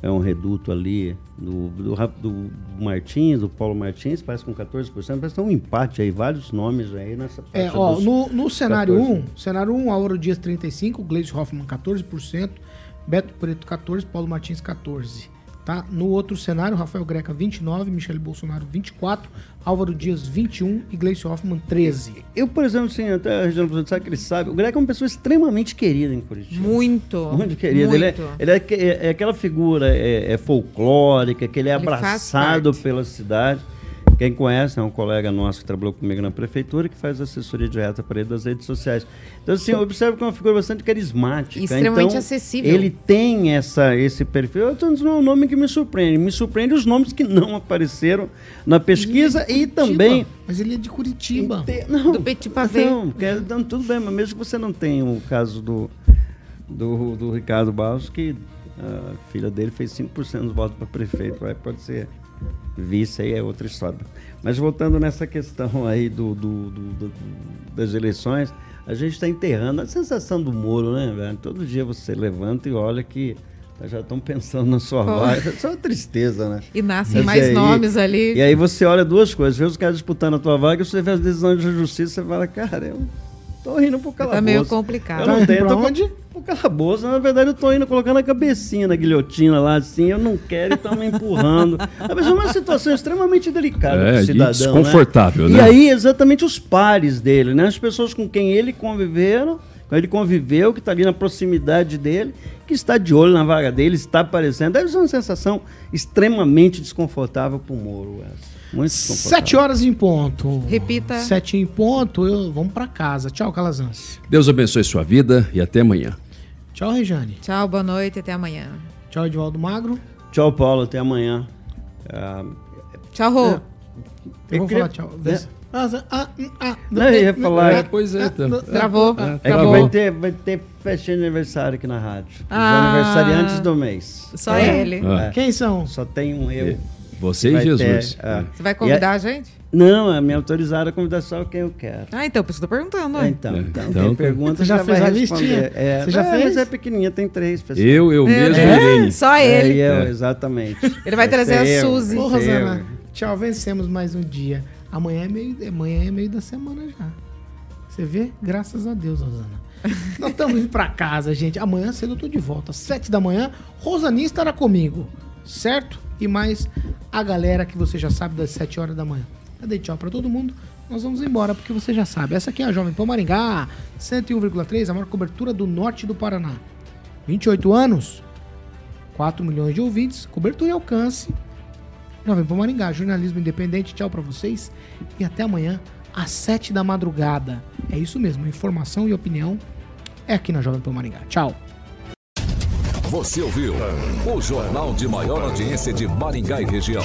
é 0.00 0.10
um 0.10 0.18
reduto 0.20 0.70
ali 0.70 1.16
do, 1.36 1.68
do, 1.70 1.94
do 2.20 2.50
Martins, 2.78 3.40
do 3.40 3.48
Paulo 3.48 3.74
Martins, 3.74 4.22
parece 4.22 4.44
com 4.44 4.54
14%, 4.54 4.92
parece 4.92 5.34
que 5.34 5.34
tem 5.34 5.44
um 5.44 5.50
empate 5.50 6.02
aí, 6.02 6.10
vários 6.10 6.52
nomes 6.52 6.94
aí 6.94 7.16
nessa 7.16 7.42
É, 7.52 7.64
faixa 7.64 7.78
ó, 7.78 7.94
dos 7.94 8.04
no, 8.04 8.28
no 8.28 8.48
cenário 8.48 8.94
14. 8.94 9.22
1, 9.32 9.36
cenário 9.36 9.74
1, 9.74 9.90
Auro 9.90 10.16
Dias 10.16 10.38
35, 10.38 11.02
Gleisi 11.02 11.34
Hoffmann 11.34 11.66
14%, 11.66 12.50
Beto 13.06 13.32
Preto 13.34 13.66
14, 13.66 14.04
Paulo 14.06 14.28
Martins 14.28 14.60
14. 14.60 15.32
Tá? 15.64 15.82
No 15.90 16.08
outro 16.08 16.36
cenário, 16.36 16.76
Rafael 16.76 17.06
Greca 17.06 17.32
29, 17.32 17.90
Michele 17.90 18.18
Bolsonaro 18.18 18.66
24, 18.70 19.30
Álvaro 19.64 19.94
Dias 19.94 20.26
21 20.28 20.82
e 20.90 20.96
Gleisi 20.96 21.26
Hoffmann 21.26 21.58
13. 21.66 22.22
Eu, 22.36 22.46
por 22.46 22.64
exemplo, 22.66 22.88
assim, 22.88 23.08
até 23.08 23.40
a 23.40 23.44
Regina 23.46 23.66
sabe 23.86 24.02
que 24.02 24.10
ele 24.10 24.16
sabe, 24.18 24.50
o 24.50 24.54
Greco 24.54 24.76
é 24.76 24.80
uma 24.82 24.86
pessoa 24.86 25.06
extremamente 25.06 25.74
querida 25.74 26.12
em 26.12 26.20
Curitiba. 26.20 26.62
Muito. 26.68 27.16
Muito 27.32 27.56
querido. 27.56 27.94
Ele, 27.94 28.04
é, 28.04 28.12
muito. 28.14 28.30
ele 28.38 28.50
é, 28.50 28.60
que- 28.60 28.74
é- 28.74 29.06
é 29.06 29.08
aquela 29.08 29.32
figura 29.32 29.88
é, 29.88 30.34
é 30.34 30.36
folclórica, 30.36 31.48
que 31.48 31.58
ele 31.58 31.70
é 31.70 31.72
Ele 31.76 31.82
abraçado 31.82 32.74
pela 32.74 33.02
cidade. 33.02 33.60
Quem 34.16 34.32
conhece 34.32 34.78
é 34.78 34.82
um 34.82 34.90
colega 34.90 35.32
nosso 35.32 35.60
que 35.60 35.64
trabalhou 35.64 35.92
comigo 35.92 36.22
na 36.22 36.30
prefeitura, 36.30 36.88
que 36.88 36.96
faz 36.96 37.20
assessoria 37.20 37.68
direta 37.68 38.02
para 38.02 38.20
ele 38.20 38.28
das 38.28 38.44
redes 38.44 38.64
sociais. 38.64 39.04
Então, 39.42 39.54
assim, 39.54 39.72
eu 39.72 39.80
observo 39.80 40.16
que 40.16 40.22
é 40.22 40.26
uma 40.26 40.32
figura 40.32 40.54
bastante 40.54 40.84
carismática. 40.84 41.62
Extremamente 41.62 42.08
então, 42.08 42.18
acessível. 42.18 42.72
Ele 42.72 42.90
tem 42.90 43.54
essa, 43.56 43.94
esse 43.96 44.24
perfil. 44.24 44.72
Dizendo, 44.74 45.02
não 45.04 45.12
é 45.12 45.14
um 45.16 45.22
nome 45.22 45.48
que 45.48 45.56
me 45.56 45.66
surpreende. 45.66 46.16
Me 46.18 46.30
surpreende 46.30 46.74
os 46.74 46.86
nomes 46.86 47.12
que 47.12 47.24
não 47.24 47.56
apareceram 47.56 48.28
na 48.64 48.78
pesquisa 48.78 49.44
e 49.50 49.66
também... 49.66 50.24
Mas 50.46 50.60
ele 50.60 50.74
é 50.74 50.78
de 50.78 50.88
Curitiba. 50.88 51.64
Inte- 51.66 51.86
Não, 51.90 52.12
Do 52.12 52.20
Petit 52.20 52.50
Pavé. 52.50 52.84
não, 52.84 53.10
que 53.10 53.24
é- 53.24 53.40
não, 53.40 53.64
tudo 53.64 53.82
bem, 53.84 53.98
mas 53.98 54.14
mesmo 54.14 54.38
que 54.38 54.44
você 54.44 54.56
não 54.58 54.72
tenha 54.72 55.04
o 55.04 55.20
caso 55.28 55.60
do, 55.60 55.90
do, 56.68 57.16
do 57.16 57.30
Ricardo 57.32 57.72
Barros, 57.72 58.08
que 58.08 58.36
a 58.78 59.14
filha 59.32 59.50
dele 59.50 59.70
fez 59.70 59.90
5% 59.92 60.40
dos 60.42 60.52
votos 60.52 60.76
para 60.76 60.86
prefeito, 60.86 61.44
aí 61.44 61.54
pode 61.54 61.80
ser 61.80 62.08
vice, 62.76 63.22
aí 63.22 63.32
é 63.34 63.42
outra 63.42 63.66
história. 63.66 63.98
Mas 64.42 64.58
voltando 64.58 64.98
nessa 65.00 65.26
questão 65.26 65.86
aí 65.86 66.08
do, 66.08 66.34
do- 66.34 66.70
do- 66.70 66.92
do- 66.92 67.12
das 67.74 67.94
eleições, 67.94 68.52
a 68.86 68.94
gente 68.94 69.12
está 69.14 69.26
enterrando 69.28 69.80
a 69.82 69.86
sensação 69.86 70.42
do 70.42 70.52
muro, 70.52 70.92
né, 70.92 71.12
velho? 71.16 71.38
Todo 71.40 71.64
dia 71.64 71.84
você 71.84 72.14
levanta 72.14 72.68
e 72.68 72.72
olha 72.72 73.02
que 73.02 73.36
já 73.86 74.00
estão 74.00 74.20
pensando 74.20 74.70
na 74.70 74.78
sua 74.78 75.02
Oh. 75.02 75.20
vaga. 75.20 75.50
Isso 75.50 75.66
é 75.66 75.70
uma 75.70 75.76
tristeza, 75.76 76.48
né? 76.48 76.60
E 76.74 76.80
nascem 76.82 77.16
Mas 77.22 77.26
mais 77.26 77.44
aí- 77.48 77.54
nomes 77.54 77.96
ali. 77.96 78.34
E 78.34 78.42
aí 78.42 78.54
você 78.54 78.84
olha 78.84 79.04
duas 79.04 79.34
coisas, 79.34 79.56
vê 79.58 79.64
os 79.64 79.76
caras 79.76 79.96
disputando 79.96 80.34
a 80.34 80.38
tua 80.38 80.56
vaga, 80.56 80.82
e 80.82 80.84
você 80.84 81.00
vê 81.02 81.12
as 81.12 81.20
decisões 81.20 81.62
da 81.64 81.70
justiça, 81.72 82.22
você 82.22 82.28
fala, 82.28 82.46
cara, 82.46 82.86
eu 82.86 83.02
tô 83.64 83.76
rindo 83.78 83.98
pro 83.98 84.12
calabouço. 84.12 84.36
Tá 84.36 84.42
meio 84.42 84.64
complicado. 84.66 85.20
Eu 85.20 85.26
Tá 85.26 85.32
não 85.32 85.38
indo 85.38 85.46
tenho, 85.46 85.58
pra 85.60 85.68
tô 85.70 85.76
com- 85.76 85.82
pro 86.34 86.54
calabouço, 86.54 87.06
na 87.06 87.18
verdade 87.18 87.50
eu 87.50 87.54
tô 87.54 87.72
indo 87.72 87.86
colocando 87.86 88.18
a 88.18 88.22
cabecinha 88.22 88.88
na 88.88 88.96
guilhotina 88.96 89.60
lá, 89.60 89.76
assim, 89.76 90.10
eu 90.10 90.18
não 90.18 90.36
quero 90.36 90.74
e 90.74 90.76
estão 90.76 90.94
me 90.96 91.06
empurrando. 91.06 91.78
Mas 92.14 92.26
é 92.26 92.32
uma 92.32 92.52
situação 92.52 92.92
extremamente 92.92 93.50
delicada 93.50 94.02
É, 94.02 94.12
pro 94.12 94.20
e 94.22 94.26
cidadão, 94.26 94.52
desconfortável, 94.52 95.48
né? 95.48 95.58
né? 95.58 95.58
E 95.58 95.62
aí, 95.62 95.88
exatamente 95.90 96.44
os 96.44 96.58
pares 96.58 97.20
dele, 97.20 97.54
né? 97.54 97.66
As 97.66 97.78
pessoas 97.78 98.12
com 98.12 98.28
quem 98.28 98.52
ele 98.52 98.72
conviveram, 98.72 99.58
com 99.88 99.96
ele 99.96 100.08
conviveu, 100.08 100.72
que 100.72 100.80
está 100.80 100.90
ali 100.92 101.04
na 101.04 101.12
proximidade 101.12 101.96
dele, 101.96 102.34
que 102.66 102.74
está 102.74 102.98
de 102.98 103.14
olho 103.14 103.32
na 103.32 103.44
vaga 103.44 103.70
dele, 103.70 103.94
está 103.94 104.20
aparecendo. 104.20 104.72
Deve 104.72 104.88
ser 104.88 104.96
uma 104.98 105.08
sensação 105.08 105.60
extremamente 105.92 106.80
desconfortável 106.80 107.58
pro 107.58 107.76
Moro, 107.76 108.22
essa. 108.26 108.54
Muito. 108.74 108.90
Sete 108.90 109.54
horas 109.56 109.82
em 109.82 109.92
ponto. 109.92 110.64
Repita. 110.66 111.20
Sete 111.20 111.56
em 111.56 111.64
ponto, 111.64 112.26
eu, 112.26 112.50
vamos 112.52 112.72
pra 112.72 112.88
casa. 112.88 113.30
Tchau, 113.30 113.52
Calazans. 113.52 114.20
Deus 114.28 114.48
abençoe 114.48 114.82
sua 114.82 115.04
vida 115.04 115.48
e 115.54 115.60
até 115.60 115.80
amanhã. 115.80 116.16
Tchau, 116.74 116.90
Rejane. 116.92 117.34
Tchau, 117.40 117.68
boa 117.68 117.82
noite, 117.82 118.18
até 118.18 118.32
amanhã. 118.32 118.68
Tchau, 119.10 119.26
Edivaldo 119.26 119.58
Magro. 119.58 119.98
Tchau, 120.32 120.52
Paulo, 120.52 120.82
até 120.82 120.98
amanhã. 120.98 121.46
Ah, 122.12 122.44
Tchau, 123.12 123.32
Rô. 123.32 123.46
Eu 124.50 124.58
vou 124.58 124.66
queria- 124.66 124.84
falar 124.84 124.88
tchau. 124.88 125.10
Vê 125.18 125.36
se- 125.36 125.48
Ah, 125.76 126.28
ah, 126.60 126.76
Não, 126.90 127.02
eu 127.08 127.22
ia 127.24 127.34
falar- 127.34 127.84
Pois 127.90 128.14
é, 128.14 128.28
tá. 128.28 128.44
Travou. 128.70 129.16
ah, 129.18 129.32
É 129.34 129.34
que 129.34 129.54
Travou. 129.56 129.72
vai 129.72 129.88
ter, 129.88 130.10
vai 130.12 130.30
ter 130.32 130.60
festinha 130.82 131.16
de 131.16 131.22
aniversário 131.24 131.74
aqui 131.76 131.86
na 131.86 131.98
rádio. 131.98 132.28
Os 132.42 132.46
Ah. 132.48 132.92
aniversariantes 132.92 133.60
do 133.60 133.74
mês. 133.74 134.30
Só 134.36 134.54
É? 134.54 134.78
ele. 134.80 135.00
Quem 135.32 135.50
são? 135.50 135.84
Só 135.86 136.04
tem 136.04 136.32
um 136.34 136.48
eu. 136.50 136.78
Você 137.20 137.50
e 137.56 137.60
Jesus. 137.60 138.14
ter, 138.14 138.24
é. 138.26 138.44
Você 138.54 138.62
vai 138.62 138.74
convidar 138.74 139.12
a 139.12 139.18
gente? 139.18 139.50
Não, 139.74 140.14
é 140.14 140.20
me 140.20 140.32
autorizaram 140.32 140.88
a 140.90 140.92
convidar 140.92 141.20
só 141.20 141.44
quem 141.44 141.60
eu 141.62 141.74
quero. 141.76 142.06
Ah, 142.12 142.24
então, 142.24 142.42
por 142.44 142.50
isso 142.52 142.60
que 142.60 142.66
perguntando. 142.66 143.18
É, 143.18 143.28
então, 143.28 143.54
É, 143.56 143.58
então, 143.60 143.88
então- 143.90 144.04
quem 144.06 144.14
pergunta 144.14 144.56
Você 144.56 144.64
já 144.64 144.76
vai 144.76 144.84
fez 144.86 145.02
a 145.02 145.10
listinha? 145.10 145.70
É, 145.74 146.04
Você 146.04 146.10
já 146.10 146.24
é, 146.24 146.30
fez? 146.30 146.44
Mas 146.44 146.56
é 146.56 146.64
pequenininha, 146.64 147.10
tem 147.10 147.28
três 147.28 147.60
pessoas. 147.62 147.86
Eu, 147.86 148.12
eu 148.12 148.26
mesmo, 148.26 148.56
É. 148.56 149.10
Só 149.10 149.34
É, 149.34 149.46
ele. 149.64 149.74
e 149.74 149.80
eu, 149.80 149.92
É. 149.94 150.08
exatamente. 150.08 150.78
Ele 151.04 151.16
vai 151.16 151.28
trazer 151.28 151.54
ser 151.54 151.58
a 151.60 151.66
eu, 151.66 151.80
Suzy. 151.90 152.16
Ô, 152.16 152.28
vai 152.28 152.40
Rosana, 152.40 152.86
tchau, 153.12 153.36
vencemos 153.36 153.86
mais 153.88 154.14
um 154.14 154.20
dia. 154.20 154.64
Amanhã 154.92 155.24
é 155.24 155.28
meio, 155.28 155.56
amanhã 155.68 156.06
é 156.06 156.10
meio 156.10 156.28
da 156.30 156.40
semana 156.40 156.82
já. 156.96 157.06
Você 157.88 158.04
vê? 158.04 158.30
Graças 158.42 158.86
a 158.86 158.94
Deus, 158.94 159.20
Rosana. 159.20 159.64
Nós 160.18 160.30
estamos 160.30 160.58
indo 160.58 160.68
pra 160.68 160.88
casa, 160.88 161.34
gente. 161.34 161.58
Amanhã 161.58 161.92
cedo 161.92 162.14
eu 162.14 162.16
tô 162.16 162.28
de 162.28 162.38
volta. 162.38 162.72
Sete 162.72 163.10
da 163.10 163.20
manhã, 163.20 163.50
Rosaninha 163.80 164.26
estará 164.26 164.52
comigo. 164.52 165.06
Certo? 165.44 165.98
E 166.20 166.26
mais 166.26 166.68
a 167.12 167.22
galera 167.22 167.66
que 167.66 167.76
você 167.76 167.98
já 167.98 168.08
sabe 168.08 168.34
das 168.34 168.50
sete 168.50 168.80
horas 168.80 168.96
da 168.96 169.04
manhã. 169.04 169.24
Dei 169.66 169.78
tchau 169.78 169.96
pra 169.96 170.10
todo 170.10 170.28
mundo. 170.28 170.54
Nós 170.88 171.02
vamos 171.02 171.22
embora, 171.22 171.54
porque 171.54 171.72
você 171.72 171.94
já 171.94 172.04
sabe. 172.04 172.34
Essa 172.34 172.50
aqui 172.50 172.62
é 172.62 172.66
a 172.66 172.72
Jovem 172.72 172.92
Pan 172.92 173.06
Maringá, 173.06 173.68
101,3, 173.98 174.90
a 174.90 174.94
maior 174.94 175.06
cobertura 175.06 175.52
do 175.52 175.66
norte 175.66 176.06
do 176.06 176.14
Paraná. 176.14 176.52
28 177.26 177.72
anos, 177.72 178.22
4 179.16 179.44
milhões 179.44 179.74
de 179.74 179.80
ouvintes, 179.80 180.26
cobertura 180.26 180.70
e 180.70 180.72
alcance. 180.72 181.32
Jovem 182.26 182.44
Pan 182.44 182.56
Maringá, 182.56 182.92
jornalismo 182.92 183.38
independente. 183.38 183.94
Tchau 183.94 184.10
pra 184.10 184.20
vocês 184.20 184.70
e 185.18 185.24
até 185.24 185.42
amanhã 185.42 185.80
às 186.14 186.30
7 186.30 186.72
da 186.72 186.84
madrugada. 186.84 187.62
É 187.90 187.98
isso 187.98 188.20
mesmo, 188.20 188.46
informação 188.46 189.08
e 189.08 189.14
opinião 189.14 189.58
é 190.26 190.34
aqui 190.34 190.52
na 190.52 190.62
Jovem 190.62 190.80
Pan 190.80 190.92
Maringá. 190.92 191.20
Tchau. 191.28 191.54
Você 193.10 193.42
ouviu 193.42 193.74
o 194.26 194.40
jornal 194.40 194.92
de 194.94 195.06
maior 195.06 195.42
audiência 195.42 195.92
de 195.92 196.06
Maringá 196.06 196.60
e 196.60 196.64
região. 196.64 197.04